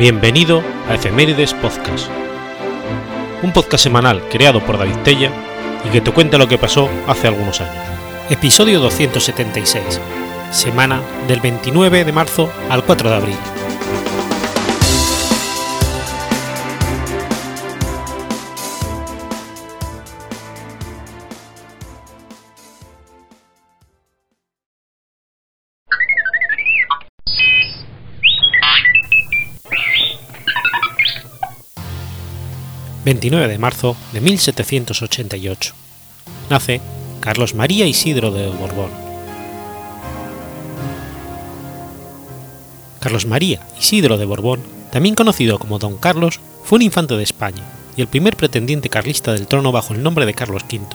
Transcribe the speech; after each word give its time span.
Bienvenido 0.00 0.62
a 0.88 0.94
Efemérides 0.94 1.52
Podcast, 1.52 2.08
un 3.42 3.52
podcast 3.52 3.84
semanal 3.84 4.26
creado 4.30 4.64
por 4.64 4.78
David 4.78 4.96
Tella 5.04 5.30
y 5.84 5.90
que 5.90 6.00
te 6.00 6.10
cuenta 6.10 6.38
lo 6.38 6.48
que 6.48 6.56
pasó 6.56 6.88
hace 7.06 7.28
algunos 7.28 7.60
años. 7.60 7.84
Episodio 8.30 8.80
276, 8.80 10.00
semana 10.52 11.02
del 11.28 11.40
29 11.40 12.06
de 12.06 12.12
marzo 12.12 12.50
al 12.70 12.82
4 12.82 13.10
de 13.10 13.14
abril. 13.14 13.59
29 33.10 33.48
de 33.48 33.58
marzo 33.58 33.96
de 34.12 34.20
1788. 34.20 35.74
Nace 36.48 36.80
Carlos 37.18 37.56
María 37.56 37.84
Isidro 37.84 38.30
de 38.30 38.46
Borbón. 38.46 38.92
Carlos 43.00 43.26
María 43.26 43.66
Isidro 43.80 44.16
de 44.16 44.26
Borbón, 44.26 44.60
también 44.92 45.16
conocido 45.16 45.58
como 45.58 45.80
Don 45.80 45.96
Carlos, 45.96 46.38
fue 46.62 46.76
un 46.76 46.82
infante 46.82 47.16
de 47.16 47.24
España 47.24 47.64
y 47.96 48.00
el 48.00 48.06
primer 48.06 48.36
pretendiente 48.36 48.88
carlista 48.88 49.32
del 49.32 49.48
trono 49.48 49.72
bajo 49.72 49.92
el 49.92 50.04
nombre 50.04 50.24
de 50.24 50.34
Carlos 50.34 50.62
V, 50.70 50.86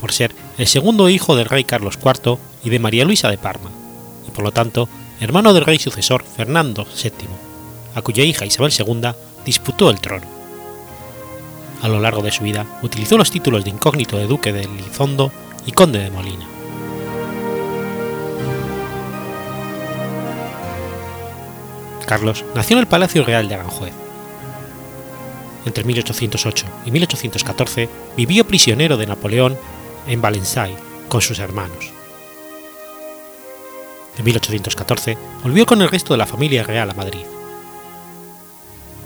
por 0.00 0.10
ser 0.10 0.34
el 0.58 0.66
segundo 0.66 1.08
hijo 1.08 1.36
del 1.36 1.46
rey 1.46 1.62
Carlos 1.62 1.96
IV 2.04 2.38
y 2.64 2.70
de 2.70 2.80
María 2.80 3.04
Luisa 3.04 3.30
de 3.30 3.38
Parma, 3.38 3.70
y 4.26 4.32
por 4.32 4.42
lo 4.42 4.50
tanto 4.50 4.88
hermano 5.20 5.54
del 5.54 5.64
rey 5.64 5.78
sucesor 5.78 6.24
Fernando 6.24 6.84
VII, 6.84 7.28
a 7.94 8.02
cuya 8.02 8.24
hija 8.24 8.46
Isabel 8.46 8.72
II 8.76 9.10
disputó 9.44 9.90
el 9.90 10.00
trono 10.00 10.35
a 11.82 11.88
lo 11.88 12.00
largo 12.00 12.22
de 12.22 12.30
su 12.30 12.44
vida 12.44 12.66
utilizó 12.82 13.16
los 13.16 13.30
títulos 13.30 13.64
de 13.64 13.70
incógnito 13.70 14.16
de 14.16 14.26
duque 14.26 14.52
de 14.52 14.62
Elizondo 14.62 15.32
y 15.66 15.72
conde 15.72 15.98
de 15.98 16.10
Molina. 16.10 16.46
Carlos 22.06 22.44
nació 22.54 22.76
en 22.76 22.80
el 22.80 22.86
Palacio 22.86 23.24
Real 23.24 23.48
de 23.48 23.54
Aranjuez. 23.54 23.92
Entre 25.64 25.82
1808 25.82 26.66
y 26.84 26.90
1814 26.92 27.88
vivió 28.16 28.46
prisionero 28.46 28.96
de 28.96 29.06
Napoleón 29.06 29.58
en 30.06 30.22
Valenciennes 30.22 30.78
con 31.08 31.20
sus 31.20 31.40
hermanos. 31.40 31.90
En 34.16 34.24
1814 34.24 35.18
volvió 35.42 35.66
con 35.66 35.82
el 35.82 35.90
resto 35.90 36.14
de 36.14 36.18
la 36.18 36.26
familia 36.26 36.62
real 36.62 36.90
a 36.90 36.94
Madrid 36.94 37.26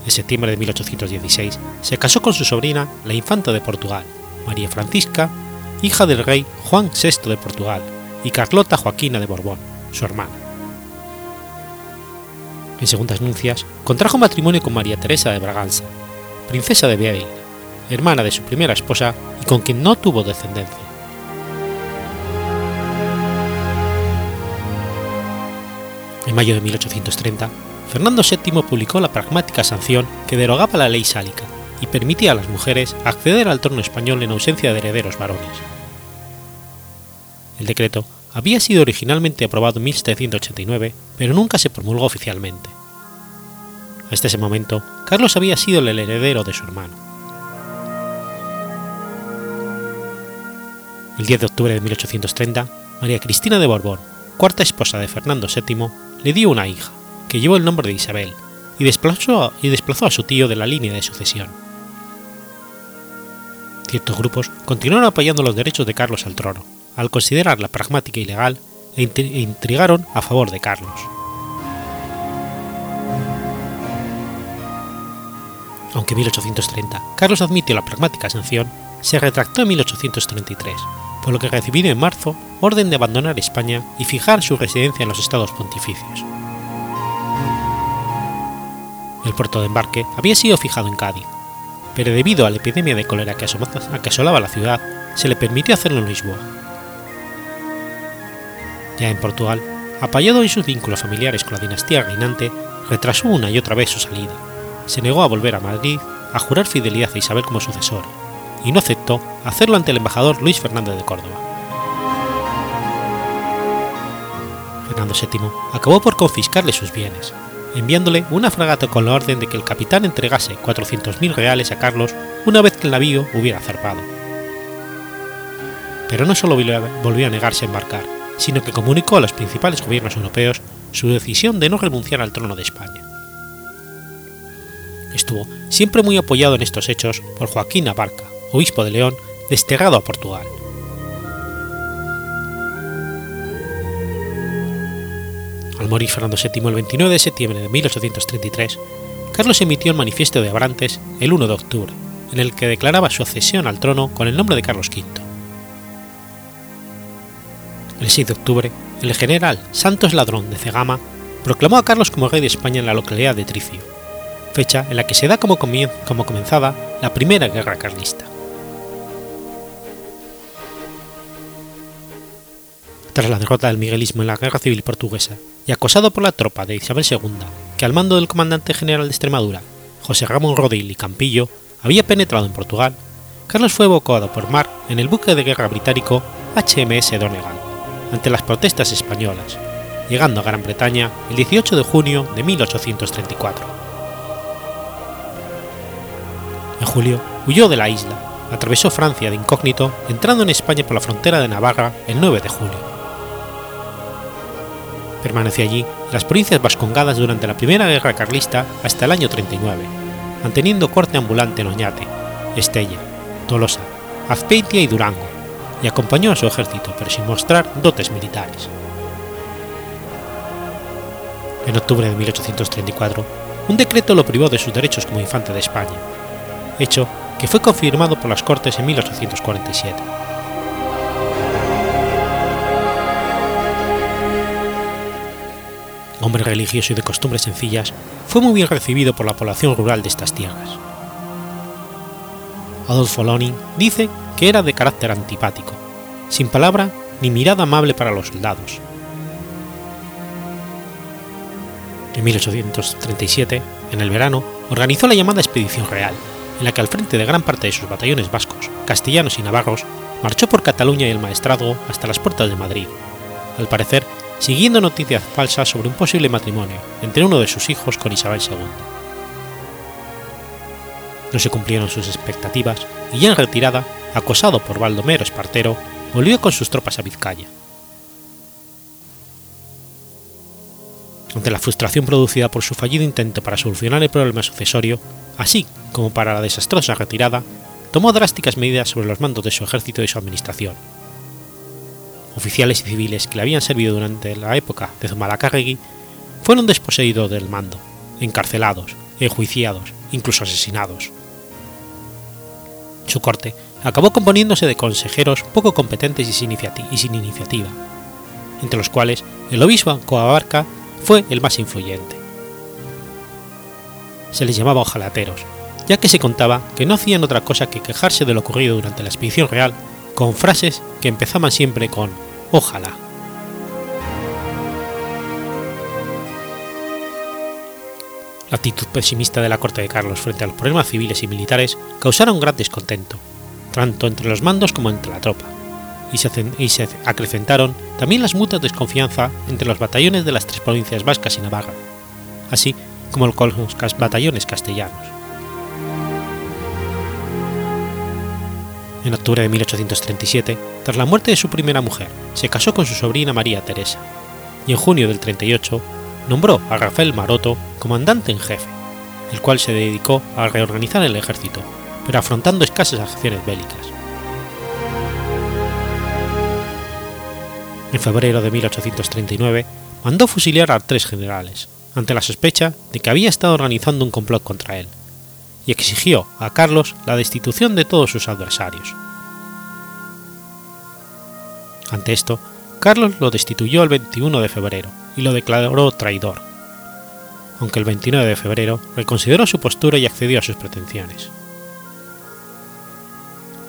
en 0.05 0.11
septiembre 0.11 0.51
de 0.51 0.57
1816, 0.57 1.59
se 1.81 1.97
casó 1.97 2.21
con 2.21 2.33
su 2.33 2.45
sobrina, 2.45 2.87
la 3.05 3.13
infanta 3.13 3.51
de 3.51 3.61
Portugal, 3.61 4.03
María 4.47 4.69
Francisca, 4.69 5.29
hija 5.81 6.05
del 6.05 6.23
rey 6.23 6.45
Juan 6.65 6.89
VI 6.91 7.29
de 7.29 7.37
Portugal, 7.37 7.81
y 8.23 8.31
Carlota 8.31 8.77
Joaquina 8.77 9.19
de 9.19 9.25
Borbón, 9.25 9.59
su 9.91 10.05
hermana. 10.05 10.31
En 12.79 12.87
segundas 12.87 13.21
nupcias, 13.21 13.65
contrajo 13.83 14.17
matrimonio 14.17 14.61
con 14.61 14.73
María 14.73 14.97
Teresa 14.97 15.31
de 15.31 15.39
Braganza, 15.39 15.83
princesa 16.49 16.87
de 16.87 16.97
Beail, 16.97 17.25
hermana 17.89 18.23
de 18.23 18.31
su 18.31 18.41
primera 18.41 18.73
esposa 18.73 19.13
y 19.41 19.45
con 19.45 19.61
quien 19.61 19.83
no 19.83 19.95
tuvo 19.95 20.23
descendencia. 20.23 20.77
En 26.25 26.35
mayo 26.35 26.53
de 26.55 26.61
1830, 26.61 27.49
Fernando 27.91 28.23
VII 28.23 28.63
publicó 28.63 29.01
la 29.01 29.11
pragmática 29.11 29.65
sanción 29.65 30.07
que 30.25 30.37
derogaba 30.37 30.77
la 30.77 30.87
ley 30.87 31.03
sálica 31.03 31.43
y 31.81 31.87
permitía 31.87 32.31
a 32.31 32.35
las 32.35 32.47
mujeres 32.47 32.95
acceder 33.03 33.49
al 33.49 33.59
trono 33.59 33.81
español 33.81 34.23
en 34.23 34.31
ausencia 34.31 34.71
de 34.71 34.79
herederos 34.79 35.17
varones. 35.17 35.43
El 37.59 37.65
decreto 37.65 38.05
había 38.33 38.61
sido 38.61 38.81
originalmente 38.83 39.43
aprobado 39.43 39.79
en 39.79 39.83
1789, 39.83 40.95
pero 41.17 41.33
nunca 41.33 41.57
se 41.57 41.69
promulgó 41.69 42.05
oficialmente. 42.05 42.69
Hasta 44.09 44.27
ese 44.27 44.37
momento, 44.37 44.81
Carlos 45.05 45.35
había 45.35 45.57
sido 45.57 45.79
el 45.79 45.99
heredero 45.99 46.45
de 46.45 46.53
su 46.53 46.63
hermano. 46.63 46.95
El 51.19 51.25
10 51.25 51.41
de 51.41 51.45
octubre 51.45 51.73
de 51.73 51.81
1830, 51.81 52.67
María 53.01 53.19
Cristina 53.19 53.59
de 53.59 53.67
Borbón, 53.67 53.99
cuarta 54.37 54.63
esposa 54.63 54.97
de 54.97 55.09
Fernando 55.09 55.47
VII, 55.53 55.87
le 56.23 56.33
dio 56.33 56.49
una 56.49 56.67
hija, 56.67 56.91
que 57.31 57.39
llevó 57.39 57.55
el 57.55 57.63
nombre 57.63 57.87
de 57.87 57.93
Isabel, 57.93 58.33
y 58.77 58.83
desplazó, 58.83 59.53
a, 60.05 60.11
su 60.11 60.23
tío 60.23 60.49
de 60.49 60.57
la 60.57 60.65
línea 60.65 60.91
de 60.91 61.01
sucesión. 61.01 61.47
Ciertos 63.89 64.17
grupos 64.17 64.51
continuaron 64.65 65.05
apoyando 65.05 65.41
los 65.41 65.55
derechos 65.55 65.87
de 65.87 65.93
Carlos 65.93 66.25
al 66.25 66.35
trono, 66.35 66.65
al 66.97 67.09
considerarla 67.09 67.69
pragmática 67.69 68.19
y 68.19 68.25
legal, 68.25 68.59
e, 68.97 69.09
e 69.15 69.39
intrigaron 69.39 70.05
a 70.13 70.21
favor 70.21 70.51
de 70.51 70.59
Carlos. 70.59 70.91
Aunque 75.93 76.13
en 76.13 76.17
1830 76.17 77.01
Carlos 77.15 77.41
admitió 77.41 77.75
la 77.75 77.85
pragmática 77.85 78.29
sanción, 78.29 78.69
se 78.99 79.19
retractó 79.19 79.61
en 79.61 79.69
1833, 79.69 80.75
por 81.23 81.31
lo 81.31 81.39
que 81.39 81.47
recibió 81.47 81.89
en 81.89 81.97
marzo 81.97 82.35
orden 82.59 82.89
de 82.89 82.97
abandonar 82.97 83.39
España 83.39 83.85
y 83.97 84.03
fijar 84.03 84.43
su 84.43 84.57
residencia 84.57 85.03
en 85.03 85.09
los 85.09 85.19
estados 85.19 85.51
pontificios. 85.53 86.25
El 89.25 89.33
puerto 89.33 89.59
de 89.59 89.67
embarque 89.67 90.05
había 90.17 90.35
sido 90.35 90.57
fijado 90.57 90.87
en 90.87 90.95
Cádiz, 90.95 91.25
pero 91.95 92.11
debido 92.11 92.45
a 92.45 92.49
la 92.49 92.57
epidemia 92.57 92.95
de 92.95 93.05
cólera 93.05 93.35
que, 93.35 93.45
asolaba 93.45 94.39
la 94.39 94.47
ciudad, 94.47 94.81
se 95.15 95.27
le 95.27 95.35
permitió 95.35 95.73
hacerlo 95.73 95.99
en 95.99 96.07
Lisboa. 96.07 96.37
Ya 98.99 99.09
en 99.09 99.17
Portugal, 99.17 99.61
apoyado 99.99 100.41
en 100.41 100.49
sus 100.49 100.65
vínculos 100.65 101.01
familiares 101.01 101.43
con 101.43 101.53
la 101.53 101.59
dinastía 101.59 102.03
reinante, 102.03 102.51
retrasó 102.89 103.27
una 103.27 103.49
y 103.49 103.57
otra 103.57 103.75
vez 103.75 103.89
su 103.89 103.99
salida, 103.99 104.33
se 104.85 105.01
negó 105.01 105.23
a 105.23 105.27
volver 105.27 105.55
a 105.55 105.59
Madrid 105.59 105.99
a 106.33 106.39
jurar 106.39 106.65
fidelidad 106.65 107.09
a 107.13 107.17
Isabel 107.17 107.43
como 107.43 107.59
sucesor, 107.59 108.03
y 108.63 108.71
no 108.71 108.79
aceptó 108.79 109.21
hacerlo 109.45 109.75
ante 109.75 109.91
el 109.91 109.97
embajador 109.97 110.41
Luis 110.41 110.59
Fernández 110.59 110.95
de 110.95 111.05
Córdoba. 111.05 111.37
Fernando 114.87 115.13
VII 115.13 115.49
acabó 115.73 116.01
por 116.01 116.15
confiscarle 116.15 116.73
sus 116.73 116.91
bienes, 116.91 117.33
enviándole 117.75 118.25
una 118.31 118.51
fragata 118.51 118.87
con 118.87 119.05
la 119.05 119.13
orden 119.13 119.39
de 119.39 119.47
que 119.47 119.57
el 119.57 119.63
capitán 119.63 120.05
entregase 120.05 120.55
400.000 120.55 121.33
reales 121.33 121.71
a 121.71 121.79
Carlos 121.79 122.13
una 122.45 122.61
vez 122.61 122.77
que 122.77 122.87
el 122.87 122.91
navío 122.91 123.27
hubiera 123.33 123.59
zarpado. 123.59 124.01
Pero 126.09 126.25
no 126.25 126.35
solo 126.35 126.57
volvió 127.03 127.27
a 127.27 127.29
negarse 127.29 127.65
a 127.65 127.67
embarcar, 127.67 128.03
sino 128.37 128.61
que 128.63 128.73
comunicó 128.73 129.17
a 129.17 129.21
los 129.21 129.33
principales 129.33 129.81
gobiernos 129.81 130.15
europeos 130.17 130.61
su 130.91 131.09
decisión 131.09 131.59
de 131.59 131.69
no 131.69 131.77
renunciar 131.77 132.21
al 132.21 132.33
trono 132.33 132.55
de 132.55 132.63
España. 132.63 133.01
Estuvo 135.13 135.47
siempre 135.69 136.03
muy 136.03 136.17
apoyado 136.17 136.55
en 136.55 136.61
estos 136.61 136.89
hechos 136.89 137.21
por 137.37 137.49
Joaquín 137.49 137.87
Abarca, 137.87 138.25
obispo 138.51 138.83
de 138.83 138.91
León, 138.91 139.15
desterrado 139.49 139.97
a 139.97 140.03
Portugal. 140.03 140.45
Al 145.81 145.89
morir 145.89 146.11
Fernando 146.11 146.37
VII 146.37 146.67
el 146.67 146.75
29 146.75 147.11
de 147.11 147.17
septiembre 147.17 147.59
de 147.59 147.67
1833, 147.67 148.77
Carlos 149.33 149.59
emitió 149.61 149.91
el 149.91 149.97
Manifiesto 149.97 150.39
de 150.39 150.49
Abrantes 150.49 150.99
el 151.19 151.33
1 151.33 151.47
de 151.47 151.53
octubre, 151.53 151.91
en 152.31 152.39
el 152.39 152.53
que 152.53 152.67
declaraba 152.67 153.09
su 153.09 153.23
accesión 153.23 153.65
al 153.65 153.79
trono 153.79 154.13
con 154.13 154.27
el 154.27 154.37
nombre 154.37 154.55
de 154.55 154.61
Carlos 154.61 154.91
V. 154.95 155.03
El 157.99 158.11
6 158.11 158.27
de 158.27 158.33
octubre, 158.33 158.71
el 159.01 159.15
general 159.15 159.59
Santos 159.71 160.13
Ladrón 160.13 160.51
de 160.51 160.57
Cegama 160.57 160.99
proclamó 161.43 161.77
a 161.77 161.83
Carlos 161.83 162.11
como 162.11 162.29
rey 162.29 162.41
de 162.41 162.47
España 162.47 162.79
en 162.79 162.85
la 162.85 162.93
localidad 162.93 163.35
de 163.35 163.45
Tricio, 163.45 163.79
fecha 164.53 164.85
en 164.87 164.97
la 164.97 165.07
que 165.07 165.15
se 165.15 165.27
da 165.27 165.39
como, 165.39 165.57
como 165.57 166.25
comenzada 166.27 166.75
la 167.01 167.11
Primera 167.11 167.47
Guerra 167.47 167.77
Carlista. 167.77 168.25
Tras 173.13 173.31
la 173.31 173.39
derrota 173.39 173.67
del 173.67 173.79
miguelismo 173.79 174.21
en 174.21 174.27
la 174.27 174.37
Guerra 174.37 174.59
Civil 174.59 174.83
Portuguesa 174.83 175.37
y 175.71 175.73
acosado 175.73 176.11
por 176.11 176.21
la 176.21 176.33
tropa 176.33 176.65
de 176.65 176.75
Isabel 176.75 177.05
II, 177.09 177.31
que 177.77 177.85
al 177.85 177.93
mando 177.93 178.17
del 178.17 178.27
comandante 178.27 178.73
general 178.73 179.03
de 179.03 179.11
Extremadura, 179.11 179.61
José 180.01 180.25
Ramón 180.25 180.57
Rodil 180.57 180.91
y 180.91 180.95
Campillo, 180.95 181.47
había 181.81 182.05
penetrado 182.05 182.45
en 182.45 182.51
Portugal, 182.51 182.93
Carlos 183.47 183.71
fue 183.71 183.85
evocado 183.85 184.33
por 184.33 184.49
mar 184.49 184.69
en 184.89 184.99
el 184.99 185.07
buque 185.07 185.33
de 185.33 185.45
guerra 185.45 185.69
británico 185.69 186.21
HMS 186.57 187.11
Donegal, 187.11 187.55
ante 188.11 188.29
las 188.29 188.41
protestas 188.41 188.91
españolas, 188.91 189.57
llegando 190.09 190.41
a 190.41 190.43
Gran 190.43 190.61
Bretaña 190.61 191.09
el 191.29 191.37
18 191.37 191.77
de 191.77 191.83
junio 191.83 192.27
de 192.35 192.43
1834. 192.43 193.65
En 196.81 196.85
julio 196.85 197.21
huyó 197.47 197.69
de 197.69 197.77
la 197.77 197.87
isla, 197.87 198.19
atravesó 198.51 198.91
Francia 198.91 199.29
de 199.29 199.37
incógnito, 199.37 199.93
entrando 200.09 200.43
en 200.43 200.49
España 200.49 200.83
por 200.83 200.95
la 200.95 200.99
frontera 200.99 201.39
de 201.39 201.47
Navarra 201.47 201.93
el 202.09 202.19
9 202.19 202.41
de 202.41 202.49
julio 202.49 203.00
Permaneció 205.23 205.63
allí 205.63 205.81
en 205.81 206.13
las 206.13 206.25
provincias 206.25 206.61
vascongadas 206.61 207.17
durante 207.17 207.47
la 207.47 207.55
Primera 207.55 207.87
Guerra 207.87 208.13
Carlista 208.13 208.65
hasta 208.83 209.05
el 209.05 209.11
año 209.11 209.29
39, 209.29 209.83
manteniendo 210.43 210.91
corte 210.91 211.17
ambulante 211.17 211.61
en 211.61 211.67
Oñate, 211.67 212.07
Estella, 212.55 212.97
Tolosa, 213.47 213.81
Azpeitia 214.29 214.81
y 214.81 214.87
Durango, 214.87 215.27
y 215.83 215.87
acompañó 215.87 216.31
a 216.31 216.35
su 216.35 216.47
ejército, 216.47 216.93
pero 216.97 217.09
sin 217.09 217.25
mostrar 217.27 217.65
dotes 217.81 218.11
militares. 218.11 218.69
En 221.67 221.77
octubre 221.77 222.09
de 222.09 222.15
1834, 222.15 223.25
un 223.67 223.77
decreto 223.77 224.15
lo 224.15 224.25
privó 224.25 224.49
de 224.49 224.57
sus 224.57 224.73
derechos 224.73 225.05
como 225.05 225.19
infante 225.19 225.53
de 225.53 225.59
España, 225.59 225.97
hecho 226.79 227.07
que 227.39 227.47
fue 227.47 227.61
confirmado 227.61 228.19
por 228.19 228.29
las 228.29 228.43
Cortes 228.43 228.77
en 228.79 228.85
1847. 228.85 230.20
Hombre 236.21 236.43
religioso 236.43 236.93
y 236.93 236.95
de 236.95 237.01
costumbres 237.01 237.41
sencillas, 237.41 237.93
fue 238.27 238.41
muy 238.41 238.53
bien 238.53 238.67
recibido 238.67 239.13
por 239.13 239.25
la 239.25 239.35
población 239.35 239.75
rural 239.75 240.01
de 240.01 240.09
estas 240.09 240.33
tierras. 240.33 240.69
Adolfo 242.87 243.23
Loning 243.23 243.55
dice 243.77 244.09
que 244.37 244.49
era 244.49 244.61
de 244.63 244.73
carácter 244.73 245.11
antipático, 245.11 245.73
sin 246.29 246.47
palabra 246.47 246.89
ni 247.21 247.29
mirada 247.29 247.63
amable 247.63 247.93
para 247.93 248.11
los 248.11 248.27
soldados. 248.27 248.79
En 252.15 252.23
1837, 252.23 253.61
en 253.91 254.01
el 254.01 254.09
verano, 254.09 254.43
organizó 254.69 255.07
la 255.07 255.13
llamada 255.13 255.41
Expedición 255.41 255.89
Real, 255.89 256.13
en 256.59 256.65
la 256.65 256.71
que 256.73 256.81
al 256.81 256.87
frente 256.87 257.17
de 257.17 257.25
gran 257.25 257.41
parte 257.41 257.67
de 257.67 257.73
sus 257.73 257.89
batallones 257.89 258.29
vascos, 258.29 258.69
castellanos 258.85 259.39
y 259.39 259.41
navarros, 259.41 259.85
marchó 260.21 260.47
por 260.47 260.61
Cataluña 260.61 261.07
y 261.07 261.11
el 261.11 261.19
Maestrazgo 261.19 261.75
hasta 261.89 262.07
las 262.07 262.19
puertas 262.19 262.49
de 262.49 262.55
Madrid, 262.55 262.87
al 263.57 263.67
parecer 263.67 264.05
siguiendo 264.41 264.81
noticias 264.81 265.23
falsas 265.23 265.69
sobre 265.69 265.87
un 265.87 265.93
posible 265.93 266.27
matrimonio 266.27 266.77
entre 267.03 267.23
uno 267.23 267.39
de 267.39 267.47
sus 267.47 267.69
hijos 267.69 267.97
con 267.97 268.11
Isabel 268.11 268.41
II. 268.41 268.57
No 271.31 271.39
se 271.39 271.49
cumplieron 271.51 271.89
sus 271.89 272.07
expectativas 272.07 272.85
y 273.13 273.19
ya 273.19 273.29
en 273.29 273.35
retirada, 273.35 273.85
acosado 274.15 274.59
por 274.59 274.79
Baldomero 274.79 275.23
Espartero, 275.23 275.77
volvió 276.13 276.41
con 276.41 276.51
sus 276.51 276.71
tropas 276.71 276.97
a 276.97 277.03
Vizcaya. 277.03 277.47
Ante 281.35 281.51
la 281.51 281.59
frustración 281.59 282.05
producida 282.05 282.49
por 282.49 282.63
su 282.63 282.73
fallido 282.73 283.03
intento 283.03 283.41
para 283.43 283.57
solucionar 283.57 284.01
el 284.01 284.09
problema 284.09 284.43
sucesorio, 284.43 284.99
así 285.37 285.67
como 285.93 286.09
para 286.09 286.33
la 286.33 286.41
desastrosa 286.41 286.95
retirada, 286.95 287.43
tomó 287.91 288.11
drásticas 288.11 288.57
medidas 288.57 288.89
sobre 288.89 289.07
los 289.07 289.21
mandos 289.21 289.45
de 289.45 289.51
su 289.51 289.63
ejército 289.63 290.01
y 290.01 290.07
su 290.07 290.17
administración. 290.17 290.73
Oficiales 292.35 292.81
y 292.81 292.89
civiles 292.89 293.27
que 293.27 293.35
le 293.35 293.41
habían 293.41 293.61
servido 293.61 293.93
durante 293.93 294.35
la 294.35 294.55
época 294.55 294.89
de 295.01 295.07
Zumalacárregui 295.07 295.77
fueron 296.43 296.65
desposeídos 296.65 297.29
del 297.29 297.49
mando, 297.49 297.77
encarcelados, 298.19 298.95
enjuiciados, 299.19 299.93
incluso 300.11 300.43
asesinados. 300.43 301.11
Su 303.07 303.19
corte 303.19 303.53
acabó 303.83 304.11
componiéndose 304.11 304.65
de 304.65 304.75
consejeros 304.75 305.43
poco 305.53 305.73
competentes 305.73 306.27
y 306.29 306.33
sin, 306.33 306.51
iniciativa, 307.15 307.67
entre 308.61 308.77
los 308.77 308.89
cuales 308.89 309.23
el 309.51 309.61
obispo 309.63 309.99
Coabarca 310.05 310.65
fue 311.03 311.25
el 311.29 311.41
más 311.41 311.59
influyente. 311.59 312.15
Se 314.31 314.45
les 314.45 314.55
llamaba 314.55 314.81
ojalateros, 314.81 315.41
ya 315.87 315.97
que 315.97 316.07
se 316.07 316.19
contaba 316.19 316.61
que 316.75 316.85
no 316.85 316.93
hacían 316.93 317.23
otra 317.23 317.41
cosa 317.41 317.69
que 317.69 317.81
quejarse 317.81 318.23
de 318.23 318.33
lo 318.33 318.39
ocurrido 318.39 318.75
durante 318.75 319.03
la 319.03 319.09
expedición 319.09 319.49
real 319.49 319.73
con 320.15 320.33
frases 320.33 320.81
que 320.99 321.07
empezaban 321.07 321.51
siempre 321.51 321.89
con 321.89 322.09
ojalá. 322.51 322.91
La 328.49 328.57
actitud 328.57 328.85
pesimista 328.87 329.41
de 329.41 329.47
la 329.47 329.57
corte 329.57 329.81
de 329.81 329.87
Carlos 329.87 330.19
frente 330.19 330.43
a 330.43 330.47
los 330.47 330.57
problemas 330.57 330.87
civiles 330.87 331.23
y 331.23 331.27
militares 331.27 331.77
causaron 331.99 332.39
gran 332.41 332.57
descontento, 332.57 333.17
tanto 333.71 334.07
entre 334.07 334.27
los 334.27 334.41
mandos 334.41 334.73
como 334.73 334.89
entre 334.89 335.11
la 335.11 335.21
tropa, 335.21 335.45
y 336.11 336.17
se, 336.17 336.89
acrecentaron 337.05 337.73
también 337.97 338.21
las 338.21 338.35
mutuas 338.35 338.61
desconfianza 338.61 339.31
entre 339.47 339.69
los 339.69 339.79
batallones 339.79 340.25
de 340.25 340.33
las 340.33 340.45
tres 340.45 340.59
provincias 340.59 341.05
vascas 341.05 341.37
y 341.37 341.41
Navarra, 341.41 341.73
así 342.51 342.75
como 343.11 343.33
con 343.33 343.53
los 343.55 343.97
batallones 343.97 344.45
castellanos. 344.45 345.20
En 349.03 349.13
octubre 349.13 349.41
de 349.41 349.49
1837, 349.49 350.57
tras 350.83 350.97
la 350.97 351.05
muerte 351.05 351.31
de 351.31 351.37
su 351.37 351.49
primera 351.49 351.81
mujer, 351.81 352.07
se 352.35 352.49
casó 352.49 352.73
con 352.73 352.85
su 352.85 352.93
sobrina 352.93 353.33
María 353.33 353.61
Teresa, 353.61 353.99
y 354.67 354.73
en 354.73 354.77
junio 354.77 355.07
del 355.07 355.19
38 355.19 355.81
nombró 356.29 356.61
a 356.69 356.77
Rafael 356.77 357.13
Maroto 357.13 357.57
comandante 357.79 358.31
en 358.31 358.39
jefe, 358.39 358.67
el 359.31 359.41
cual 359.41 359.59
se 359.59 359.73
dedicó 359.73 360.21
a 360.37 360.47
reorganizar 360.47 361.01
el 361.03 361.15
ejército, 361.15 361.61
pero 362.05 362.19
afrontando 362.19 362.63
escasas 362.63 362.99
acciones 362.99 363.43
bélicas. 363.45 363.87
En 367.93 367.99
febrero 367.99 368.41
de 368.41 368.51
1839 368.51 369.65
mandó 370.03 370.27
fusilar 370.27 370.71
a 370.71 370.79
tres 370.79 371.05
generales, 371.05 371.67
ante 371.95 372.13
la 372.13 372.21
sospecha 372.21 372.73
de 372.93 372.99
que 372.99 373.09
había 373.09 373.29
estado 373.29 373.55
organizando 373.55 374.05
un 374.05 374.11
complot 374.11 374.43
contra 374.43 374.77
él, 374.77 374.87
exigió 375.71 376.27
a 376.39 376.51
Carlos 376.51 376.95
la 377.05 377.15
destitución 377.15 377.75
de 377.75 377.85
todos 377.85 378.11
sus 378.11 378.27
adversarios. 378.27 378.95
Ante 381.91 382.13
esto, 382.13 382.39
Carlos 382.79 383.13
lo 383.19 383.29
destituyó 383.29 383.83
el 383.83 383.89
21 383.89 384.41
de 384.41 384.49
febrero 384.49 384.89
y 385.15 385.21
lo 385.21 385.33
declaró 385.33 385.91
traidor, 385.91 386.41
aunque 387.59 387.79
el 387.79 387.85
29 387.85 388.25
de 388.25 388.35
febrero 388.35 388.79
reconsideró 388.95 389.45
su 389.45 389.59
postura 389.59 389.97
y 389.97 390.05
accedió 390.05 390.39
a 390.39 390.41
sus 390.41 390.55
pretensiones. 390.55 391.29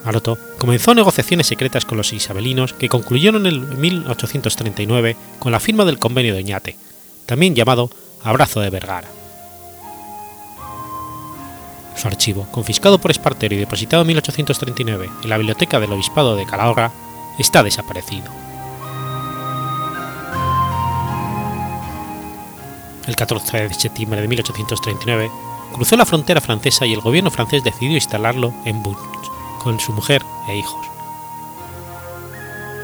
Maroto 0.04 0.38
comenzó 0.58 0.94
negociaciones 0.94 1.46
secretas 1.46 1.84
con 1.84 1.98
los 1.98 2.12
isabelinos 2.12 2.72
que 2.72 2.88
concluyeron 2.88 3.46
en 3.46 3.80
1839 3.80 5.16
con 5.38 5.52
la 5.52 5.60
firma 5.60 5.84
del 5.84 5.98
Convenio 5.98 6.34
de 6.34 6.40
Oñate, 6.40 6.76
también 7.26 7.54
llamado 7.54 7.90
Abrazo 8.24 8.60
de 8.60 8.70
Vergara. 8.70 9.08
Su 11.94 12.08
archivo, 12.08 12.46
confiscado 12.50 12.98
por 12.98 13.10
Espartero 13.10 13.54
y 13.54 13.58
depositado 13.58 14.02
en 14.02 14.08
1839 14.08 15.10
en 15.22 15.30
la 15.30 15.36
biblioteca 15.36 15.78
del 15.78 15.92
Obispado 15.92 16.36
de 16.36 16.46
Calahorra, 16.46 16.90
está 17.38 17.62
desaparecido. 17.62 18.30
El 23.06 23.16
14 23.16 23.68
de 23.68 23.74
septiembre 23.74 24.20
de 24.20 24.28
1839 24.28 25.30
cruzó 25.72 25.96
la 25.96 26.06
frontera 26.06 26.40
francesa 26.40 26.86
y 26.86 26.92
el 26.92 27.00
gobierno 27.00 27.30
francés 27.30 27.64
decidió 27.64 27.94
instalarlo 27.94 28.54
en 28.64 28.82
Bourges 28.82 29.30
con 29.58 29.80
su 29.80 29.92
mujer 29.92 30.22
e 30.48 30.56
hijos. 30.56 30.86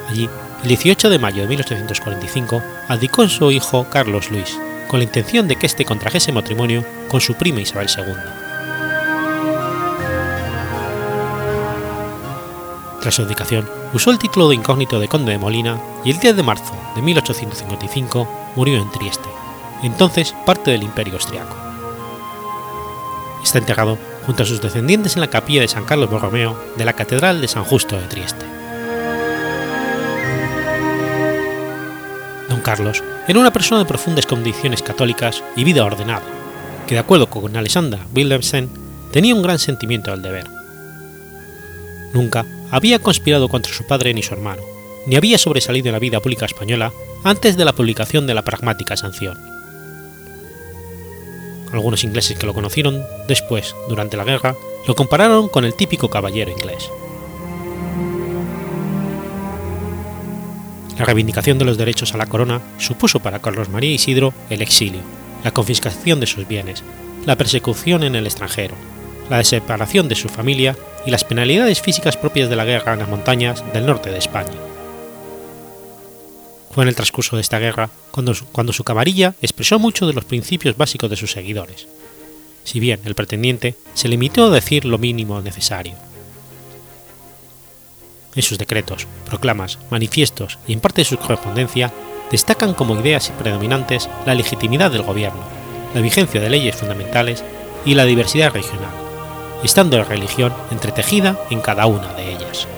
Allí, 0.09 0.29
el 0.63 0.69
18 0.69 1.11
de 1.11 1.19
mayo 1.19 1.43
de 1.43 1.49
1845, 1.49 2.63
abdicó 2.89 3.23
en 3.23 3.29
su 3.29 3.51
hijo 3.51 3.87
Carlos 3.91 4.31
Luis, 4.31 4.59
con 4.89 5.01
la 5.01 5.05
intención 5.05 5.47
de 5.49 5.57
que 5.57 5.67
éste 5.67 5.85
contrajese 5.85 6.33
matrimonio 6.33 6.85
con 7.09 7.21
su 7.21 7.35
prima 7.35 7.61
Isabel 7.61 7.89
II. 7.95 8.48
Tras 13.01 13.15
su 13.15 13.23
abdicación, 13.23 13.69
usó 13.95 14.11
el 14.11 14.19
título 14.19 14.49
de 14.49 14.57
incógnito 14.57 14.99
de 14.99 15.09
conde 15.09 15.33
de 15.33 15.39
Molina 15.39 15.81
y 16.05 16.11
el 16.11 16.19
10 16.19 16.37
de 16.37 16.43
marzo 16.43 16.75
de 16.97 17.03
1855 17.03 18.29
murió 18.57 18.77
en 18.77 18.91
Trieste, 18.91 19.29
entonces 19.83 20.35
parte 20.45 20.73
del 20.73 20.83
Imperio 20.83 21.15
Austriaco. 21.15 21.57
Está 23.43 23.59
enterrado 23.59 23.97
junto 24.27 24.43
a 24.43 24.47
sus 24.47 24.61
descendientes 24.61 25.15
en 25.15 25.21
la 25.21 25.31
capilla 25.31 25.61
de 25.61 25.69
San 25.69 25.85
Carlos 25.85 26.11
Borromeo 26.11 26.59
de 26.77 26.85
la 26.85 26.93
Catedral 26.93 27.41
de 27.41 27.49
San 27.49 27.65
Justo 27.65 27.97
de 27.97 28.07
Trieste. 28.09 28.45
Don 32.49 32.61
Carlos 32.61 33.03
era 33.29 33.39
una 33.39 33.53
persona 33.53 33.79
de 33.79 33.87
profundas 33.87 34.27
condiciones 34.27 34.83
católicas 34.83 35.45
y 35.55 35.63
vida 35.63 35.85
ordenada, 35.85 36.25
que 36.87 36.95
de 36.95 37.01
acuerdo 37.01 37.31
con 37.31 37.57
Alexander 37.57 38.01
Wilhelmsen 38.15 38.69
tenía 39.13 39.35
un 39.35 39.43
gran 39.43 39.59
sentimiento 39.59 40.11
del 40.11 40.23
deber. 40.23 40.51
Nunca 42.13 42.45
había 42.71 42.99
conspirado 42.99 43.49
contra 43.49 43.73
su 43.73 43.87
padre 43.87 44.15
ni 44.15 44.23
su 44.23 44.35
hermano, 44.35 44.63
ni 45.07 45.17
había 45.17 45.39
sobresalido 45.39 45.89
en 45.89 45.93
la 45.93 45.99
vida 45.99 46.21
pública 46.21 46.47
española 46.47 46.93
antes 47.25 47.57
de 47.57 47.65
la 47.65 47.73
publicación 47.73 48.27
de 48.27 48.35
la 48.35 48.43
pragmática 48.43 48.97
sanción. 48.97 49.39
Algunos 51.73 52.05
ingleses 52.05 52.39
que 52.39 52.47
lo 52.47 52.55
conocieron 52.55 53.03
después, 53.27 53.75
durante 53.89 54.17
la 54.17 54.25
guerra, 54.25 54.55
lo 54.87 54.95
compararon 54.95 55.49
con 55.49 55.65
el 55.65 55.75
típico 55.75 56.09
caballero 56.09 56.51
inglés. 56.51 56.91
La 60.99 61.05
reivindicación 61.05 61.59
de 61.59 61.65
los 61.65 61.79
derechos 61.79 62.15
a 62.15 62.17
la 62.17 62.27
corona 62.27 62.61
supuso 62.79 63.21
para 63.21 63.41
Carlos 63.41 63.69
María 63.69 63.93
Isidro 63.93 64.33
el 64.51 64.63
exilio, 64.63 65.01
la 65.45 65.53
confiscación 65.53 66.21
de 66.21 66.27
sus 66.27 66.49
bienes, 66.49 66.83
la 67.25 67.37
persecución 67.37 68.03
en 68.03 68.17
el 68.17 68.27
extranjero, 68.27 68.75
la 69.31 69.45
separación 69.45 70.09
de 70.09 70.15
su 70.15 70.29
familia 70.29 70.77
y 71.07 71.11
las 71.11 71.25
penalidades 71.25 71.81
físicas 71.81 72.17
propias 72.17 72.49
de 72.49 72.57
la 72.57 72.65
guerra 72.65 72.95
en 72.95 73.01
las 73.01 73.09
montañas 73.09 73.65
del 73.73 73.87
norte 73.87 74.11
de 74.11 74.19
España. 74.19 74.53
Fue 76.71 76.85
en 76.85 76.89
el 76.89 76.95
transcurso 76.95 77.37
de 77.37 77.43
esta 77.43 77.59
guerra 77.59 77.91
cuando 78.11 78.73
su, 78.73 78.85
camarilla 78.85 79.35
expresó 79.43 79.79
muchos 79.79 80.09
de 80.09 80.15
los 80.15 80.25
principios 80.25 80.77
básicos 80.77 81.11
de 81.11 81.17
sus 81.17 81.33
seguidores, 81.33 81.89
si 82.65 82.81
bien 82.81 83.01
el 83.05 83.15
pretendiente 83.15 83.75
se 83.95 84.09
limitó 84.09 84.47
a 84.47 84.51
decir 84.51 84.85
lo 84.85 84.99
mínimo 84.99 85.41
necesario. 85.41 85.95
En 88.35 88.43
sus 88.43 88.59
decretos, 88.59 89.07
proclamas, 89.27 89.79
manifiestos 89.91 90.59
y 90.69 90.73
en 90.73 90.81
parte 90.81 91.01
de 91.01 91.07
su 91.07 91.17
correspondencia 91.17 91.93
destacan 92.31 92.75
como 92.75 93.01
ideas 93.01 93.33
predominantes 93.39 94.09
la 94.27 94.35
legitimidad 94.35 94.91
del 94.91 95.03
gobierno, 95.03 95.43
la 95.95 96.01
vigencia 96.01 96.41
de 96.41 96.51
leyes 96.51 96.77
fundamentales 96.77 97.43
y 97.85 97.95
la 97.95 98.05
diversidad 98.05 98.53
regional, 98.53 99.08
estando 99.63 99.99
la 99.99 100.05
religión 100.05 100.53
entretejida 100.71 101.37
en 101.51 101.61
cada 101.61 101.87
una 101.87 102.13
de 102.15 102.33
ellas. 102.33 102.69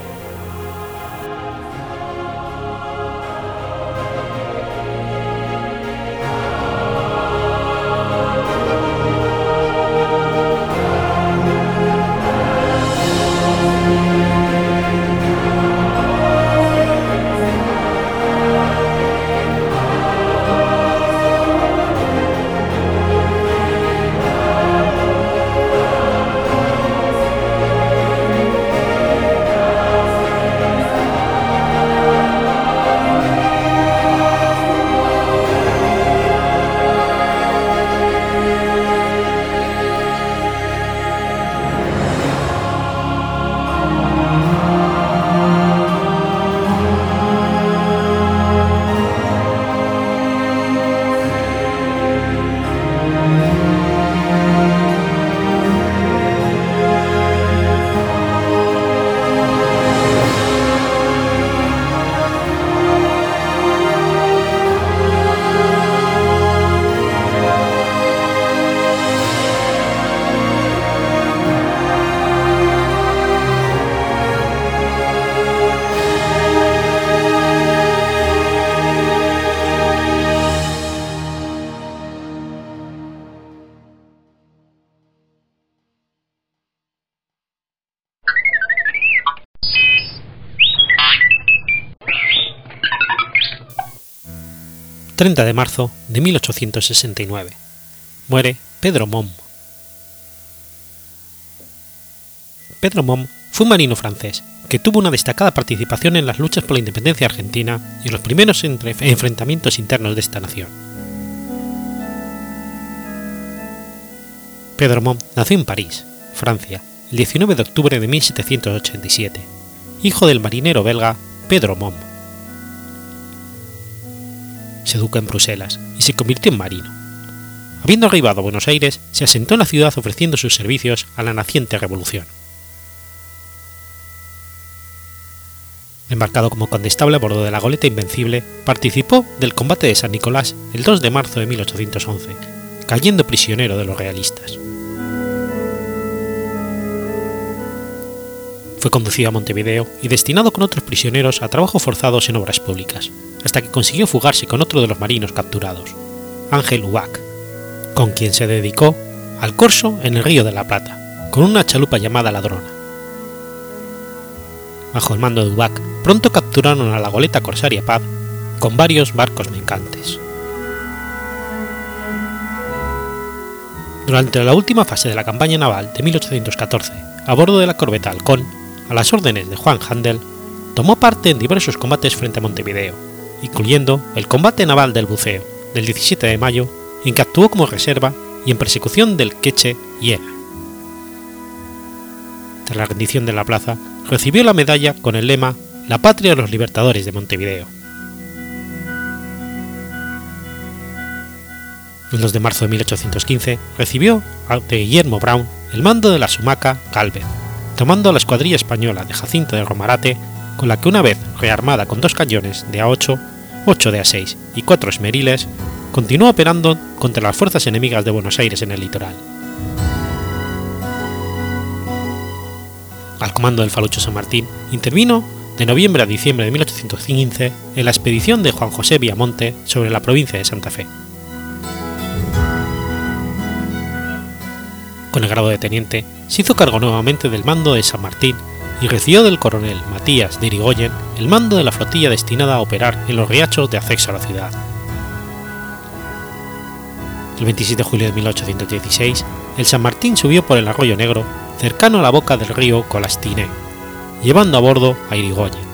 30 95.30 95.44
de 95.44 95.52
marzo 95.52 95.92
de 96.08 96.20
1869. 96.20 97.52
Muere 98.26 98.56
Pedro 98.80 99.06
Mom. 99.06 99.28
Pedro 102.80 103.04
Mom 103.04 103.28
fue 103.52 103.62
un 103.64 103.70
marino 103.70 103.94
francés 103.94 104.42
que 104.68 104.80
tuvo 104.80 104.99
una 104.99 105.12
destacada 105.12 105.54
participación 105.54 106.16
en 106.16 106.26
las 106.26 106.40
luchas 106.40 106.64
por 106.64 106.72
la 106.72 106.80
independencia 106.80 107.28
argentina 107.28 108.00
y 108.02 108.08
en 108.08 108.12
los 108.12 108.22
primeros 108.22 108.64
enfrentamientos 108.64 109.78
internos 109.78 110.16
de 110.16 110.20
esta 110.20 110.40
nación. 110.40 110.66
Pedro 114.76 115.00
Mom 115.00 115.18
nació 115.37 115.56
en 115.56 115.64
París, 115.64 116.04
Francia, 116.34 116.82
el 117.12 117.16
19 117.18 117.54
de 117.54 117.62
octubre 117.62 118.00
de 118.00 118.08
1787, 118.08 119.40
hijo 120.02 120.26
del 120.26 120.40
marinero 120.40 120.82
belga 120.82 121.14
Pedro 121.49 121.76
Mom 121.76 121.94
se 124.90 124.99
educó 124.99 125.18
en 125.18 125.26
Bruselas 125.26 125.78
y 125.99 126.02
se 126.02 126.14
convirtió 126.14 126.52
en 126.52 126.59
marino. 126.59 126.90
Habiendo 127.82 128.06
arribado 128.06 128.40
a 128.40 128.42
Buenos 128.42 128.68
Aires, 128.68 129.00
se 129.12 129.25
asentó 129.25 129.54
en 129.54 129.61
la 129.61 129.66
ciudad 129.66 129.92
ofreciendo 129.97 130.37
sus 130.37 130.54
servicios 130.54 131.06
a 131.16 131.23
la 131.23 131.32
naciente 131.32 131.78
revolución. 131.78 132.26
Embarcado 136.11 136.50
como 136.50 136.68
condestable 136.68 137.16
a 137.16 137.20
bordo 137.20 137.44
de 137.44 137.52
la 137.52 137.61
goleta 137.61 137.87
Invencible, 137.87 138.42
participó 138.64 139.25
del 139.38 139.54
combate 139.54 139.87
de 139.87 139.94
San 139.94 140.11
Nicolás 140.11 140.56
el 140.75 140.82
2 140.82 141.00
de 141.00 141.11
marzo 141.11 141.38
de 141.38 141.47
1811, 141.47 142.37
cayendo 142.87 143.26
prisionero 143.26 143.78
de 143.78 143.85
los 143.85 143.97
realistas. 143.97 144.59
Fue 148.80 148.90
conducido 148.90 149.28
a 149.28 149.32
Montevideo 149.32 149.87
y 150.00 150.08
destinado 150.08 150.52
con 150.52 150.62
otros 150.62 150.82
prisioneros 150.82 151.42
a 151.42 151.49
trabajos 151.49 151.82
forzados 151.82 152.30
en 152.30 152.37
obras 152.37 152.60
públicas, 152.60 153.10
hasta 153.44 153.60
que 153.60 153.70
consiguió 153.70 154.06
fugarse 154.06 154.46
con 154.46 154.62
otro 154.62 154.80
de 154.80 154.87
los 154.87 154.99
marinos 154.99 155.32
capturados, 155.32 155.94
Ángel 156.50 156.84
Ubac, 156.84 157.20
con 157.94 158.12
quien 158.12 158.32
se 158.32 158.46
dedicó 158.46 158.96
al 159.40 159.54
corso 159.54 159.99
en 160.02 160.16
el 160.16 160.25
río 160.25 160.44
de 160.44 160.52
la 160.52 160.66
Plata, 160.66 161.28
con 161.30 161.44
una 161.44 161.66
chalupa 161.66 161.99
llamada 161.99 162.32
Ladrona. 162.32 162.72
Bajo 164.94 165.12
el 165.12 165.20
mando 165.20 165.44
de 165.44 165.50
Ubac, 165.50 165.78
pronto 166.02 166.32
capturaron 166.32 166.94
a 166.94 167.00
la 167.00 167.08
goleta 167.10 167.42
corsaria 167.42 167.82
Paz 167.82 168.00
con 168.58 168.78
varios 168.78 169.14
barcos 169.14 169.50
mercantes. 169.50 170.18
Durante 174.06 174.42
la 174.42 174.54
última 174.54 174.87
fase 174.87 175.10
de 175.10 175.14
la 175.14 175.25
campaña 175.25 175.58
naval 175.58 175.92
de 175.94 176.02
1814, 176.02 176.92
a 177.26 177.34
bordo 177.34 177.58
de 177.58 177.66
la 177.66 177.76
corbeta 177.76 178.10
Halcón, 178.10 178.59
a 178.90 178.94
las 178.94 179.12
órdenes 179.12 179.49
de 179.49 179.56
Juan 179.56 179.78
Handel, 179.88 180.20
tomó 180.75 180.97
parte 180.97 181.30
en 181.30 181.38
diversos 181.38 181.78
combates 181.78 182.16
frente 182.16 182.40
a 182.40 182.42
Montevideo, 182.42 182.94
incluyendo 183.40 184.02
el 184.16 184.26
combate 184.26 184.66
naval 184.66 184.92
del 184.92 185.06
buceo 185.06 185.44
del 185.73 185.87
17 185.87 186.26
de 186.26 186.37
mayo, 186.37 186.68
en 187.04 187.14
que 187.14 187.23
actuó 187.23 187.49
como 187.49 187.66
reserva 187.66 188.12
y 188.44 188.50
en 188.50 188.59
persecución 188.59 189.16
del 189.16 189.37
queche 189.37 189.76
Hiena. 190.00 190.35
Tras 192.64 192.76
la 192.76 192.87
rendición 192.87 193.26
de 193.26 193.32
la 193.32 193.44
plaza, 193.44 193.78
recibió 194.09 194.42
la 194.42 194.54
medalla 194.54 194.94
con 194.94 195.14
el 195.14 195.28
lema 195.28 195.54
La 195.88 195.99
patria 195.99 196.35
de 196.35 196.42
los 196.42 196.50
libertadores 196.50 197.04
de 197.04 197.12
Montevideo. 197.12 197.66
El 202.12 202.20
2 202.20 202.32
de 202.32 202.40
marzo 202.40 202.64
de 202.64 202.70
1815 202.73 203.59
recibió 203.78 204.20
de 204.68 204.78
Guillermo 204.78 205.20
Brown 205.20 205.47
el 205.73 205.82
mando 205.82 206.11
de 206.11 206.18
la 206.18 206.26
sumaca 206.26 206.76
Galvez, 206.92 207.25
tomando 207.80 208.12
la 208.12 208.18
escuadrilla 208.18 208.56
española 208.56 209.06
de 209.06 209.14
Jacinto 209.14 209.56
de 209.56 209.64
Romarate, 209.64 210.14
con 210.58 210.68
la 210.68 210.78
que 210.78 210.90
una 210.90 211.00
vez 211.00 211.16
rearmada 211.38 211.87
con 211.87 212.02
dos 212.02 212.12
cañones 212.12 212.66
de 212.70 212.82
A8, 212.82 213.18
8 213.64 213.90
de 213.90 214.00
A6 214.02 214.37
y 214.54 214.60
4 214.60 214.90
esmeriles, 214.90 215.49
continuó 215.90 216.28
operando 216.28 216.76
contra 216.99 217.22
las 217.22 217.34
fuerzas 217.34 217.66
enemigas 217.66 218.04
de 218.04 218.10
Buenos 218.10 218.38
Aires 218.38 218.60
en 218.60 218.72
el 218.72 218.80
litoral. 218.80 219.14
Al 223.18 223.32
comando 223.32 223.62
del 223.62 223.70
Falucho 223.70 223.99
San 223.99 224.12
Martín 224.12 224.46
intervino 224.72 225.25
de 225.56 225.64
noviembre 225.64 226.02
a 226.02 226.06
diciembre 226.06 226.44
de 226.44 226.52
1815 226.52 227.52
en 227.76 227.84
la 227.87 227.92
expedición 227.92 228.42
de 228.42 228.52
Juan 228.52 228.72
José 228.72 228.99
Viamonte 228.99 229.54
sobre 229.64 229.88
la 229.88 230.00
provincia 230.00 230.38
de 230.38 230.44
Santa 230.44 230.70
Fe. 230.70 230.87
Con 235.10 235.24
el 235.24 235.30
grado 235.30 235.48
de 235.48 235.58
teniente, 235.58 236.04
se 236.28 236.42
hizo 236.42 236.54
cargo 236.54 236.78
nuevamente 236.78 237.28
del 237.28 237.44
mando 237.44 237.74
de 237.74 237.82
San 237.82 238.02
Martín 238.02 238.36
y 238.80 238.88
recibió 238.88 239.22
del 239.22 239.38
coronel 239.38 239.80
Matías 239.90 240.40
de 240.40 240.46
Irigoyen 240.46 240.92
el 241.18 241.28
mando 241.28 241.56
de 241.56 241.64
la 241.64 241.72
flotilla 241.72 242.10
destinada 242.10 242.54
a 242.54 242.60
operar 242.60 243.04
en 243.08 243.16
los 243.16 243.28
riachos 243.28 243.70
de 243.70 243.78
acceso 243.78 244.10
a 244.10 244.14
la 244.14 244.20
ciudad. 244.20 244.50
El 247.38 247.44
27 247.44 247.82
de 247.82 247.88
julio 247.88 248.06
de 248.06 248.12
1816, 248.12 249.24
el 249.58 249.66
San 249.66 249.82
Martín 249.82 250.16
subió 250.16 250.46
por 250.46 250.58
el 250.58 250.68
Arroyo 250.68 250.96
Negro, 250.96 251.24
cercano 251.58 251.98
a 251.98 252.02
la 252.02 252.10
boca 252.10 252.36
del 252.36 252.48
río 252.48 252.84
Colastiné, 252.88 253.46
llevando 254.22 254.58
a 254.58 254.60
bordo 254.60 254.96
a 255.10 255.16
Irigoyen. 255.16 255.70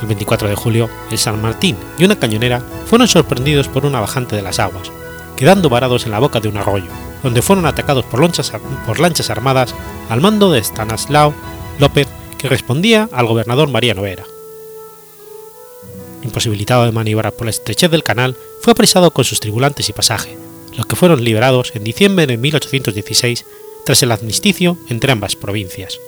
El 0.00 0.06
24 0.06 0.48
de 0.48 0.54
julio, 0.54 0.88
el 1.10 1.18
San 1.18 1.42
Martín 1.42 1.76
y 1.98 2.04
una 2.04 2.16
cañonera 2.16 2.62
fueron 2.86 3.08
sorprendidos 3.08 3.68
por 3.68 3.84
una 3.84 4.00
bajante 4.00 4.36
de 4.36 4.42
las 4.42 4.60
aguas, 4.60 4.92
quedando 5.38 5.68
varados 5.68 6.04
en 6.04 6.10
la 6.10 6.18
boca 6.18 6.40
de 6.40 6.48
un 6.48 6.56
arroyo, 6.56 6.88
donde 7.22 7.42
fueron 7.42 7.64
atacados 7.64 8.04
por, 8.04 8.20
lanchas 8.20 9.30
armadas 9.30 9.72
al 10.08 10.20
mando 10.20 10.50
de 10.50 10.58
Stanislao 10.58 11.32
López, 11.78 12.08
que 12.38 12.48
respondía 12.48 13.08
al 13.12 13.26
gobernador 13.26 13.70
Mariano 13.70 14.02
Vera. 14.02 14.24
imposibilitado 16.24 16.84
de 16.84 16.90
maniobrar 16.90 17.32
por 17.34 17.46
la 17.46 17.50
estrechez 17.50 17.88
del 17.88 18.02
canal, 18.02 18.36
fue 18.60 18.72
apresado 18.72 19.12
con 19.12 19.24
sus 19.24 19.38
tripulantes 19.38 19.88
y 19.88 19.92
pasaje, 19.92 20.36
los 20.76 20.86
que 20.86 20.96
fueron 20.96 21.22
liberados 21.22 21.70
en 21.76 21.84
diciembre 21.84 22.26
de 22.26 22.36
1816 22.36 23.44
tras 23.86 24.02
el 24.02 24.10
amnisticio 24.10 24.76
entre 24.88 25.12
ambas 25.12 25.36
provincias. 25.36 26.00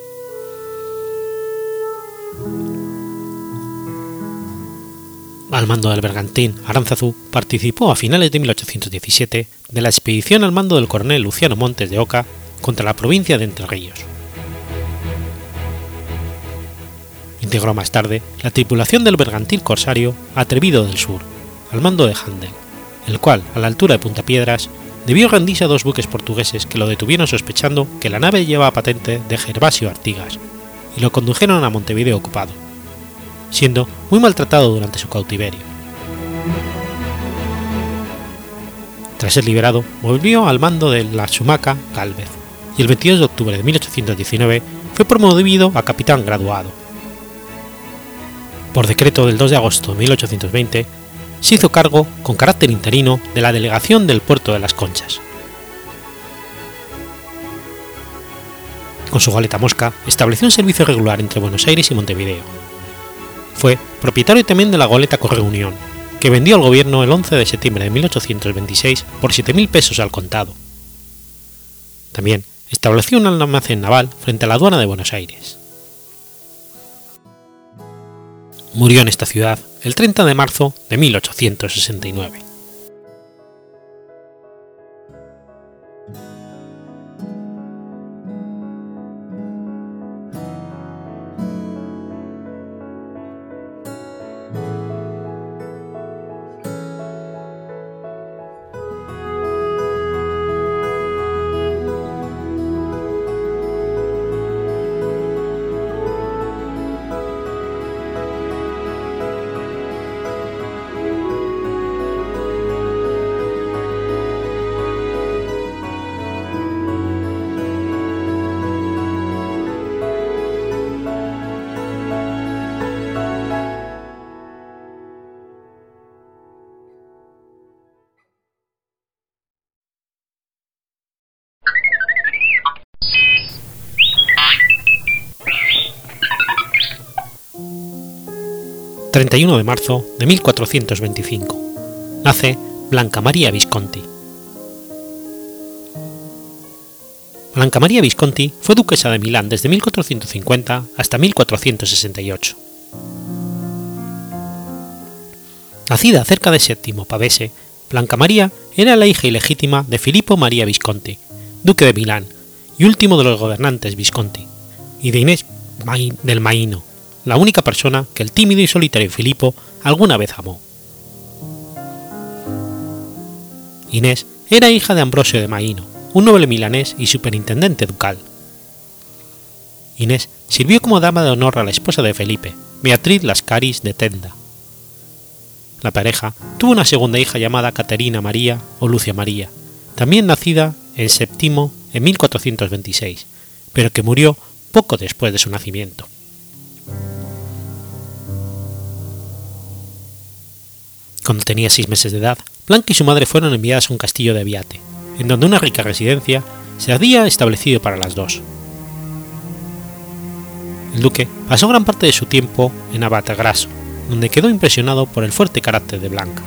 Al 5.51 5.67
mando 5.67 5.89
del 5.89 5.99
bergantín 5.99 6.55
Aranzazú 6.65 7.13
participó 7.29 7.91
a 7.91 7.97
finales 7.97 8.31
de 8.31 8.39
1817 8.39 9.47
de 9.69 9.81
la 9.81 9.89
expedición 9.89 10.45
al 10.45 10.53
mando 10.53 10.77
del 10.77 10.87
coronel 10.87 11.23
Luciano 11.23 11.57
Montes 11.57 11.89
de 11.89 11.99
Oca 11.99 12.25
contra 12.61 12.85
la 12.85 12.95
provincia 12.95 13.37
de 13.37 13.43
Entre 13.43 13.67
Ríos. 13.67 13.99
Integró 17.41 17.73
más 17.73 17.91
tarde 17.91 18.21
la 18.41 18.51
tripulación 18.51 19.03
del 19.03 19.17
bergantín 19.17 19.59
corsario 19.59 20.15
Atrevido 20.35 20.85
del 20.85 20.97
Sur, 20.97 21.19
al 21.73 21.81
mando 21.81 22.07
de 22.07 22.13
Handel, 22.13 22.51
el 23.09 23.19
cual, 23.19 23.43
a 23.53 23.59
la 23.59 23.67
altura 23.67 23.95
de 23.95 23.99
Punta 23.99 24.23
Piedras, 24.23 24.69
debió 25.05 25.27
rendirse 25.27 25.65
a 25.65 25.67
dos 25.67 25.83
buques 25.83 26.07
portugueses 26.07 26.65
que 26.65 26.77
lo 26.77 26.87
detuvieron 26.87 27.27
sospechando 27.27 27.87
que 27.99 28.09
la 28.09 28.19
nave 28.19 28.45
llevaba 28.45 28.71
patente 28.71 29.21
de 29.27 29.37
Gervasio 29.37 29.89
Artigas, 29.89 30.39
y 30.95 31.01
lo 31.01 31.11
condujeron 31.11 31.65
a 31.65 31.69
Montevideo 31.69 32.15
ocupado, 32.15 32.53
siendo 33.51 33.87
muy 34.09 34.19
maltratado 34.19 34.69
durante 34.69 34.97
su 34.97 35.07
cautiverio. 35.07 35.59
Tras 39.17 39.33
ser 39.33 39.45
liberado, 39.45 39.83
volvió 40.01 40.47
al 40.47 40.59
mando 40.59 40.89
de 40.89 41.03
la 41.03 41.27
Sumaca 41.27 41.77
Galvez, 41.93 42.29
y 42.77 42.81
el 42.81 42.87
22 42.87 43.19
de 43.19 43.25
octubre 43.25 43.55
de 43.55 43.63
1819 43.63 44.63
fue 44.95 45.05
promovido 45.05 45.71
a 45.75 45.83
capitán 45.83 46.25
graduado. 46.25 46.71
Por 48.73 48.87
decreto 48.87 49.27
del 49.27 49.37
2 49.37 49.51
de 49.51 49.57
agosto 49.57 49.93
de 49.93 49.99
1820, 49.99 50.85
se 51.39 51.55
hizo 51.55 51.69
cargo, 51.69 52.07
con 52.23 52.35
carácter 52.35 52.71
interino, 52.71 53.19
de 53.35 53.41
la 53.41 53.51
delegación 53.51 54.07
del 54.07 54.21
puerto 54.21 54.53
de 54.53 54.59
las 54.59 54.73
Conchas. 54.73 55.19
Con 59.11 59.19
su 59.19 59.31
galeta 59.31 59.57
Mosca 59.57 59.93
estableció 60.07 60.47
un 60.47 60.51
servicio 60.51 60.85
regular 60.85 61.19
entre 61.19 61.41
Buenos 61.41 61.67
Aires 61.67 61.91
y 61.91 61.95
Montevideo. 61.95 62.70
Fue 63.61 63.77
propietario 64.01 64.43
también 64.43 64.71
de 64.71 64.79
la 64.79 64.87
goleta 64.87 65.19
Correo 65.19 65.43
Unión, 65.43 65.75
que 66.19 66.31
vendió 66.31 66.55
al 66.55 66.63
gobierno 66.63 67.03
el 67.03 67.11
11 67.11 67.35
de 67.35 67.45
septiembre 67.45 67.83
de 67.83 67.91
1826 67.91 69.05
por 69.21 69.33
7.000 69.33 69.67
pesos 69.67 69.99
al 69.99 70.09
contado. 70.09 70.55
También 72.11 72.43
estableció 72.71 73.19
un 73.19 73.27
almacén 73.27 73.79
naval 73.79 74.09
frente 74.19 74.45
a 74.45 74.47
la 74.47 74.55
aduana 74.55 74.79
de 74.79 74.87
Buenos 74.87 75.13
Aires. 75.13 75.59
Murió 78.73 79.01
en 79.01 79.09
esta 79.09 79.27
ciudad 79.27 79.59
el 79.83 79.93
30 79.93 80.25
de 80.25 80.33
marzo 80.33 80.73
de 80.89 80.97
1869. 80.97 82.50
31 139.21 139.55
de 139.55 139.63
marzo 139.63 140.03
de 140.17 140.25
1425. 140.25 142.21
Nace 142.23 142.57
Blanca 142.89 143.21
María 143.21 143.51
Visconti. 143.51 144.01
Blanca 147.53 147.79
María 147.79 148.01
Visconti 148.01 148.51
fue 148.61 148.73
duquesa 148.73 149.11
de 149.11 149.19
Milán 149.19 149.47
desde 149.47 149.69
1450 149.69 150.85
hasta 150.97 151.19
1468. 151.19 152.55
Nacida 155.91 156.25
cerca 156.25 156.49
de 156.49 156.59
Séptimo 156.59 157.05
Pavese, 157.05 157.51
Blanca 157.91 158.17
María 158.17 158.51
era 158.75 158.95
la 158.95 159.05
hija 159.05 159.27
ilegítima 159.27 159.85
de 159.87 159.99
Filippo 159.99 160.35
María 160.35 160.65
Visconti, 160.65 161.19
duque 161.61 161.85
de 161.85 161.93
Milán 161.93 162.25
y 162.79 162.85
último 162.85 163.19
de 163.19 163.25
los 163.25 163.39
gobernantes 163.39 163.95
Visconti, 163.95 164.47
y 164.99 165.11
de 165.11 165.19
Inés 165.19 165.45
del 166.23 166.39
Maino, 166.39 166.83
la 167.25 167.37
única 167.37 167.61
persona 167.61 168.05
que 168.13 168.23
el 168.23 168.31
tímido 168.31 168.61
y 168.61 168.67
solitario 168.67 169.09
Filipo 169.09 169.53
alguna 169.83 170.17
vez 170.17 170.33
amó. 170.37 170.59
Inés 173.91 174.25
era 174.49 174.69
hija 174.69 174.95
de 174.95 175.01
Ambrosio 175.01 175.41
de 175.41 175.47
Maíno, 175.47 175.85
un 176.13 176.25
noble 176.25 176.47
milanés 176.47 176.95
y 176.97 177.07
superintendente 177.07 177.85
ducal. 177.85 178.17
Inés 179.97 180.29
sirvió 180.47 180.81
como 180.81 180.99
dama 180.99 181.23
de 181.23 181.29
honor 181.29 181.59
a 181.59 181.63
la 181.63 181.71
esposa 181.71 182.01
de 182.01 182.13
Felipe, 182.13 182.53
Beatriz 182.81 183.23
Lascaris 183.23 183.81
de 183.81 183.93
Tenda. 183.93 184.33
La 185.81 185.91
pareja 185.91 186.33
tuvo 186.57 186.71
una 186.71 186.85
segunda 186.85 187.19
hija 187.19 187.37
llamada 187.37 187.71
Caterina 187.71 188.21
María 188.21 188.61
o 188.79 188.87
Lucia 188.87 189.13
María, 189.13 189.49
también 189.95 190.25
nacida 190.25 190.75
en 190.95 191.09
Séptimo 191.09 191.73
en 191.93 192.03
1426, 192.03 193.25
pero 193.73 193.91
que 193.91 194.03
murió 194.03 194.37
poco 194.71 194.97
después 194.97 195.33
de 195.33 195.39
su 195.39 195.49
nacimiento. 195.49 196.07
Cuando 201.31 201.45
tenía 201.45 201.69
seis 201.69 201.87
meses 201.87 202.11
de 202.11 202.17
edad, 202.17 202.37
Blanca 202.67 202.87
y 202.89 202.93
su 202.93 203.05
madre 203.05 203.25
fueron 203.25 203.53
enviadas 203.53 203.89
a 203.89 203.93
un 203.93 203.97
castillo 203.97 204.33
de 204.33 204.41
Aviate, 204.41 204.81
en 205.17 205.29
donde 205.29 205.45
una 205.45 205.59
rica 205.59 205.81
residencia 205.81 206.43
se 206.77 206.91
había 206.91 207.25
establecido 207.25 207.81
para 207.81 207.95
las 207.95 208.15
dos. 208.15 208.41
El 210.93 211.01
duque 211.01 211.29
pasó 211.47 211.69
gran 211.69 211.85
parte 211.85 212.05
de 212.05 212.11
su 212.11 212.25
tiempo 212.25 212.69
en 212.93 213.05
Abatagraso, 213.05 213.69
donde 214.09 214.27
quedó 214.27 214.49
impresionado 214.49 215.05
por 215.05 215.23
el 215.23 215.31
fuerte 215.31 215.61
carácter 215.61 216.01
de 216.01 216.09
Blanca. 216.09 216.43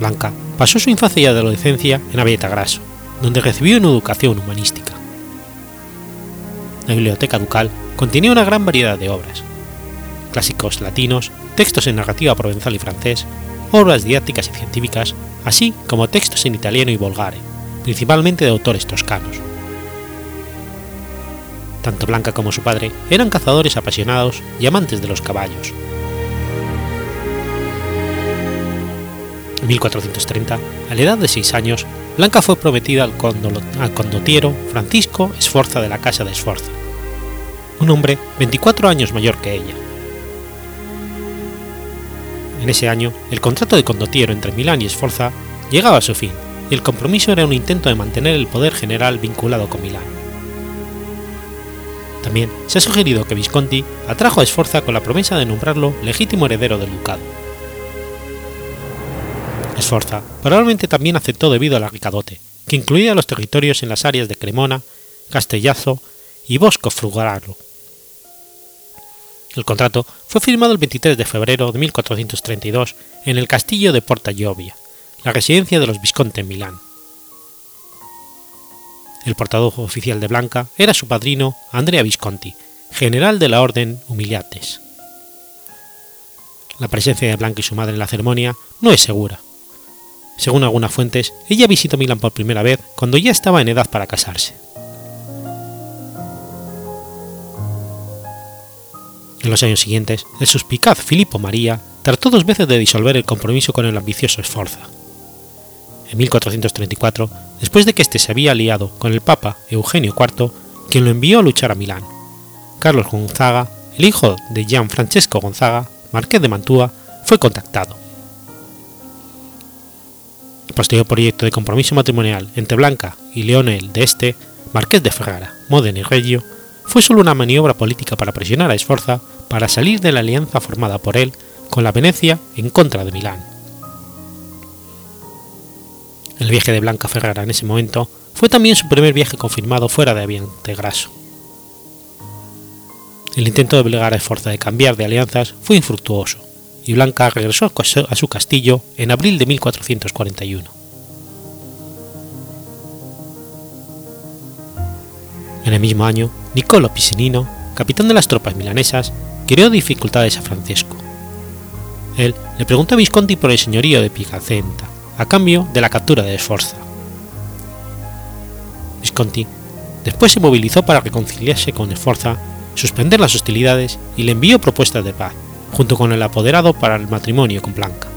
Blanca 0.00 0.32
pasó 0.56 0.78
su 0.78 0.88
infancia 0.88 1.24
y 1.24 1.26
adolescencia 1.26 2.00
en 2.10 2.20
Abatagraso, 2.20 2.80
donde 3.20 3.42
recibió 3.42 3.76
una 3.76 3.88
educación 3.88 4.38
humanística. 4.38 4.94
La 6.86 6.94
biblioteca 6.94 7.38
ducal 7.38 7.70
contenía 7.96 8.32
una 8.32 8.44
gran 8.44 8.64
variedad 8.64 8.98
de 8.98 9.10
obras, 9.10 9.44
clásicos 10.28 10.80
latinos, 10.80 11.30
textos 11.54 11.86
en 11.86 11.96
narrativa 11.96 12.34
provenzal 12.34 12.74
y 12.74 12.78
francés, 12.78 13.26
obras 13.72 14.04
didácticas 14.04 14.48
y 14.48 14.56
científicas, 14.56 15.14
así 15.44 15.74
como 15.86 16.08
textos 16.08 16.46
en 16.46 16.54
italiano 16.54 16.90
y 16.90 16.96
volgare, 16.96 17.38
principalmente 17.84 18.44
de 18.44 18.50
autores 18.50 18.86
toscanos. 18.86 19.38
Tanto 21.82 22.06
Blanca 22.06 22.32
como 22.32 22.52
su 22.52 22.62
padre 22.62 22.92
eran 23.10 23.30
cazadores 23.30 23.76
apasionados 23.76 24.42
y 24.60 24.66
amantes 24.66 25.00
de 25.00 25.08
los 25.08 25.22
caballos. 25.22 25.72
En 29.62 29.66
1430, 29.66 30.58
a 30.90 30.94
la 30.94 31.02
edad 31.02 31.18
de 31.18 31.28
seis 31.28 31.54
años, 31.54 31.86
Blanca 32.16 32.42
fue 32.42 32.56
prometida 32.56 33.04
al, 33.04 33.12
al 33.80 33.94
condotiero 33.94 34.54
Francisco 34.72 35.32
Esforza 35.38 35.80
de 35.80 35.88
la 35.88 35.98
Casa 35.98 36.24
de 36.24 36.32
Esforza, 36.32 36.70
un 37.80 37.90
hombre 37.90 38.18
24 38.38 38.88
años 38.88 39.12
mayor 39.12 39.38
que 39.38 39.54
ella, 39.54 39.74
en 42.60 42.68
ese 42.68 42.88
año, 42.88 43.12
el 43.30 43.40
contrato 43.40 43.76
de 43.76 43.84
condottiero 43.84 44.32
entre 44.32 44.52
Milán 44.52 44.82
y 44.82 44.88
Sforza 44.88 45.32
llegaba 45.70 45.98
a 45.98 46.02
su 46.02 46.14
fin, 46.14 46.32
y 46.70 46.74
el 46.74 46.82
compromiso 46.82 47.32
era 47.32 47.46
un 47.46 47.52
intento 47.52 47.88
de 47.88 47.94
mantener 47.94 48.34
el 48.34 48.46
poder 48.46 48.74
general 48.74 49.18
vinculado 49.18 49.68
con 49.68 49.82
Milán. 49.82 50.02
También 52.22 52.50
se 52.66 52.78
ha 52.78 52.80
sugerido 52.80 53.24
que 53.24 53.34
Visconti 53.34 53.84
atrajo 54.08 54.40
a 54.40 54.46
Sforza 54.46 54.82
con 54.82 54.94
la 54.94 55.02
promesa 55.02 55.38
de 55.38 55.46
nombrarlo 55.46 55.94
legítimo 56.02 56.46
heredero 56.46 56.78
del 56.78 56.90
ducado. 56.90 57.20
Sforza 59.80 60.22
probablemente 60.42 60.88
también 60.88 61.16
aceptó 61.16 61.50
debido 61.50 61.76
a 61.76 61.80
la 61.80 61.90
que 61.90 62.76
incluía 62.76 63.14
los 63.14 63.26
territorios 63.26 63.82
en 63.82 63.88
las 63.88 64.04
áreas 64.04 64.28
de 64.28 64.36
Cremona, 64.36 64.82
Castellazo 65.30 66.00
y 66.46 66.58
Bosco 66.58 66.90
Frugaralo. 66.90 67.56
El 69.54 69.64
contrato 69.64 70.06
fue 70.26 70.40
firmado 70.40 70.72
el 70.72 70.78
23 70.78 71.16
de 71.16 71.24
febrero 71.24 71.72
de 71.72 71.78
1432 71.78 72.94
en 73.24 73.38
el 73.38 73.48
castillo 73.48 73.92
de 73.92 74.02
Porta 74.02 74.32
Giovia, 74.32 74.76
la 75.24 75.32
residencia 75.32 75.80
de 75.80 75.86
los 75.86 76.00
Visconti 76.00 76.40
en 76.40 76.48
Milán. 76.48 76.78
El 79.24 79.34
portador 79.34 79.72
oficial 79.76 80.20
de 80.20 80.28
Blanca 80.28 80.68
era 80.78 80.94
su 80.94 81.08
padrino 81.08 81.56
Andrea 81.72 82.02
Visconti, 82.02 82.54
general 82.90 83.38
de 83.38 83.48
la 83.48 83.60
Orden 83.60 84.00
Humiliates. 84.08 84.80
La 86.78 86.88
presencia 86.88 87.28
de 87.28 87.36
Blanca 87.36 87.60
y 87.60 87.64
su 87.64 87.74
madre 87.74 87.92
en 87.92 87.98
la 87.98 88.06
ceremonia 88.06 88.54
no 88.80 88.92
es 88.92 89.00
segura. 89.00 89.40
Según 90.36 90.62
algunas 90.62 90.92
fuentes, 90.92 91.32
ella 91.48 91.66
visitó 91.66 91.96
Milán 91.96 92.20
por 92.20 92.32
primera 92.32 92.62
vez 92.62 92.78
cuando 92.96 93.18
ya 93.18 93.32
estaba 93.32 93.60
en 93.60 93.68
edad 93.68 93.90
para 93.90 94.06
casarse. 94.06 94.54
En 99.40 99.50
los 99.50 99.62
años 99.62 99.80
siguientes, 99.80 100.26
el 100.40 100.46
suspicaz 100.46 100.98
Filippo 100.98 101.38
María 101.38 101.80
trató 102.02 102.30
dos 102.30 102.44
veces 102.44 102.66
de 102.66 102.78
disolver 102.78 103.16
el 103.16 103.24
compromiso 103.24 103.72
con 103.72 103.86
el 103.86 103.96
ambicioso 103.96 104.42
Sforza. 104.42 104.80
En 106.10 106.18
1434, 106.18 107.30
después 107.60 107.86
de 107.86 107.92
que 107.92 108.02
éste 108.02 108.18
se 108.18 108.32
había 108.32 108.52
aliado 108.52 108.90
con 108.98 109.12
el 109.12 109.20
Papa 109.20 109.58
Eugenio 109.70 110.14
IV, 110.18 110.50
quien 110.90 111.04
lo 111.04 111.10
envió 111.10 111.38
a 111.38 111.42
luchar 111.42 111.70
a 111.70 111.74
Milán, 111.74 112.02
Carlos 112.78 113.06
Gonzaga, 113.10 113.68
el 113.96 114.04
hijo 114.04 114.36
de 114.50 114.64
Gian 114.64 114.88
Francesco 114.88 115.40
Gonzaga, 115.40 115.88
marqués 116.12 116.40
de 116.40 116.48
Mantua, 116.48 116.92
fue 117.24 117.38
contactado. 117.38 117.96
El 120.66 120.74
posterior 120.74 121.06
proyecto 121.06 121.44
de 121.44 121.50
compromiso 121.50 121.94
matrimonial 121.94 122.48
entre 122.56 122.76
Blanca 122.76 123.16
y 123.34 123.42
Leonel 123.42 123.92
de 123.92 124.02
Este, 124.02 124.34
marqués 124.72 125.02
de 125.02 125.10
Ferrara, 125.10 125.54
Modena 125.68 125.98
y 125.98 126.02
Reggio, 126.02 126.42
fue 126.88 127.02
solo 127.02 127.20
una 127.20 127.34
maniobra 127.34 127.74
política 127.74 128.16
para 128.16 128.32
presionar 128.32 128.70
a 128.70 128.78
Sforza 128.78 129.20
para 129.48 129.68
salir 129.68 130.00
de 130.00 130.10
la 130.10 130.20
alianza 130.20 130.60
formada 130.60 130.98
por 130.98 131.16
él 131.16 131.32
con 131.70 131.84
la 131.84 131.92
Venecia 131.92 132.38
en 132.56 132.70
contra 132.70 133.04
de 133.04 133.12
Milán. 133.12 133.44
El 136.38 136.50
viaje 136.50 136.72
de 136.72 136.80
Blanca 136.80 137.08
Ferrara 137.08 137.42
en 137.42 137.50
ese 137.50 137.66
momento 137.66 138.08
fue 138.34 138.48
también 138.48 138.74
su 138.74 138.88
primer 138.88 139.12
viaje 139.12 139.36
confirmado 139.36 139.88
fuera 139.88 140.14
de 140.14 140.74
Graso. 140.74 141.10
El 143.36 143.46
intento 143.46 143.76
de 143.76 143.82
obligar 143.82 144.14
a 144.14 144.18
Sforza 144.18 144.50
de 144.50 144.58
cambiar 144.58 144.96
de 144.96 145.04
alianzas 145.04 145.54
fue 145.62 145.76
infructuoso, 145.76 146.38
y 146.86 146.94
Blanca 146.94 147.28
regresó 147.30 147.70
a 148.08 148.16
su 148.16 148.28
castillo 148.28 148.80
en 148.96 149.10
abril 149.10 149.38
de 149.38 149.46
1441. 149.46 150.70
En 155.64 155.74
el 155.74 155.80
mismo 155.80 156.06
año, 156.06 156.30
Niccolo 156.54 156.92
Pisinino, 156.92 157.48
capitán 157.74 158.08
de 158.08 158.14
las 158.14 158.28
tropas 158.28 158.56
milanesas, 158.56 159.12
creó 159.46 159.70
dificultades 159.70 160.36
a 160.38 160.42
Francesco. 160.42 160.96
Él 162.16 162.34
le 162.58 162.64
preguntó 162.64 162.94
a 162.94 162.98
Visconti 162.98 163.36
por 163.36 163.50
el 163.50 163.58
señorío 163.58 164.02
de 164.02 164.10
Pigacenta, 164.10 164.84
a 165.18 165.26
cambio 165.26 165.68
de 165.72 165.80
la 165.80 165.88
captura 165.88 166.22
de 166.22 166.38
Sforza. 166.38 166.76
Visconti 169.00 169.46
después 170.04 170.32
se 170.32 170.40
movilizó 170.40 170.82
para 170.82 171.00
reconciliarse 171.00 171.72
con 171.72 171.94
Sforza, 171.94 172.36
suspender 172.74 173.20
las 173.20 173.34
hostilidades 173.34 173.98
y 174.16 174.22
le 174.22 174.32
envió 174.32 174.58
propuestas 174.58 175.04
de 175.04 175.12
paz, 175.12 175.32
junto 175.72 175.96
con 175.96 176.12
el 176.12 176.22
apoderado 176.22 176.72
para 176.72 176.96
el 176.96 177.08
matrimonio 177.08 177.62
con 177.62 177.74
Blanca. 177.74 178.08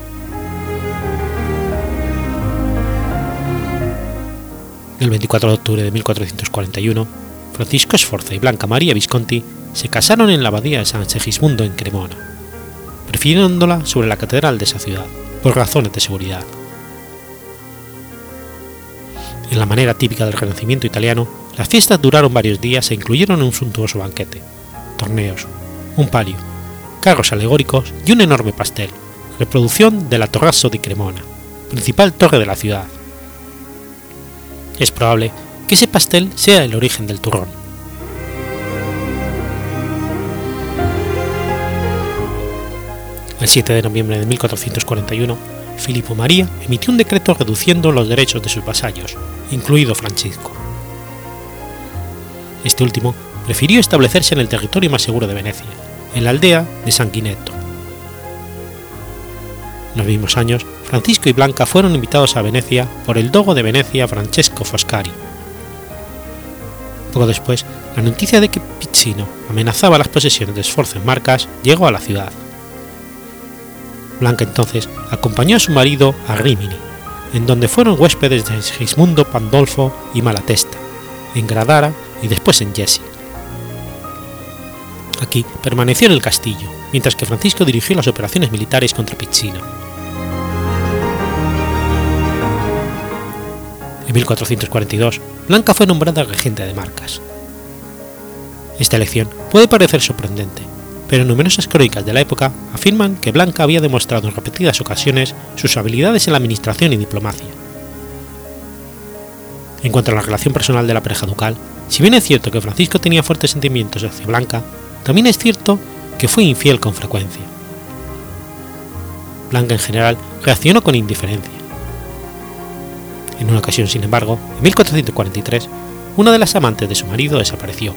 El 5.00 5.10
24 5.10 5.50
de 5.50 5.56
octubre 5.56 5.84
de 5.84 5.92
1441, 5.92 7.08
Francisco 7.54 7.98
Sforza 7.98 8.34
y 8.34 8.40
Blanca 8.40 8.68
María 8.68 8.94
Visconti 8.94 9.44
se 9.74 9.90
casaron 9.90 10.30
en 10.30 10.44
la 10.44 10.50
abadía 10.50 10.80
de 10.80 10.86
San 10.86 11.10
Segismundo 11.10 11.64
en 11.64 11.74
Cremona, 11.74 12.16
prefiriéndola 13.08 13.86
sobre 13.86 14.08
la 14.08 14.18
catedral 14.18 14.58
de 14.58 14.66
esa 14.66 14.80
ciudad, 14.80 15.06
por 15.44 15.56
razones 15.56 15.94
de 15.94 16.02
seguridad. 16.02 16.44
En 19.50 19.60
la 19.60 19.66
manera 19.66 19.94
típica 19.94 20.26
del 20.26 20.34
Renacimiento 20.34 20.88
italiano, 20.88 21.28
las 21.58 21.68
fiestas 21.68 22.02
duraron 22.02 22.34
varios 22.34 22.62
días 22.62 22.90
e 22.90 22.94
incluyeron 22.94 23.42
un 23.42 23.52
suntuoso 23.52 24.00
banquete, 24.00 24.42
torneos, 24.98 25.48
un 25.98 26.08
palio, 26.08 26.38
carros 27.02 27.34
alegóricos 27.34 27.94
y 28.06 28.14
un 28.14 28.22
enorme 28.22 28.54
pastel, 28.54 28.90
reproducción 29.40 30.10
de 30.10 30.18
la 30.18 30.28
Torrasso 30.28 30.70
di 30.70 30.80
Cremona, 30.80 31.22
principal 31.70 32.14
torre 32.14 32.40
de 32.40 32.46
la 32.46 32.56
ciudad. 32.56 32.86
Es 34.80 34.92
probable 34.92 35.32
que 35.72 35.76
ese 35.76 35.88
pastel 35.88 36.30
sea 36.36 36.66
el 36.66 36.76
origen 36.76 37.08
del 37.08 37.22
turrón. 37.22 37.48
El 43.40 43.48
7 43.48 43.72
de 43.72 43.82
noviembre 43.82 44.20
de 44.20 44.26
1441, 44.26 45.38
Filippo 45.78 46.14
María 46.14 46.46
emitió 46.66 46.92
un 46.92 46.98
decreto 46.98 47.34
reduciendo 47.36 47.94
los 47.94 48.10
derechos 48.10 48.44
de 48.44 48.50
sus 48.50 48.66
vasallos, 48.66 49.16
incluido 49.50 49.96
Francisco. 49.96 50.52
Este 52.66 52.84
último 52.84 53.16
prefirió 53.46 53.80
establecerse 53.80 54.34
en 54.36 54.42
el 54.42 54.50
territorio 54.50 54.90
más 54.90 55.04
seguro 55.04 55.26
de 55.26 55.36
Venecia, 55.36 55.68
en 56.14 56.26
la 56.26 56.32
aldea 56.32 56.66
de 56.84 56.92
San 56.92 57.14
Guineto. 57.14 57.54
En 59.94 60.00
los 60.00 60.06
mismos 60.06 60.36
años, 60.36 60.66
Francisco 60.84 61.30
y 61.30 61.32
Blanca 61.32 61.66
fueron 61.66 61.96
invitados 61.96 62.36
a 62.36 62.42
Venecia 62.42 62.90
por 63.06 63.18
el 63.18 63.32
dogo 63.32 63.56
de 63.56 63.64
Venecia 63.64 64.10
Francesco 64.10 64.66
Foscari, 64.66 65.12
poco 67.12 67.28
después, 67.28 67.66
la 67.96 68.02
noticia 68.02 68.40
de 68.40 68.50
que 68.50 68.60
Pizzino 68.60 69.28
amenazaba 69.50 69.98
las 69.98 70.08
posesiones 70.08 70.56
de 70.56 70.64
Sforza 70.64 70.98
en 70.98 71.06
Marcas 71.06 71.48
llegó 71.64 71.88
a 71.88 71.92
la 71.92 72.00
ciudad. 72.00 72.32
Blanca 74.20 74.44
entonces 74.44 74.88
acompañó 75.10 75.58
a 75.58 75.60
su 75.60 75.72
marido 75.72 76.16
a 76.28 76.36
Rimini, 76.36 76.76
en 77.34 77.46
donde 77.46 77.68
fueron 77.68 78.00
huéspedes 78.00 78.46
de 78.46 78.62
Gismundo 78.62 79.26
Pandolfo 79.26 79.94
y 80.14 80.22
Malatesta, 80.22 80.78
en 81.36 81.48
Gradara 81.48 81.92
y 82.22 82.28
después 82.28 82.62
en 82.62 82.74
Jesi. 82.74 83.02
Aquí 85.22 85.46
permaneció 85.62 86.08
en 86.08 86.14
el 86.14 86.22
castillo, 86.22 86.70
mientras 86.92 87.16
que 87.16 87.26
Francisco 87.26 87.66
dirigió 87.66 87.96
las 87.96 88.08
operaciones 88.08 88.52
militares 88.52 88.94
contra 88.94 89.18
Pizzino. 89.18 89.91
En 94.12 94.16
1442, 94.16 95.22
Blanca 95.48 95.74
fue 95.74 95.88
nombrada 95.88 96.26
regente 96.26 96.66
de 96.66 96.74
Marcas. 96.74 97.22
Esta 98.78 98.98
elección 98.98 99.30
puede 99.50 99.70
parecer 99.70 100.02
sorprendente, 100.02 100.64
pero 101.08 101.24
numerosas 101.24 101.70
crónicas 101.70 102.06
de 102.06 102.12
la 102.12 102.20
época 102.20 102.52
afirman 102.74 103.16
que 103.16 103.32
Blanca 103.32 103.64
había 103.64 103.80
demostrado 103.80 104.28
en 104.28 104.36
repetidas 104.36 104.82
ocasiones 104.82 105.34
sus 105.56 105.78
habilidades 105.78 106.28
en 106.28 106.34
la 106.34 106.40
administración 106.40 106.92
y 106.92 106.98
diplomacia. 106.98 107.48
En 109.82 109.94
cuanto 109.94 110.12
a 110.12 110.16
la 110.16 110.22
relación 110.22 110.54
personal 110.54 110.86
de 110.86 110.94
la 110.94 111.04
pareja 111.04 111.26
ducal, 111.26 111.56
si 111.88 112.02
bien 112.02 112.14
es 112.14 112.26
cierto 112.26 112.52
que 112.52 112.60
Francisco 112.60 113.00
tenía 113.00 113.24
fuertes 113.24 113.52
sentimientos 113.52 114.04
hacia 114.04 114.28
Blanca, 114.28 114.62
también 115.06 115.28
es 115.28 115.38
cierto 115.38 115.80
que 116.18 116.28
fue 116.28 116.44
infiel 116.44 116.82
con 116.82 116.94
frecuencia. 116.94 117.44
Blanca 119.52 119.74
en 119.74 119.80
general 119.80 120.18
reaccionó 120.44 120.84
con 120.84 120.96
indiferencia 120.96 121.61
en 123.42 123.50
una 123.50 123.60
ocasión, 123.60 123.88
sin 123.88 124.04
embargo, 124.04 124.40
en 124.58 124.64
1443, 124.64 125.68
una 126.18 126.32
de 126.32 126.40
las 126.40 126.56
amantes 126.56 126.88
de 126.88 126.96
su 126.96 127.08
marido 127.08 127.40
desapareció 127.40 127.94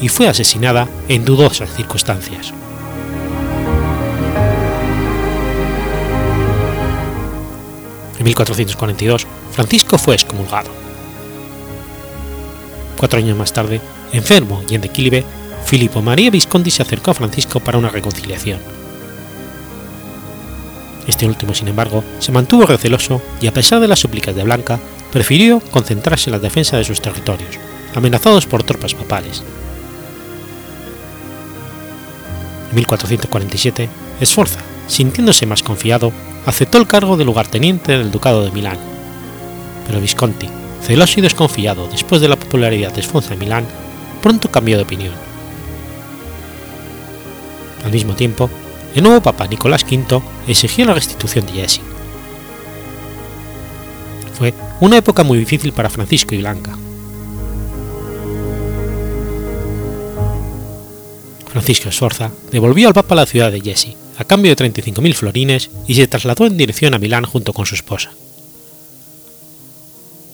y 0.00 0.08
fue 0.08 0.28
asesinada 0.28 0.88
en 1.08 1.24
dudosas 1.24 1.70
circunstancias. 1.74 2.52
En 8.18 8.24
1442, 8.24 9.26
Francisco 9.52 9.96
fue 9.96 10.14
excomulgado. 10.14 10.70
Cuatro 12.98 13.18
años 13.18 13.36
más 13.36 13.52
tarde, 13.52 13.80
enfermo 14.12 14.62
y 14.68 14.74
en 14.74 14.82
declive, 14.82 15.24
Filippo 15.64 16.02
María 16.02 16.30
Visconti 16.30 16.70
se 16.70 16.82
acercó 16.82 17.12
a 17.12 17.14
Francisco 17.14 17.60
para 17.60 17.78
una 17.78 17.88
reconciliación 17.88 18.79
este 21.06 21.26
último, 21.26 21.54
sin 21.54 21.68
embargo, 21.68 22.04
se 22.18 22.32
mantuvo 22.32 22.66
receloso 22.66 23.20
y 23.40 23.46
a 23.46 23.52
pesar 23.52 23.80
de 23.80 23.88
las 23.88 24.00
súplicas 24.00 24.34
de 24.34 24.44
Blanca, 24.44 24.78
prefirió 25.12 25.60
concentrarse 25.70 26.30
en 26.30 26.32
la 26.32 26.38
defensa 26.38 26.76
de 26.76 26.84
sus 26.84 27.00
territorios, 27.00 27.58
amenazados 27.94 28.46
por 28.46 28.62
tropas 28.62 28.94
papales. 28.94 29.42
En 32.70 32.76
1447, 32.76 33.88
Sforza, 34.24 34.60
sintiéndose 34.86 35.46
más 35.46 35.62
confiado, 35.62 36.12
aceptó 36.46 36.78
el 36.78 36.86
cargo 36.86 37.16
de 37.16 37.24
lugarteniente 37.24 37.98
del 37.98 38.10
Ducado 38.10 38.44
de 38.44 38.52
Milán. 38.52 38.78
Pero 39.86 40.00
Visconti, 40.00 40.48
celoso 40.82 41.18
y 41.18 41.22
desconfiado 41.22 41.88
después 41.88 42.20
de 42.20 42.28
la 42.28 42.36
popularidad 42.36 42.92
de 42.92 43.02
Sforza 43.02 43.34
en 43.34 43.40
Milán, 43.40 43.64
pronto 44.22 44.50
cambió 44.50 44.76
de 44.76 44.84
opinión. 44.84 45.14
Al 47.84 47.90
mismo 47.90 48.14
tiempo, 48.14 48.50
el 48.94 49.02
nuevo 49.02 49.22
Papa 49.22 49.46
Nicolás 49.46 49.84
V 49.84 50.22
exigió 50.48 50.84
la 50.84 50.94
restitución 50.94 51.46
de 51.46 51.52
Jesse. 51.52 51.80
Fue 54.36 54.54
una 54.80 54.96
época 54.96 55.22
muy 55.22 55.38
difícil 55.38 55.72
para 55.72 55.90
Francisco 55.90 56.34
y 56.34 56.38
Blanca. 56.38 56.76
Francisco 61.50 61.90
Sforza 61.90 62.30
devolvió 62.50 62.88
al 62.88 62.94
Papa 62.94 63.14
la 63.14 63.26
ciudad 63.26 63.50
de 63.50 63.60
Jesi, 63.60 63.96
a 64.18 64.24
cambio 64.24 64.54
de 64.54 64.64
35.000 64.64 65.14
florines, 65.14 65.70
y 65.86 65.94
se 65.94 66.06
trasladó 66.06 66.46
en 66.46 66.56
dirección 66.56 66.94
a 66.94 66.98
Milán 66.98 67.24
junto 67.24 67.52
con 67.52 67.66
su 67.66 67.74
esposa. 67.74 68.12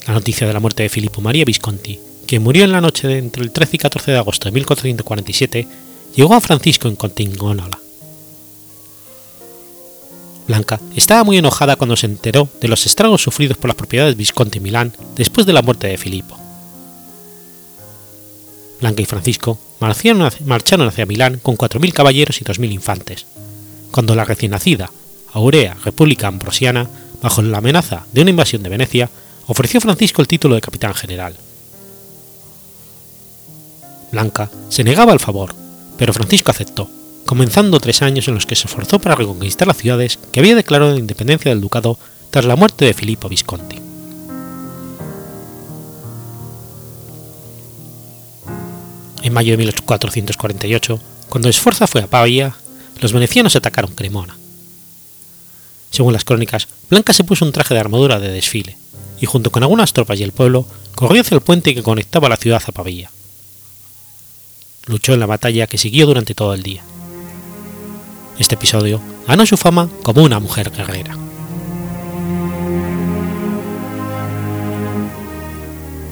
La 0.06 0.14
noticia 0.14 0.46
de 0.46 0.52
la 0.52 0.60
muerte 0.60 0.82
de 0.82 0.88
Filippo 0.88 1.20
María 1.20 1.44
Visconti, 1.44 1.98
que 2.26 2.38
murió 2.38 2.64
en 2.64 2.72
la 2.72 2.80
noche 2.80 3.08
de 3.08 3.18
entre 3.18 3.42
el 3.42 3.50
13 3.50 3.76
y 3.76 3.78
14 3.78 4.12
de 4.12 4.18
agosto 4.18 4.44
de 4.44 4.52
1447, 4.52 5.68
llegó 6.14 6.34
a 6.34 6.40
Francisco 6.40 6.86
en 6.86 6.96
Contingónola. 6.96 7.80
Blanca 10.46 10.80
estaba 10.94 11.24
muy 11.24 11.38
enojada 11.38 11.76
cuando 11.76 11.96
se 11.96 12.06
enteró 12.06 12.48
de 12.61 12.68
los 12.68 12.87
estragos 12.87 13.22
sufridos 13.22 13.56
por 13.56 13.68
las 13.68 13.76
propiedades 13.76 14.16
Visconti 14.16 14.61
Milán 14.61 14.92
después 15.16 15.46
de 15.46 15.52
la 15.52 15.62
muerte 15.62 15.88
de 15.88 15.98
Filipo. 15.98 16.38
Blanca 18.80 19.02
y 19.02 19.06
Francisco 19.06 19.59
marcharon 19.80 20.88
hacia 20.88 21.06
Milán 21.06 21.40
con 21.42 21.56
4.000 21.56 21.92
caballeros 21.92 22.40
y 22.40 22.44
2.000 22.44 22.72
infantes, 22.72 23.26
cuando 23.90 24.14
la 24.14 24.24
recién 24.24 24.52
nacida 24.52 24.90
Aurea 25.32 25.76
República 25.85 26.28
Ambrosiana, 26.28 26.88
bajo 27.20 27.42
la 27.42 27.59
amenaza 27.59 28.06
de 28.12 28.22
una 28.22 28.30
invasión 28.30 28.62
de 28.62 28.68
Venecia, 28.68 29.11
ofreció 29.46 29.78
a 29.78 29.82
Francisco 29.82 30.22
el 30.22 30.28
título 30.28 30.54
de 30.54 30.61
capitán 30.61 30.94
general. 30.94 31.37
Blanca 34.12 34.50
se 34.68 34.85
negaba 34.85 35.12
al 35.12 35.20
favor, 35.20 35.54
pero 35.98 36.12
Francisco 36.12 36.50
aceptó, 36.50 36.88
comenzando 37.26 37.80
tres 37.80 38.00
años 38.02 38.28
en 38.28 38.34
los 38.34 38.46
que 38.46 38.54
se 38.54 38.68
esforzó 38.68 38.98
para 39.00 39.16
reconquistar 39.16 39.68
las 39.68 39.76
ciudades 39.76 40.18
que 40.32 40.40
había 40.40 40.54
declarado 40.54 40.92
la 40.92 41.00
independencia 41.00 41.50
del 41.50 41.60
ducado 41.60 41.98
tras 42.30 42.44
la 42.44 42.56
muerte 42.56 42.84
de 42.84 42.94
Filippo 42.94 43.28
Visconti. 43.28 43.80
En 49.22 49.32
mayo 49.32 49.52
de 49.52 49.56
1448, 49.58 51.00
cuando 51.28 51.48
Esforza 51.48 51.88
fue 51.88 52.00
a 52.00 52.06
Pavia, 52.06 52.54
los 53.00 53.12
venecianos 53.12 53.56
atacaron 53.56 53.92
Cremona. 53.92 54.36
Según 55.90 56.12
las 56.12 56.24
crónicas, 56.24 56.68
Blanca 56.88 57.12
se 57.12 57.24
puso 57.24 57.44
un 57.44 57.52
traje 57.52 57.74
de 57.74 57.80
armadura 57.80 58.20
de 58.20 58.30
desfile, 58.30 58.76
y 59.20 59.26
junto 59.26 59.50
con 59.50 59.64
algunas 59.64 59.92
tropas 59.92 60.20
y 60.20 60.22
el 60.22 60.30
pueblo, 60.30 60.64
corrió 60.94 61.22
hacia 61.22 61.34
el 61.34 61.40
puente 61.40 61.74
que 61.74 61.82
conectaba 61.82 62.28
la 62.28 62.36
ciudad 62.36 62.62
a 62.64 62.72
Pavia. 62.72 63.10
Luchó 64.86 65.14
en 65.14 65.20
la 65.20 65.26
batalla 65.26 65.66
que 65.66 65.78
siguió 65.78 66.06
durante 66.06 66.34
todo 66.34 66.54
el 66.54 66.62
día. 66.62 66.84
Este 68.38 68.55
episodio 68.55 69.01
ganó 69.27 69.46
su 69.46 69.57
fama 69.57 69.88
como 70.03 70.22
una 70.22 70.40
mujer 70.40 70.70
guerrera. 70.70 71.16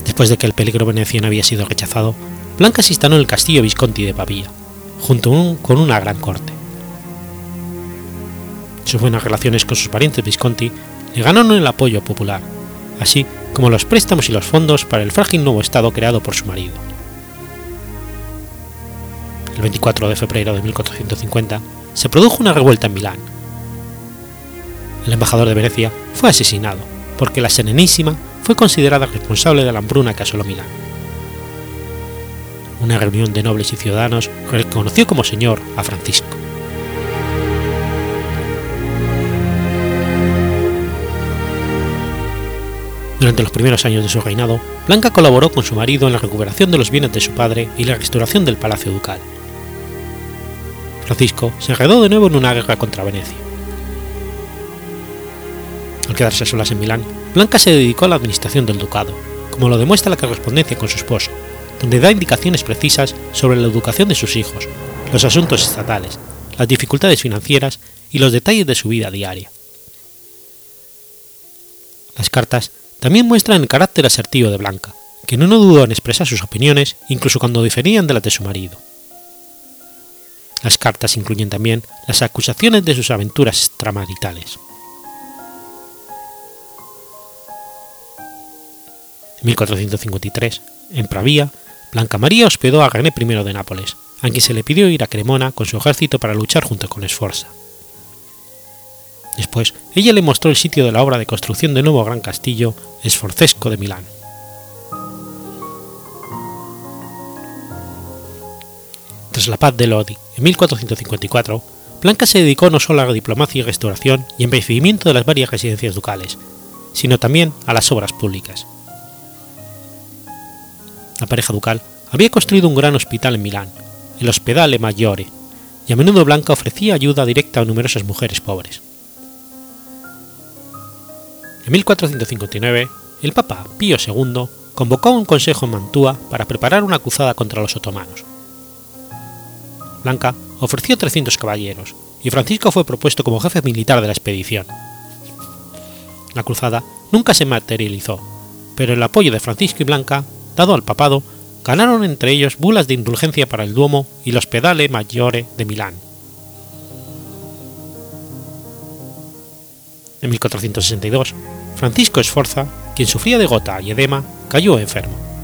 Después 0.03 0.29
de 0.29 0.37
que 0.37 0.47
el 0.47 0.53
peligro 0.53 0.87
veneciano 0.87 1.27
había 1.27 1.43
sido 1.43 1.65
rechazado, 1.65 2.15
Blanca 2.57 2.81
se 2.81 2.93
instaló 2.93 3.15
en 3.15 3.21
el 3.21 3.27
castillo 3.27 3.61
Visconti 3.61 4.05
de 4.05 4.13
Pavia, 4.13 4.49
junto 5.01 5.57
con 5.61 5.77
una 5.77 5.99
gran 5.99 6.19
corte. 6.19 6.51
Sus 8.85 9.01
buenas 9.01 9.23
relaciones 9.23 9.65
con 9.65 9.75
sus 9.75 9.89
parientes 9.89 10.25
Visconti 10.25 10.71
le 11.15 11.21
ganaron 11.21 11.51
el 11.51 11.67
apoyo 11.67 12.03
popular, 12.03 12.41
así 12.99 13.25
como 13.53 13.69
los 13.69 13.85
préstamos 13.85 14.29
y 14.29 14.31
los 14.31 14.45
fondos 14.45 14.83
para 14.85 15.03
el 15.03 15.11
frágil 15.11 15.43
nuevo 15.43 15.61
estado 15.61 15.91
creado 15.91 16.21
por 16.21 16.33
su 16.33 16.45
marido. 16.45 16.73
El 19.55 19.61
24 19.61 20.09
de 20.09 20.15
febrero 20.15 20.53
de 20.55 20.61
1450 20.61 21.61
se 21.95 22.09
produjo 22.09 22.37
una 22.41 22.53
revuelta 22.53 22.85
en 22.85 22.93
Milán. 22.93 23.17
El 25.07 25.13
embajador 25.13 25.47
de 25.47 25.55
Venecia 25.55 25.91
fue 26.13 26.29
asesinado 26.29 26.79
porque 27.17 27.41
la 27.41 27.49
Serenísima 27.49 28.15
fue 28.43 28.55
considerada 28.55 29.07
responsable 29.07 29.63
de 29.63 29.71
la 29.71 29.79
hambruna 29.79 30.13
que 30.13 30.23
asoló 30.23 30.43
Milán. 30.43 30.67
Una 32.81 32.99
reunión 32.99 33.33
de 33.33 33.41
nobles 33.41 33.73
y 33.73 33.77
ciudadanos 33.77 34.29
reconoció 34.51 35.07
como 35.07 35.23
señor 35.23 35.59
a 35.77 35.83
Francisco. 35.83 36.27
Durante 43.19 43.41
los 43.41 43.51
primeros 43.51 43.85
años 43.85 44.03
de 44.03 44.09
su 44.09 44.21
reinado, 44.21 44.59
Blanca 44.85 45.09
colaboró 45.11 45.49
con 45.49 45.63
su 45.63 45.73
marido 45.73 46.05
en 46.05 46.13
la 46.13 46.19
recuperación 46.19 46.69
de 46.69 46.77
los 46.77 46.91
bienes 46.91 47.13
de 47.13 47.21
su 47.21 47.31
padre 47.31 47.69
y 47.77 47.85
la 47.85 47.95
restauración 47.95 48.45
del 48.45 48.57
palacio 48.57 48.91
ducal. 48.91 49.19
Francisco 51.05 51.53
se 51.59 51.71
enredó 51.71 52.01
de 52.01 52.09
nuevo 52.09 52.27
en 52.27 52.35
una 52.35 52.53
guerra 52.53 52.77
contra 52.77 53.03
Venecia. 53.03 53.37
Al 56.09 56.15
quedarse 56.15 56.45
solas 56.45 56.71
en 56.71 56.79
Milán, 56.79 57.03
Blanca 57.33 57.59
se 57.59 57.71
dedicó 57.71 58.05
a 58.05 58.07
la 58.07 58.15
administración 58.15 58.65
del 58.65 58.77
ducado, 58.77 59.13
como 59.51 59.69
lo 59.69 59.77
demuestra 59.77 60.09
la 60.09 60.17
correspondencia 60.17 60.77
con 60.77 60.89
su 60.89 60.97
esposo, 60.97 61.31
donde 61.79 61.99
da 61.99 62.11
indicaciones 62.11 62.63
precisas 62.63 63.15
sobre 63.33 63.57
la 63.57 63.67
educación 63.67 64.09
de 64.09 64.15
sus 64.15 64.35
hijos, 64.35 64.67
los 65.11 65.23
asuntos 65.23 65.63
estatales, 65.63 66.19
las 66.57 66.67
dificultades 66.67 67.21
financieras 67.21 67.79
y 68.11 68.19
los 68.19 68.31
detalles 68.31 68.65
de 68.65 68.75
su 68.75 68.89
vida 68.89 69.11
diaria. 69.11 69.51
Las 72.17 72.29
cartas 72.29 72.71
también 72.99 73.27
muestran 73.27 73.61
el 73.61 73.67
carácter 73.67 74.05
asertivo 74.05 74.49
de 74.49 74.57
Blanca, 74.57 74.93
que 75.27 75.37
no 75.37 75.47
dudó 75.47 75.83
en 75.83 75.91
expresar 75.91 76.25
sus 76.25 76.43
opiniones 76.43 76.95
incluso 77.09 77.39
cuando 77.39 77.63
diferían 77.63 78.07
de 78.07 78.13
las 78.13 78.23
de 78.23 78.31
su 78.31 78.43
marido. 78.43 78.77
Las 80.65 80.79
cartas 80.79 81.15
incluyen 81.15 81.51
también 81.51 81.83
las 82.07 82.23
acusaciones 82.23 82.83
de 82.83 82.95
sus 82.95 83.11
aventuras 83.11 83.67
extramaritales. 83.67 84.57
En 89.41 89.45
1453, 89.45 90.61
en 90.93 91.05
Pravia, 91.05 91.51
Blanca 91.93 92.17
María 92.17 92.47
hospedó 92.47 92.81
a 92.81 92.89
René 92.89 93.13
I 93.15 93.25
de 93.25 93.53
Nápoles, 93.53 93.95
a 94.21 94.29
quien 94.29 94.41
se 94.41 94.55
le 94.55 94.63
pidió 94.63 94.89
ir 94.89 95.03
a 95.03 95.07
Cremona 95.07 95.51
con 95.51 95.67
su 95.67 95.77
ejército 95.77 96.17
para 96.17 96.33
luchar 96.33 96.63
junto 96.63 96.89
con 96.89 97.03
Esforza. 97.03 97.45
Después, 99.37 99.75
ella 99.93 100.13
le 100.13 100.23
mostró 100.23 100.49
el 100.49 100.57
sitio 100.57 100.83
de 100.83 100.91
la 100.91 101.03
obra 101.03 101.19
de 101.19 101.27
construcción 101.27 101.75
de 101.75 101.83
nuevo 101.83 102.03
gran 102.03 102.21
castillo 102.21 102.73
Esforcesco 103.03 103.69
de 103.69 103.77
Milán. 103.77 104.03
Tras 109.31 109.47
la 109.47 109.57
paz 109.57 109.77
de 109.77 109.85
Lodi 109.85 110.17
en 110.37 110.43
1454, 110.43 111.63
Blanca 112.01 112.25
se 112.25 112.39
dedicó 112.39 112.69
no 112.69 112.79
solo 112.79 113.01
a 113.01 113.05
la 113.05 113.13
diplomacia 113.13 113.59
y 113.59 113.63
restauración 113.63 114.25
y 114.37 114.43
embellecimiento 114.43 115.09
de 115.09 115.13
las 115.13 115.25
varias 115.25 115.49
residencias 115.49 115.95
ducales, 115.95 116.37
sino 116.93 117.17
también 117.17 117.53
a 117.65 117.73
las 117.73 117.91
obras 117.91 118.13
públicas. 118.13 118.67
La 121.19 121.27
pareja 121.27 121.53
ducal 121.53 121.81
había 122.11 122.29
construido 122.29 122.67
un 122.67 122.75
gran 122.75 122.95
hospital 122.95 123.35
en 123.35 123.41
Milán, 123.41 123.69
el 124.19 124.29
Hospedale 124.29 124.79
Maggiore, 124.79 125.27
y 125.87 125.93
a 125.93 125.95
menudo 125.95 126.25
Blanca 126.25 126.53
ofrecía 126.53 126.95
ayuda 126.95 127.25
directa 127.25 127.61
a 127.61 127.65
numerosas 127.65 128.03
mujeres 128.03 128.41
pobres. 128.41 128.81
En 131.65 131.71
1459, 131.71 132.87
el 133.23 133.33
Papa 133.33 133.65
Pío 133.77 133.97
II 133.97 134.47
convocó 134.75 135.11
un 135.11 135.25
consejo 135.25 135.65
en 135.65 135.71
Mantua 135.71 136.17
para 136.29 136.45
preparar 136.45 136.83
una 136.83 136.99
cruzada 136.99 137.33
contra 137.33 137.61
los 137.61 137.75
otomanos. 137.75 138.23
Blanca 140.05 140.35
ofreció 140.59 140.97
300 140.97 141.37
caballeros 141.37 141.95
y 142.23 142.29
Francisco 142.29 142.71
fue 142.71 142.85
propuesto 142.85 143.23
como 143.23 143.39
jefe 143.39 143.61
militar 143.63 144.01
de 144.01 144.07
la 144.07 144.13
expedición. 144.13 144.65
La 146.33 146.43
cruzada 146.43 146.83
nunca 147.11 147.33
se 147.33 147.45
materializó, 147.45 148.21
pero 148.75 148.93
el 148.93 149.03
apoyo 149.03 149.31
de 149.31 149.39
Francisco 149.39 149.79
y 149.81 149.85
Blanca, 149.85 150.23
dado 150.55 150.75
al 150.75 150.83
papado, 150.83 151.23
ganaron 151.63 152.03
entre 152.03 152.31
ellos 152.31 152.57
bulas 152.57 152.87
de 152.87 152.93
indulgencia 152.93 153.47
para 153.47 153.63
el 153.63 153.73
Duomo 153.73 154.05
y 154.23 154.29
el 154.29 154.37
Hospedale 154.37 154.89
Maggiore 154.89 155.45
de 155.57 155.65
Milán. 155.65 155.95
En 160.21 160.29
1462, 160.29 161.33
Francisco 161.75 162.19
Esforza, 162.19 162.67
quien 162.95 163.07
sufría 163.07 163.37
de 163.37 163.47
gota 163.47 163.81
y 163.81 163.91
edema, 163.91 164.23
cayó 164.49 164.77
enfermo. 164.77 165.34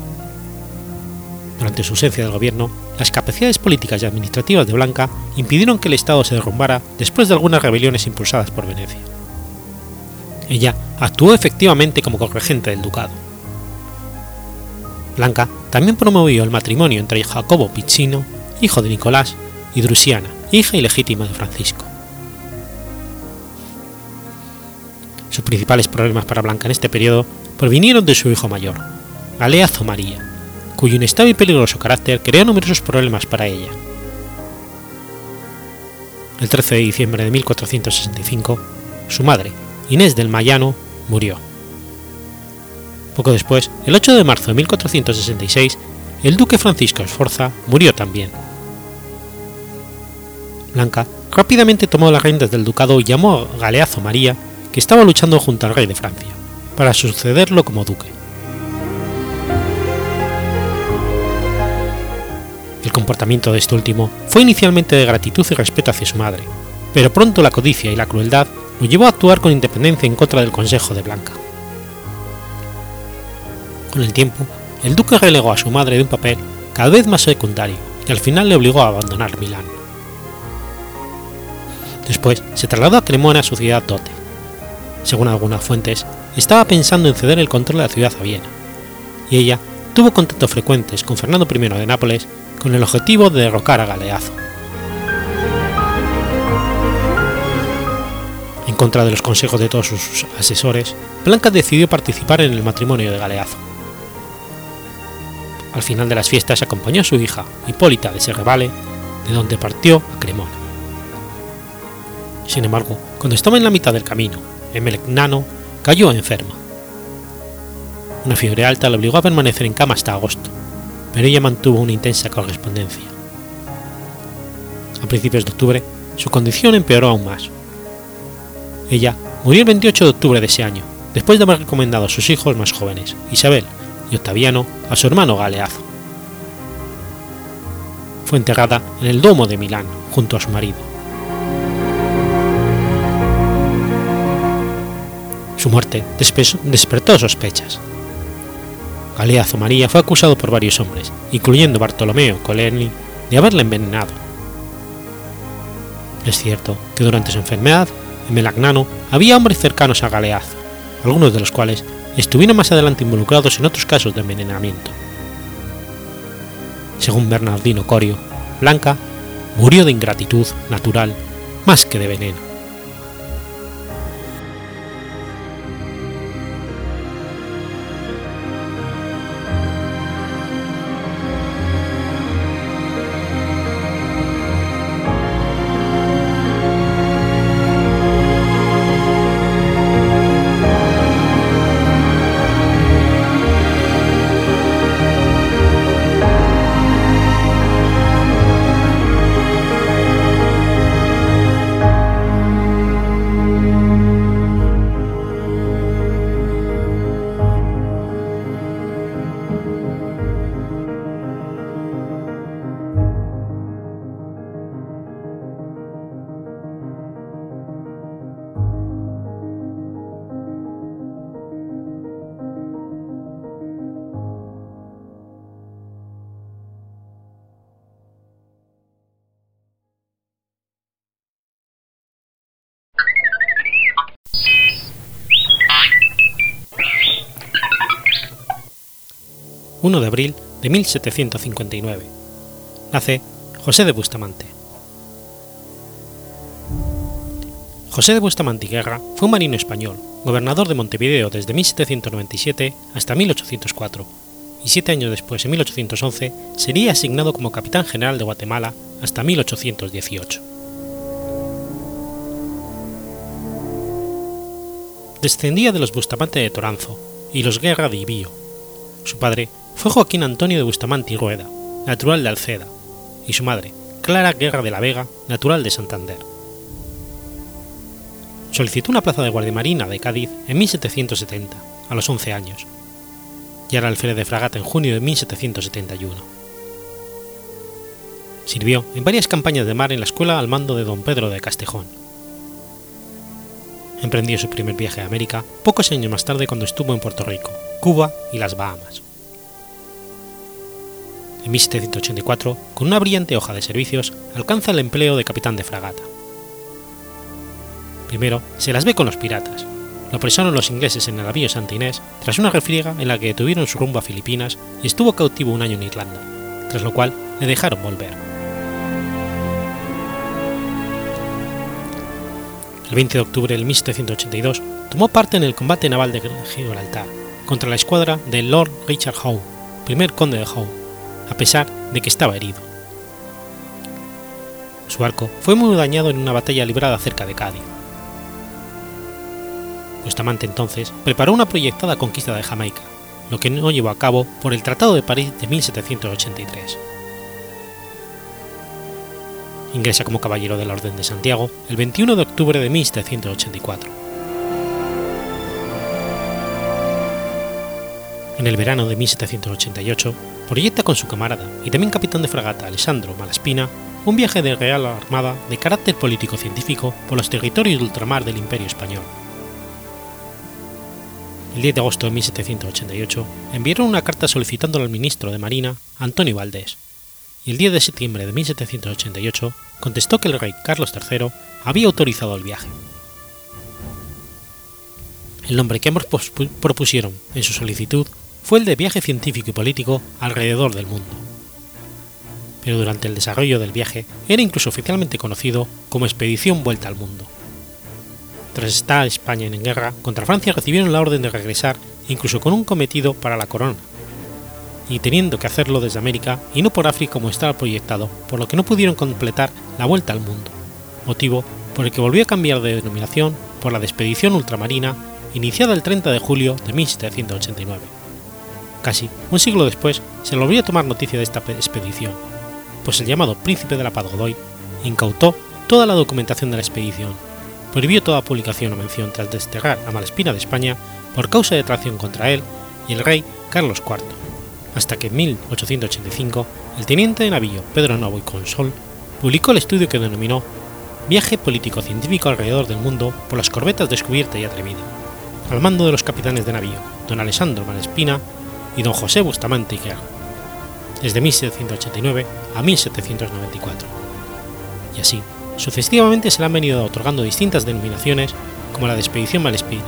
Durante 1.62 1.84
su 1.84 1.94
ausencia 1.94 2.24
del 2.24 2.34
gobierno, 2.34 2.72
las 2.98 3.12
capacidades 3.12 3.60
políticas 3.60 4.02
y 4.02 4.08
administrativas 4.08 4.66
de 4.66 4.74
Blanca 4.74 5.12
impidieron 5.38 5.78
que 5.78 5.90
el 5.90 5.94
Estado 5.94 6.24
se 6.24 6.34
derrumbara 6.34 6.82
después 6.98 7.28
de 7.28 7.36
algunas 7.36 7.62
rebeliones 7.62 8.08
impulsadas 8.08 8.50
por 8.50 8.66
Venecia. 8.66 8.98
Ella 10.50 10.74
actuó 11.00 11.36
efectivamente 11.36 12.02
como 12.02 12.18
corregente 12.18 12.72
del 12.72 12.82
ducado. 12.82 13.12
Blanca 15.16 15.48
también 15.70 15.98
promovió 15.98 16.44
el 16.44 16.50
matrimonio 16.50 17.00
entre 17.00 17.24
Jacobo 17.24 17.72
Piccino, 17.72 18.26
hijo 18.60 18.82
de 18.82 18.90
Nicolás, 18.90 19.36
y 19.76 19.82
Drusiana, 19.82 20.30
hija 20.52 20.78
ilegítima 20.78 21.28
de 21.28 21.36
Francisco. 21.36 21.86
Sus 25.30 25.44
principales 25.44 25.88
problemas 25.88 26.26
para 26.26 26.42
Blanca 26.42 26.66
en 26.66 26.72
este 26.72 26.90
periodo 26.90 27.24
provinieron 27.60 28.04
de 28.04 28.16
su 28.16 28.32
hijo 28.32 28.50
mayor, 28.50 28.78
Aleazo 29.38 29.84
María, 29.84 30.31
cuyo 30.76 30.96
inestable 30.96 31.32
y 31.32 31.36
peligroso 31.36 31.80
carácter 31.80 32.22
creó 32.22 32.46
numerosos 32.46 32.82
problemas 32.82 33.26
para 33.26 33.48
ella. 33.48 33.70
El 36.40 36.50
13 36.50 36.76
de 36.76 36.82
diciembre 36.82 37.24
de 37.24 37.32
1465, 37.32 38.60
su 39.08 39.24
madre, 39.24 39.52
Inés 39.90 40.16
del 40.16 40.28
Mayano, 40.30 40.74
murió. 41.08 41.38
Poco 43.16 43.32
después, 43.32 43.70
el 43.86 43.94
8 43.94 44.16
de 44.16 44.24
marzo 44.24 44.48
de 44.48 44.56
1466, 44.56 45.78
el 46.24 46.38
duque 46.38 46.58
Francisco 46.58 47.04
Esforza 47.04 47.52
murió 47.68 47.94
también. 47.94 48.32
Blanca 50.74 51.06
rápidamente 51.32 51.88
tomó 51.88 52.10
las 52.12 52.24
riendas 52.24 52.52
del 52.52 52.64
ducado 52.64 53.00
y 53.00 53.04
llamó 53.04 53.48
a 53.54 53.58
Galeazo 53.58 54.02
María, 54.02 54.36
que 54.72 54.80
estaba 54.80 55.04
luchando 55.04 55.40
junto 55.40 55.68
al 55.68 55.76
rey 55.76 55.86
de 55.86 55.96
Francia, 55.96 56.30
para 56.76 56.94
sucederlo 56.94 57.64
como 57.64 57.84
duque. 57.84 58.21
El 62.84 62.92
comportamiento 62.92 63.52
de 63.52 63.60
este 63.60 63.76
último 63.76 64.10
fue 64.28 64.42
inicialmente 64.42 64.96
de 64.96 65.06
gratitud 65.06 65.46
y 65.50 65.54
respeto 65.54 65.92
hacia 65.92 66.08
su 66.08 66.18
madre, 66.18 66.44
pero 66.94 67.14
pronto 67.14 67.42
la 67.42 67.52
codicia 67.52 67.92
y 67.92 67.96
la 67.96 68.08
crueldad 68.08 68.48
lo 68.80 68.88
llevó 68.88 69.06
a 69.06 69.10
actuar 69.10 69.40
con 69.40 69.52
independencia 69.52 70.08
en 70.08 70.16
contra 70.16 70.42
del 70.42 70.52
consejo 70.52 70.94
de 70.94 71.04
Blanca. 71.04 71.34
Con 73.92 74.02
el 74.02 74.14
tiempo, 74.14 74.46
el 74.84 74.96
duque 74.96 75.20
relegó 75.20 75.52
a 75.52 75.58
su 75.58 75.70
madre 75.70 75.98
de 75.98 76.04
un 76.04 76.08
papel 76.08 76.38
cada 76.74 76.90
vez 76.90 77.06
más 77.06 77.22
secundario 77.22 77.76
y 78.08 78.12
al 78.12 78.20
final 78.20 78.50
le 78.50 78.56
obligó 78.56 78.82
a 78.82 78.88
abandonar 78.88 79.38
Milán. 79.38 79.66
Después 82.08 82.42
se 82.56 82.68
trasladó 82.68 82.98
a 82.98 83.06
Cremona, 83.06 83.44
su 83.44 83.56
ciudad 83.56 83.84
dote. 83.84 84.12
Según 85.04 85.28
algunas 85.28 85.64
fuentes, 85.64 86.06
estaba 86.36 86.66
pensando 86.66 87.10
en 87.10 87.16
ceder 87.16 87.40
el 87.40 87.50
control 87.50 87.78
de 87.78 87.84
la 87.84 87.94
ciudad 87.94 88.14
a 88.20 88.24
Viena, 88.24 88.46
y 89.30 89.38
ella 89.38 89.60
tuvo 89.94 90.14
contactos 90.14 90.52
frecuentes 90.52 91.04
con 91.04 91.18
Fernando 91.18 91.48
I 91.50 91.58
de 91.58 91.86
Nápoles 91.86 92.28
con 92.60 92.74
el 92.76 92.84
objetivo 92.84 93.30
de 93.30 93.42
derrocar 93.42 93.82
a 93.82 93.86
Galeazo. 93.86 94.32
En 98.68 98.76
contra 98.76 99.04
de 99.04 99.12
los 99.12 99.22
consejos 99.22 99.60
de 99.60 99.70
todos 99.70 99.88
sus 99.88 100.26
asesores, 100.40 100.96
Blanca 101.26 101.50
decidió 101.50 101.88
participar 101.88 102.42
en 102.42 102.54
el 102.54 102.64
matrimonio 102.64 103.12
de 103.12 103.18
Galeazo. 103.18 103.58
Al 105.74 105.84
final 105.84 106.10
de 106.10 106.16
las 106.16 106.30
fiestas 106.30 106.62
acompañó 106.62 107.02
a 107.02 107.06
su 107.06 107.16
hija, 107.16 107.46
Hipólita 107.68 108.12
de 108.12 108.20
Serrevale, 108.20 108.70
de 109.28 109.34
donde 109.34 109.58
partió 109.58 110.02
a 110.16 110.20
Cremona. 110.20 110.52
Sin 112.48 112.66
embargo, 112.66 112.98
cuando 113.18 113.36
estaba 113.36 113.58
en 113.58 113.64
la 113.64 113.70
mitad 113.70 113.94
del 113.94 114.04
camino, 114.04 114.40
Emelegnano 114.74 115.46
cayó 115.84 116.12
enferma. 116.12 116.61
Una 118.26 118.36
fiebre 118.36 118.66
alta 118.66 118.90
le 118.90 118.98
obligó 118.98 119.18
a 119.18 119.22
permanecer 119.22 119.66
en 119.66 119.74
cama 119.74 119.96
hasta 119.96 120.14
agosto, 120.14 120.50
pero 121.14 121.28
ella 121.28 121.42
mantuvo 121.42 121.80
una 121.80 121.92
intensa 121.92 122.30
correspondencia. 122.30 123.04
A 125.04 125.08
principios 125.08 125.44
de 125.44 125.52
octubre, 125.52 125.84
su 126.18 126.30
condición 126.30 126.76
empeoró 126.76 127.10
aún 127.10 127.26
más. 127.26 127.50
Ella 128.92 129.16
murió 129.44 129.62
el 129.62 129.66
28 129.66 130.04
de 130.04 130.10
octubre 130.12 130.40
de 130.40 130.46
ese 130.46 130.64
año, 130.64 130.84
después 131.14 131.40
de 131.40 131.44
haber 131.44 131.60
recomendado 131.60 132.06
a 132.06 132.10
sus 132.10 132.30
hijos 132.30 132.56
más 132.56 132.72
jóvenes, 132.72 133.16
Isabel 133.32 133.66
y 134.12 134.16
Octaviano, 134.16 134.68
a 134.90 134.96
su 134.96 135.08
hermano 135.08 135.38
Galeazo. 135.38 135.82
Fue 138.26 138.38
enterrada 138.38 138.82
en 139.02 139.08
el 139.08 139.22
Domo 139.22 139.48
de 139.48 139.58
Milán, 139.58 139.86
junto 140.12 140.38
a 140.38 140.40
su 140.40 140.50
marido. 140.50 140.78
Su 145.58 145.70
muerte 145.70 146.04
despertó 146.64 147.20
sospechas. 147.20 147.80
Galeazo 149.18 149.58
María 149.58 149.90
fue 149.90 150.00
acusado 150.00 150.38
por 150.38 150.52
varios 150.52 150.80
hombres, 150.80 151.12
incluyendo 151.32 151.80
Bartolomeo 151.80 152.42
Colerni, 152.44 152.90
de 153.30 153.38
haberla 153.38 153.62
envenenado. 153.62 154.12
Es 156.26 156.38
cierto 156.38 156.78
que 156.96 157.04
durante 157.04 157.32
su 157.32 157.40
enfermedad, 157.40 157.88
en 158.30 158.36
Melagnano 158.36 158.88
había 159.12 159.38
hombres 159.38 159.60
cercanos 159.60 160.04
a 160.04 160.10
Galeazo, 160.10 160.56
algunos 161.04 161.34
de 161.34 161.40
los 161.40 161.52
cuales 161.52 161.84
estuvieron 162.18 162.58
más 162.58 162.72
adelante 162.72 163.04
involucrados 163.04 163.60
en 163.60 163.66
otros 163.66 163.86
casos 163.86 164.14
de 164.14 164.22
envenenamiento. 164.22 164.92
Según 167.00 167.30
Bernardino 167.30 167.86
Corio, 167.88 168.18
Blanca 168.60 168.96
murió 169.58 169.86
de 169.86 169.92
ingratitud 169.92 170.46
natural 170.70 171.14
más 171.66 171.86
que 171.86 172.00
de 172.00 172.08
veneno. 172.08 172.51
1 239.84 240.00
de 240.00 240.08
abril 240.08 240.36
de 240.62 240.70
1759. 240.70 242.06
Nace 242.94 243.22
José 243.66 243.84
de 243.84 243.92
Bustamante. 243.92 244.46
José 247.90 248.14
de 248.14 248.20
Bustamante 248.20 248.68
Guerra 248.68 249.02
fue 249.16 249.26
un 249.26 249.32
marino 249.32 249.56
español, 249.56 249.98
gobernador 250.24 250.68
de 250.68 250.76
Montevideo 250.76 251.30
desde 251.30 251.54
1797 251.54 252.74
hasta 252.94 253.16
1804, 253.16 254.06
y 254.64 254.70
siete 254.70 254.92
años 254.92 255.10
después, 255.10 255.44
en 255.46 255.52
1811, 255.52 256.32
sería 256.58 256.92
asignado 256.92 257.34
como 257.34 257.52
capitán 257.52 257.86
general 257.86 258.18
de 258.18 258.24
Guatemala 258.24 258.74
hasta 259.02 259.24
1818. 259.24 260.42
Descendía 265.22 265.72
de 265.72 265.80
los 265.80 265.92
Bustamante 265.92 266.40
de 266.40 266.50
Toranzo 266.50 267.00
y 267.34 267.44
los 267.44 267.60
Guerra 267.60 267.90
de 267.90 267.98
Ibío. 267.98 268.32
Su 269.04 269.18
padre 269.18 269.50
fue 269.82 269.90
Joaquín 269.90 270.22
Antonio 270.22 270.60
de 270.60 270.64
Bustamante 270.64 271.16
y 271.16 271.18
Rueda, 271.18 271.50
natural 271.88 272.22
de 272.22 272.30
Alceda, 272.30 272.68
y 273.26 273.34
su 273.34 273.44
madre, 273.44 273.74
Clara 274.02 274.32
Guerra 274.32 274.62
de 274.62 274.70
la 274.70 274.80
Vega, 274.80 275.08
natural 275.28 275.64
de 275.64 275.72
Santander. 275.72 276.20
Solicitó 278.52 278.92
una 278.92 279.02
plaza 279.02 279.24
de 279.24 279.32
guardia 279.32 279.52
de 279.88 280.00
Cádiz 280.00 280.30
en 280.48 280.60
1770, 280.60 281.58
a 281.90 281.96
los 281.96 282.08
11 282.08 282.32
años, 282.32 282.68
y 283.72 283.76
era 283.76 283.88
alférez 283.88 284.16
de 284.18 284.26
fragata 284.26 284.60
en 284.60 284.66
junio 284.66 284.94
de 284.94 285.00
1771. 285.00 286.14
Sirvió 288.46 288.86
en 288.94 289.04
varias 289.04 289.28
campañas 289.28 289.66
de 289.66 289.74
mar 289.74 289.92
en 289.92 290.00
la 290.00 290.06
escuela 290.06 290.38
al 290.38 290.48
mando 290.48 290.76
de 290.76 290.84
don 290.84 291.02
Pedro 291.02 291.32
de 291.32 291.42
Castejón. 291.42 291.88
Emprendió 294.04 294.38
su 294.38 294.48
primer 294.48 294.76
viaje 294.76 295.02
a 295.02 295.08
América 295.08 295.44
pocos 295.64 295.92
años 295.92 296.12
más 296.12 296.24
tarde 296.24 296.46
cuando 296.46 296.66
estuvo 296.66 296.94
en 296.94 297.00
Puerto 297.00 297.24
Rico, 297.24 297.50
Cuba 297.80 298.14
y 298.32 298.38
las 298.38 298.56
Bahamas 298.56 299.02
en 301.44 301.52
1784, 301.52 302.58
con 302.74 302.88
una 302.88 303.00
brillante 303.00 303.36
hoja 303.36 303.54
de 303.54 303.62
servicios, 303.62 304.14
alcanza 304.36 304.72
el 304.72 304.80
empleo 304.80 305.18
de 305.18 305.24
capitán 305.24 305.56
de 305.56 305.64
fragata. 305.64 306.04
Primero, 308.08 308.42
se 308.58 308.74
las 308.74 308.86
ve 308.86 308.94
con 308.94 309.06
los 309.06 309.18
piratas. 309.18 309.66
Lo 310.12 310.18
apresaron 310.18 310.54
los 310.54 310.70
ingleses 310.70 311.08
en 311.08 311.18
el 311.18 311.26
navío 311.26 311.48
Santa 311.48 311.76
Inés 311.76 312.02
tras 312.22 312.38
una 312.38 312.50
refriega 312.50 312.94
en 313.00 313.08
la 313.08 313.18
que 313.18 313.28
detuvieron 313.28 313.68
su 313.68 313.80
rumbo 313.80 314.00
a 314.00 314.02
Filipinas 314.02 314.58
y 314.84 314.88
estuvo 314.88 315.14
cautivo 315.14 315.54
un 315.54 315.62
año 315.62 315.76
en 315.76 315.84
Irlanda, 315.84 316.68
tras 316.70 316.84
lo 316.84 316.94
cual 316.94 317.14
le 317.40 317.48
dejaron 317.48 317.82
volver. 317.82 318.14
El 322.90 322.96
20 322.96 323.18
de 323.18 323.22
octubre 323.22 323.58
de 323.58 323.64
1782 323.64 324.62
tomó 324.90 325.08
parte 325.08 325.38
en 325.38 325.44
el 325.44 325.56
combate 325.56 325.88
naval 325.88 326.12
de 326.12 326.22
Gibraltar 326.54 327.06
contra 327.46 327.70
la 327.70 327.76
escuadra 327.76 328.20
de 328.30 328.44
Lord 328.44 328.72
Richard 328.86 329.16
Howe, 329.24 329.40
primer 329.86 330.12
conde 330.12 330.40
de 330.40 330.44
Howe, 330.44 330.81
a 331.32 331.34
pesar 331.34 331.66
de 331.94 332.02
que 332.02 332.10
estaba 332.10 332.36
herido. 332.36 332.60
Su 334.90 335.06
arco 335.06 335.30
fue 335.40 335.56
muy 335.56 335.76
dañado 335.78 336.10
en 336.10 336.18
una 336.18 336.34
batalla 336.34 336.66
librada 336.66 337.00
cerca 337.00 337.26
de 337.26 337.34
Cádiz. 337.34 337.62
Bustamante 340.04 340.46
entonces 340.46 340.92
preparó 341.06 341.32
una 341.32 341.48
proyectada 341.48 341.96
conquista 341.96 342.36
de 342.36 342.44
Jamaica, 342.44 342.82
lo 343.30 343.40
que 343.40 343.50
no 343.50 343.72
llevó 343.72 343.90
a 343.90 343.98
cabo 343.98 344.28
por 344.42 344.54
el 344.54 344.62
Tratado 344.62 344.94
de 344.94 345.04
París 345.04 345.32
de 345.40 345.48
1783. 345.48 346.78
Ingresa 349.74 350.04
como 350.04 350.20
caballero 350.20 350.58
de 350.58 350.66
la 350.66 350.74
Orden 350.74 350.98
de 350.98 351.06
Santiago 351.06 351.50
el 351.70 351.78
21 351.78 352.18
de 352.18 352.24
octubre 352.24 352.60
de 352.60 352.70
1784. 352.70 353.90
En 358.38 358.48
el 358.48 358.58
verano 358.58 358.86
de 358.88 358.98
1788, 358.98 360.14
proyecta 360.52 360.84
con 360.84 360.98
su 360.98 361.08
camarada 361.08 361.50
y 361.64 361.72
también 361.72 361.92
capitán 361.92 362.22
de 362.22 362.28
fragata 362.28 362.68
Alessandro 362.68 363.16
Malaspina 363.18 363.70
un 364.04 364.18
viaje 364.18 364.42
de 364.42 364.54
Real 364.54 364.86
Armada 364.86 365.34
de 365.50 365.56
carácter 365.56 365.96
político-científico 365.96 366.94
por 367.08 367.18
los 367.18 367.30
territorios 367.30 367.80
de 367.80 367.86
ultramar 367.86 368.26
del 368.26 368.36
Imperio 368.36 368.68
Español. 368.68 369.02
El 371.56 371.62
10 371.62 371.76
de 371.76 371.80
agosto 371.80 372.06
de 372.06 372.12
1788 372.12 373.26
enviaron 373.54 373.88
una 373.88 374.02
carta 374.02 374.28
solicitándolo 374.28 374.84
al 374.84 374.92
ministro 374.92 375.32
de 375.32 375.38
Marina, 375.38 375.78
Antonio 376.00 376.36
Valdés, 376.36 376.76
y 377.46 377.52
el 377.52 377.58
10 377.58 377.72
de 377.72 377.80
septiembre 377.80 378.26
de 378.26 378.34
1788 378.34 379.54
contestó 379.80 380.20
que 380.20 380.28
el 380.28 380.38
rey 380.38 380.54
Carlos 380.66 380.92
III 380.94 381.28
había 381.64 381.88
autorizado 381.88 382.36
el 382.36 382.44
viaje. 382.44 382.68
El 385.48 385.56
nombre 385.56 385.80
que 385.80 385.88
ambos 385.88 386.08
propusieron 386.60 387.14
en 387.36 387.44
su 387.44 387.54
solicitud 387.54 388.06
fue 388.44 388.60
el 388.60 388.66
de 388.66 388.76
viaje 388.76 389.02
científico 389.02 389.50
y 389.50 389.54
político 389.54 390.02
alrededor 390.20 390.74
del 390.74 390.88
mundo. 390.88 391.10
Pero 392.64 392.78
durante 392.78 393.08
el 393.08 393.16
desarrollo 393.16 393.60
del 393.60 393.72
viaje 393.72 394.06
era 394.28 394.42
incluso 394.42 394.70
oficialmente 394.70 395.18
conocido 395.18 395.68
como 395.90 396.06
Expedición 396.06 396.64
Vuelta 396.64 396.88
al 396.88 396.96
Mundo. 396.96 397.26
Tras 398.54 398.76
estar 398.76 399.08
España 399.08 399.48
en 399.48 399.64
guerra 399.64 399.94
contra 400.02 400.26
Francia 400.26 400.54
recibieron 400.54 400.92
la 400.92 401.02
orden 401.02 401.22
de 401.22 401.30
regresar 401.30 401.78
incluso 402.10 402.42
con 402.42 402.54
un 402.54 402.64
cometido 402.64 403.14
para 403.14 403.38
la 403.38 403.46
corona, 403.46 403.78
y 404.90 405.00
teniendo 405.00 405.40
que 405.40 405.48
hacerlo 405.48 405.80
desde 405.80 406.00
América 406.00 406.40
y 406.54 406.62
no 406.62 406.70
por 406.70 406.88
África 406.88 407.14
como 407.14 407.30
estaba 407.30 407.54
proyectado, 407.54 408.10
por 408.30 408.40
lo 408.40 408.48
que 408.48 408.58
no 408.58 408.66
pudieron 408.66 408.96
completar 408.96 409.50
la 409.78 409.86
vuelta 409.86 410.14
al 410.14 410.20
mundo, 410.20 410.52
motivo 411.06 411.44
por 411.76 411.86
el 411.86 411.92
que 411.92 412.02
volvió 412.02 412.24
a 412.24 412.28
cambiar 412.28 412.62
de 412.62 412.76
denominación 412.76 413.36
por 413.62 413.72
la 413.72 413.80
de 413.80 413.86
Expedición 413.86 414.34
Ultramarina 414.34 414.96
iniciada 415.34 415.74
el 415.74 415.84
30 415.84 416.12
de 416.12 416.20
julio 416.20 416.58
de 416.66 416.74
1789. 416.74 418.01
Casi 418.82 419.10
un 419.30 419.40
siglo 419.40 419.66
después 419.66 420.02
se 420.24 420.36
volvió 420.36 420.60
a 420.60 420.64
tomar 420.64 420.86
noticia 420.86 421.18
de 421.18 421.24
esta 421.24 421.40
expedición, 421.40 422.12
pues 422.84 423.00
el 423.02 423.08
llamado 423.08 423.36
Príncipe 423.36 423.78
de 423.78 423.84
la 423.84 423.92
Paz 423.92 424.12
Godoy 424.12 424.36
incautó 424.84 425.36
toda 425.68 425.86
la 425.86 425.94
documentación 425.94 426.50
de 426.52 426.58
la 426.58 426.62
expedición, 426.62 427.14
prohibió 427.72 428.02
toda 428.02 428.24
publicación 428.24 428.74
o 428.74 428.76
mención 428.76 429.12
tras 429.14 429.32
desterrar 429.32 429.80
a 429.88 429.92
Malespina 429.92 430.32
de 430.32 430.40
España 430.40 430.76
por 431.16 431.30
causa 431.30 431.56
de 431.56 431.64
traición 431.64 431.98
contra 431.98 432.32
él 432.32 432.42
y 432.88 432.94
el 432.94 433.04
rey 433.04 433.24
Carlos 433.50 433.82
IV 433.88 434.22
hasta 434.76 434.98
que 434.98 435.08
en 435.08 435.16
1885 435.16 436.46
el 436.80 436.86
teniente 436.86 437.24
de 437.24 437.30
navío 437.30 437.62
Pedro 437.74 437.98
Novo 437.98 438.18
y 438.18 438.22
Consol 438.22 438.72
publicó 439.20 439.52
el 439.52 439.58
estudio 439.58 439.90
que 439.90 440.00
denominó 440.00 440.44
Viaje 441.10 441.38
político-científico 441.38 442.30
alrededor 442.30 442.68
del 442.68 442.78
mundo 442.78 443.12
por 443.28 443.38
las 443.38 443.50
corbetas 443.50 443.90
descubierta 443.90 444.38
y 444.38 444.46
atrevida, 444.46 444.78
al 445.50 445.60
mando 445.60 445.86
de 445.86 445.92
los 445.92 446.04
capitanes 446.04 446.46
de 446.46 446.54
navío 446.54 446.78
don 447.08 447.20
Alessandro 447.20 447.66
Malespina 447.66 448.20
y 448.76 448.84
don 448.84 448.94
José 448.94 449.22
Bustamante 449.22 449.78
Guerra, 449.78 450.02
desde 451.02 451.22
1789 451.22 452.26
a 452.56 452.62
1794. 452.62 453.88
Y 454.98 455.02
así, 455.02 455.22
sucesivamente 455.58 456.32
se 456.32 456.40
le 456.40 456.46
han 456.46 456.54
venido 456.54 456.84
otorgando 456.84 457.24
distintas 457.24 457.66
denominaciones 457.66 458.34
como 458.74 458.88
la 458.88 458.94
de 458.94 459.02
Expedición 459.02 459.44
Malespina, 459.44 459.84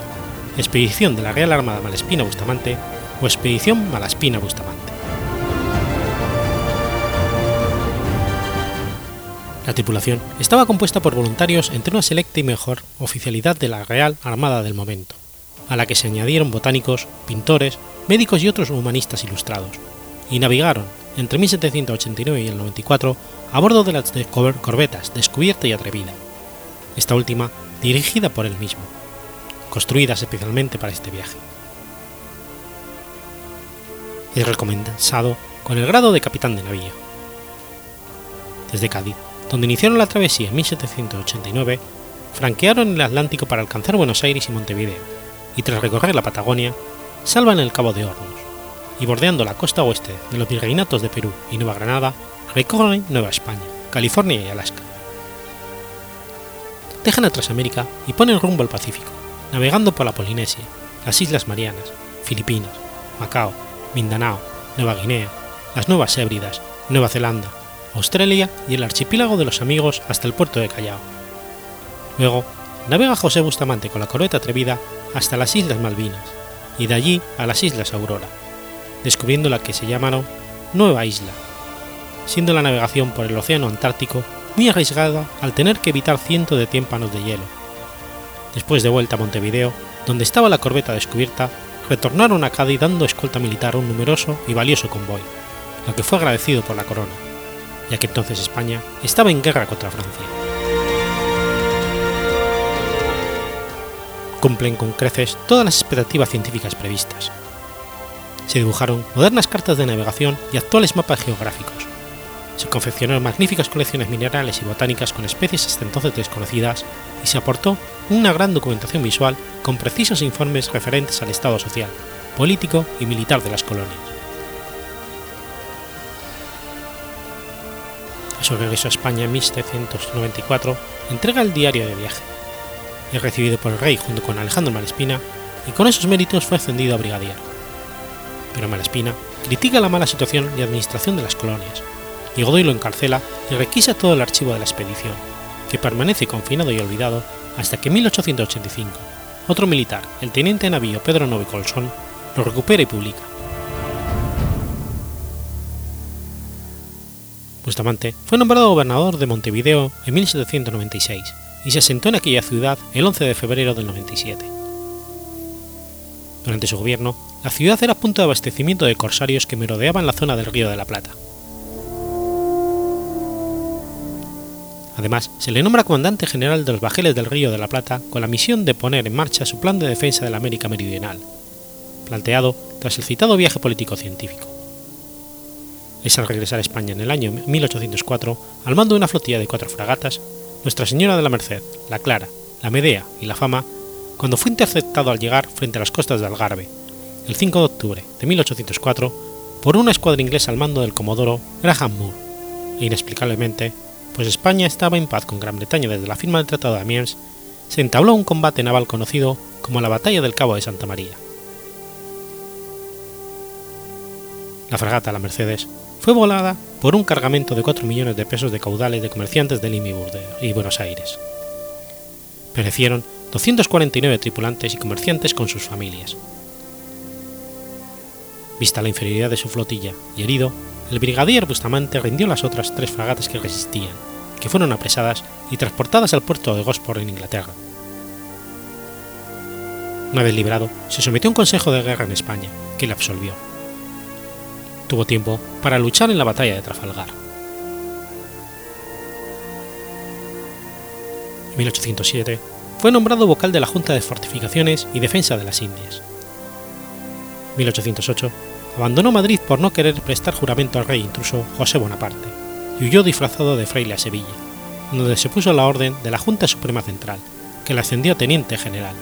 Expedición 0.58 1.16
de 1.16 1.22
la 1.24 1.32
Real 1.32 1.52
Armada 1.52 1.82
Malespina 1.82 2.24
Bustamante 2.24 2.78
o 3.22 3.26
Expedición 3.26 3.92
Malaspina 3.92 4.40
Bustamante. 4.40 4.94
La 9.66 9.74
tripulación 9.74 10.22
estaba 10.40 10.66
compuesta 10.66 11.00
por 11.00 11.16
voluntarios 11.16 11.72
entre 11.74 11.94
una 11.94 12.02
selecta 12.02 12.40
y 12.40 12.44
mejor 12.44 12.84
oficialidad 13.00 13.56
de 13.56 13.70
la 13.70 13.86
Real 13.86 14.18
Armada 14.24 14.62
del 14.62 14.74
momento, 14.74 15.16
a 15.70 15.78
la 15.78 15.86
que 15.86 15.96
se 15.96 16.08
añadieron 16.08 16.52
botánicos, 16.52 17.08
pintores, 17.26 17.80
médicos 18.08 18.43
y 18.43 18.47
otros 18.47 18.70
humanistas 18.70 19.24
ilustrados, 19.24 19.72
y 20.30 20.39
navegaron 20.39 20.86
entre 21.18 21.39
1789 21.39 22.41
y 22.41 22.47
el 22.47 22.58
94 22.58 23.16
a 23.51 23.60
bordo 23.60 23.84
de 23.84 23.93
las 23.93 24.12
corbetas 24.62 25.14
Descubierta 25.14 25.68
y 25.68 25.74
Atrevida, 25.74 26.14
esta 26.95 27.16
última 27.16 27.51
dirigida 27.82 28.30
por 28.30 28.45
él 28.45 28.58
mismo, 28.58 28.82
construidas 29.70 30.22
especialmente 30.22 30.80
para 30.80 30.93
este 30.93 31.12
viaje. 31.12 31.38
Es 34.36 34.47
recomendado 34.47 35.38
con 35.64 35.78
el 35.78 35.86
grado 35.86 36.12
de 36.12 36.22
capitán 36.22 36.56
de 36.56 36.64
navío. 36.64 36.91
Desde 38.72 38.89
Cádiz, 38.89 39.16
donde 39.51 39.66
iniciaron 39.66 39.99
la 39.99 40.08
travesía 40.08 40.49
en 40.49 40.56
1789, 40.56 41.80
franquearon 42.34 42.95
el 42.95 43.01
Atlántico 43.01 43.45
para 43.45 43.62
alcanzar 43.62 43.95
Buenos 43.95 44.24
Aires 44.24 44.49
y 44.49 44.51
Montevideo, 44.51 44.97
y 45.56 45.62
tras 45.62 45.82
recorrer 45.82 46.16
la 46.16 46.24
Patagonia, 46.24 46.74
salvan 47.24 47.59
el 47.59 47.71
Cabo 47.71 47.93
de 47.93 48.05
Hornos, 48.05 48.39
y 48.99 49.05
bordeando 49.05 49.45
la 49.45 49.55
costa 49.55 49.84
oeste 49.84 50.13
de 50.32 50.38
los 50.38 50.47
virreinatos 50.47 51.01
de 51.01 51.09
Perú 51.09 51.32
y 51.51 51.57
Nueva 51.57 51.74
Granada, 51.76 52.13
recorren 52.53 53.05
Nueva 53.09 53.30
España, 53.30 53.61
California 53.91 54.41
y 54.41 54.47
Alaska. 54.47 54.82
Dejan 57.03 57.26
atrás 57.26 57.49
América 57.49 57.86
y 58.07 58.13
ponen 58.13 58.39
rumbo 58.39 58.63
al 58.63 58.69
Pacífico, 58.69 59.09
navegando 59.51 59.93
por 59.93 60.05
la 60.05 60.11
Polinesia, 60.11 60.63
las 61.05 61.21
Islas 61.21 61.47
Marianas, 61.47 61.91
Filipinas, 62.24 62.71
Macao, 63.19 63.53
Mindanao, 63.93 64.39
Nueva 64.78 64.95
Guinea, 64.95 65.30
las 65.76 65.89
Nuevas 65.89 66.17
Hébridas, 66.17 66.61
Nueva 66.89 67.09
Zelanda, 67.09 67.49
Australia 67.93 68.49
y 68.67 68.76
el 68.76 68.84
archipiélago 68.84 69.38
de 69.38 69.45
los 69.45 69.61
amigos 69.61 70.01
hasta 70.07 70.28
el 70.28 70.34
puerto 70.34 70.59
de 70.59 70.69
Callao. 70.69 70.97
Luego, 72.17 72.43
navega 72.89 73.15
José 73.15 73.41
Bustamante 73.41 73.89
con 73.89 74.01
la 74.01 74.07
corbeta 74.07 74.38
atrevida 74.38 74.80
hasta 75.13 75.38
las 75.38 75.55
Islas 75.55 75.80
Malvinas 75.80 76.43
y 76.78 76.88
de 76.88 76.93
allí 76.93 77.21
a 77.38 77.45
las 77.45 77.63
Islas 77.63 77.93
Aurora, 77.93 78.28
descubriendo 79.03 79.49
la 79.49 79.59
que 79.59 79.74
se 79.74 79.88
llamaron 79.88 80.26
Nueva 80.74 81.05
Isla, 81.05 81.32
siendo 82.26 82.53
la 82.53 82.61
navegación 82.61 83.11
por 83.11 83.26
el 83.26 83.38
Océano 83.38 83.67
Antártico 83.67 84.24
muy 84.55 84.69
arriesgada 84.69 85.26
al 85.41 85.53
tener 85.53 85.80
que 85.80 85.89
evitar 85.89 86.17
cientos 86.17 86.57
de 86.57 86.67
tímpanos 86.67 87.11
de 87.13 87.24
hielo. 87.24 87.43
Después 88.53 88.84
de 88.84 88.89
vuelta 88.89 89.15
a 89.15 89.19
Montevideo, 89.19 89.74
donde 90.05 90.24
estaba 90.24 90.49
la 90.49 90.59
corbeta 90.59 90.93
descubierta, 90.93 91.49
retornaron 91.89 92.43
a 92.43 92.49
Cádiz 92.49 92.80
dando 92.80 93.05
escolta 93.05 93.39
militar 93.39 93.76
a 93.76 93.78
un 93.78 93.88
numeroso 93.88 94.38
y 94.47 94.53
valioso 94.53 94.89
convoy, 94.89 95.21
lo 95.88 95.95
que 95.95 96.03
fue 96.03 96.17
agradecido 96.17 96.61
por 96.61 96.76
la 96.76 96.84
corona, 96.84 97.11
ya 97.89 97.97
que 97.97 98.07
entonces 98.07 98.39
España 98.39 98.82
estaba 99.03 99.32
en 99.32 99.41
guerra 99.41 99.65
contra 99.65 99.91
Francia. 99.91 100.53
Cumplen 104.44 104.76
con 104.76 104.91
creces 104.91 105.38
todas 105.48 105.64
las 105.64 105.80
expectativas 105.80 106.28
científicas 106.28 106.76
previstas. 106.76 107.32
Se 108.46 108.60
dibujaron 108.60 109.06
modernas 109.16 109.48
cartas 109.48 109.78
de 109.78 109.86
navegación 109.86 110.38
y 110.52 110.58
actuales 110.58 110.98
mapas 110.98 111.22
geográficos. 111.22 111.88
Se 112.58 112.68
confeccionaron 112.68 113.24
magníficas 113.24 113.70
colecciones 113.70 114.10
minerales 114.10 114.62
y 114.62 114.66
botánicas 114.66 115.14
con 115.14 115.24
especies 115.24 115.66
hasta 115.66 115.86
entonces 115.86 116.14
desconocidas 116.18 116.84
y 117.24 117.28
se 117.28 117.38
aportó 117.38 117.78
una 118.10 118.34
gran 118.34 118.54
documentación 118.54 119.02
visual 119.02 119.38
con 119.62 119.78
precisos 119.78 120.22
informes 120.22 120.74
referentes 120.74 121.22
al 121.22 121.30
estado 121.30 121.58
social, 121.58 121.89
político 122.36 122.86
y 123.00 123.06
militar 123.06 123.41
de 123.41 123.50
las 123.50 123.64
colonias. 123.64 123.96
A 128.41 128.44
su 128.44 128.58
regreso 128.58 128.89
a 128.89 128.91
España 128.91 129.24
en 129.24 129.32
1794, 129.32 130.76
entrega 131.12 131.41
el 131.41 131.54
diario 131.54 131.88
de 131.88 131.96
viaje. 131.96 132.33
Es 133.14 133.22
recibido 133.22 133.59
por 133.59 133.72
el 133.72 133.78
rey 133.78 133.95
junto 133.95 134.24
con 134.24 134.39
Alejandro 134.39 134.74
Malespina 134.74 135.22
y 135.68 135.72
con 135.72 135.86
esos 135.86 136.07
méritos 136.07 136.45
fue 136.45 136.57
ascendido 136.57 136.95
a 136.95 136.97
brigadier. 136.97 137.36
Pero 138.55 138.68
Malespina 138.68 139.14
critica 139.45 139.80
la 139.80 139.88
mala 139.89 140.07
situación 140.07 140.49
y 140.57 140.64
administración 140.64 141.16
de 141.16 141.22
las 141.22 141.36
colonias, 141.36 141.84
y 142.36 142.41
Godoy 142.41 142.64
lo 142.64 142.72
encarcela 142.72 143.22
y 143.51 143.53
requisa 143.53 143.93
todo 143.93 144.16
el 144.16 144.22
archivo 144.22 144.53
de 144.53 144.59
la 144.59 144.66
expedición, 144.66 145.14
que 145.70 145.78
permanece 145.78 146.26
confinado 146.26 146.72
y 146.72 146.80
olvidado 146.80 147.24
hasta 147.57 147.78
que 147.78 147.89
en 147.89 147.93
1885 147.93 148.89
otro 149.47 149.68
militar, 149.68 150.01
el 150.22 150.32
teniente 150.32 150.70
navío 150.70 151.03
Pedro 151.03 151.28
Novi 151.28 151.45
Colson, 151.45 151.91
lo 152.36 152.43
recupera 152.43 152.82
y 152.82 152.86
publica. 152.88 153.20
Bustamante 157.64 158.16
fue 158.26 158.38
nombrado 158.38 158.70
gobernador 158.70 159.18
de 159.18 159.26
Montevideo 159.26 159.91
en 160.05 160.14
1796 160.14 161.43
y 161.66 161.72
se 161.72 161.80
asentó 161.80 162.09
en 162.09 162.16
aquella 162.16 162.41
ciudad 162.41 162.78
el 162.93 163.05
11 163.05 163.26
de 163.26 163.36
febrero 163.36 163.74
del 163.74 163.88
97. 163.88 164.45
Durante 166.43 166.68
su 166.68 166.78
gobierno, 166.78 167.16
la 167.43 167.49
ciudad 167.49 167.82
era 167.82 167.95
punto 167.95 168.22
de 168.22 168.26
abastecimiento 168.26 168.86
de 168.86 168.95
corsarios 168.95 169.47
que 169.47 169.55
merodeaban 169.55 170.05
la 170.05 170.14
zona 170.14 170.36
del 170.36 170.45
Río 170.45 170.70
de 170.70 170.76
la 170.76 170.86
Plata. 170.86 171.11
Además, 174.97 175.32
se 175.39 175.51
le 175.51 175.64
nombra 175.64 175.84
comandante 175.84 176.28
general 176.28 176.66
de 176.66 176.74
los 176.74 176.82
bajeles 176.82 177.16
del 177.16 177.26
Río 177.26 177.51
de 177.51 177.57
la 177.57 177.68
Plata 177.68 178.01
con 178.09 178.22
la 178.22 178.28
misión 178.28 178.64
de 178.64 178.76
poner 178.76 179.07
en 179.07 179.16
marcha 179.16 179.45
su 179.45 179.59
plan 179.59 179.80
de 179.80 179.88
defensa 179.88 180.24
de 180.24 180.32
la 180.32 180.38
América 180.38 180.70
Meridional, 180.70 181.18
planteado 182.05 182.55
tras 182.80 182.97
el 182.97 183.03
citado 183.03 183.36
viaje 183.36 183.59
político-científico. 183.59 184.47
Es 186.03 186.20
al 186.20 186.28
regresar 186.28 186.59
a 186.59 186.61
España 186.61 186.91
en 186.91 187.01
el 187.01 187.11
año 187.11 187.32
1804, 187.32 188.38
al 188.66 188.76
mando 188.76 188.93
de 188.93 188.97
una 188.97 189.07
flotilla 189.07 189.39
de 189.39 189.47
cuatro 189.47 189.70
fragatas, 189.70 190.20
Nuestra 190.64 190.86
Señora 190.86 191.18
de 191.18 191.22
la 191.22 191.30
Merced, 191.30 191.61
la 191.89 191.99
Clara, 191.99 192.30
la 192.61 192.70
Medea 192.70 193.05
y 193.20 193.26
la 193.26 193.36
Fama, 193.36 193.66
cuando 194.16 194.38
fue 194.38 194.49
interceptado 194.49 195.11
al 195.11 195.20
llegar 195.20 195.49
frente 195.49 195.78
a 195.78 195.82
las 195.82 195.91
costas 195.91 196.22
de 196.22 196.28
Algarve, 196.28 196.70
el 197.28 197.36
5 197.36 197.59
de 197.59 197.66
octubre 197.66 198.03
de 198.22 198.28
1804, 198.28 199.14
por 199.61 199.76
una 199.76 199.91
escuadra 199.91 200.22
inglesa 200.22 200.51
al 200.51 200.57
mando 200.57 200.80
del 200.80 200.93
comodoro 200.93 201.41
Graham 201.61 201.97
Moore, 201.97 202.18
e 202.80 202.86
inexplicablemente, 202.86 203.74
pues 204.16 204.28
España 204.30 204.66
estaba 204.66 204.97
en 204.97 205.07
paz 205.07 205.26
con 205.26 205.41
Gran 205.41 205.57
Bretaña 205.57 205.89
desde 205.89 206.07
la 206.07 206.16
firma 206.16 206.38
del 206.38 206.47
Tratado 206.47 206.76
de 206.76 206.82
Amiens, 206.82 207.18
se 207.68 207.82
entabló 207.82 208.14
un 208.14 208.24
combate 208.24 208.64
naval 208.64 208.88
conocido 208.88 209.38
como 209.61 209.82
la 209.82 209.89
Batalla 209.89 210.22
del 210.22 210.36
Cabo 210.36 210.55
de 210.55 210.61
Santa 210.61 210.86
María. 210.86 211.11
La 214.70 214.78
fragata 214.78 215.11
La 215.11 215.20
Mercedes 215.20 215.68
fue 216.04 216.12
volada 216.12 216.58
por 216.82 216.97
un 216.97 217.06
cargamento 217.06 217.56
de 217.56 217.64
4 217.64 217.88
millones 217.88 218.18
de 218.18 218.26
pesos 218.26 218.51
de 218.51 218.60
caudales 218.60 219.01
de 219.01 219.10
comerciantes 219.10 219.62
de 219.62 219.70
Lima 219.70 219.88
y 220.41 220.51
Buenos 220.51 220.82
Aires. 220.82 221.18
Perecieron 222.54 223.06
249 223.32 224.20
tripulantes 224.20 224.74
y 224.74 224.78
comerciantes 224.78 225.34
con 225.34 225.47
sus 225.47 225.64
familias. 225.64 226.18
Vista 228.60 228.82
la 228.82 228.89
inferioridad 228.89 229.30
de 229.30 229.38
su 229.38 229.47
flotilla 229.47 229.93
y 230.18 230.24
herido, 230.24 230.51
el 230.91 230.99
brigadier 230.99 231.45
Bustamante 231.45 232.01
rindió 232.01 232.28
las 232.28 232.43
otras 232.43 232.76
tres 232.76 232.91
fragatas 232.91 233.30
que 233.30 233.39
resistían, 233.39 233.95
que 234.41 234.49
fueron 234.49 234.74
apresadas 234.74 235.24
y 235.51 235.56
transportadas 235.56 236.14
al 236.14 236.22
puerto 236.22 236.54
de 236.54 236.64
Gosport 236.64 236.99
en 236.99 237.12
Inglaterra. 237.12 237.54
Una 240.12 240.22
vez 240.22 240.34
liberado, 240.34 240.70
se 240.89 241.01
sometió 241.01 241.30
a 241.30 241.32
un 241.32 241.36
consejo 241.36 241.72
de 241.72 241.82
guerra 241.82 242.04
en 242.04 242.12
España, 242.12 242.49
que 242.78 242.88
le 242.88 242.93
absolvió. 242.93 243.53
Tuvo 244.94 245.06
tiempo 245.06 245.39
para 245.64 245.80
luchar 245.80 246.12
en 246.12 246.20
la 246.20 246.24
batalla 246.24 246.54
de 246.54 246.62
Trafalgar. 246.62 247.08
En 251.52 251.58
1807 251.58 252.39
fue 252.78 252.91
nombrado 252.91 253.26
vocal 253.26 253.52
de 253.52 253.60
la 253.60 253.66
Junta 253.66 253.96
de 253.96 254.02
Fortificaciones 254.02 254.88
y 254.94 255.00
Defensa 255.00 255.36
de 255.36 255.46
las 255.46 255.64
Indias. 255.64 256.04
1808 257.58 258.32
abandonó 258.78 259.12
Madrid 259.12 259.39
por 259.48 259.58
no 259.58 259.74
querer 259.74 259.96
prestar 259.96 260.36
juramento 260.36 260.78
al 260.78 260.86
rey 260.86 261.02
intruso 261.02 261.44
José 261.58 261.80
Bonaparte 261.80 262.28
y 262.80 262.84
huyó 262.84 263.02
disfrazado 263.02 263.58
de 263.58 263.66
fraile 263.66 263.96
a 263.96 263.98
Sevilla, 263.98 264.28
donde 264.91 265.18
se 265.18 265.30
puso 265.30 265.54
la 265.54 265.66
orden 265.66 265.96
de 266.04 266.12
la 266.12 266.20
Junta 266.20 266.48
Suprema 266.48 266.84
Central, 266.84 267.18
que 267.66 267.74
le 267.74 267.80
ascendió 267.80 268.14
a 268.14 268.18
teniente 268.18 268.60
general. 268.60 268.94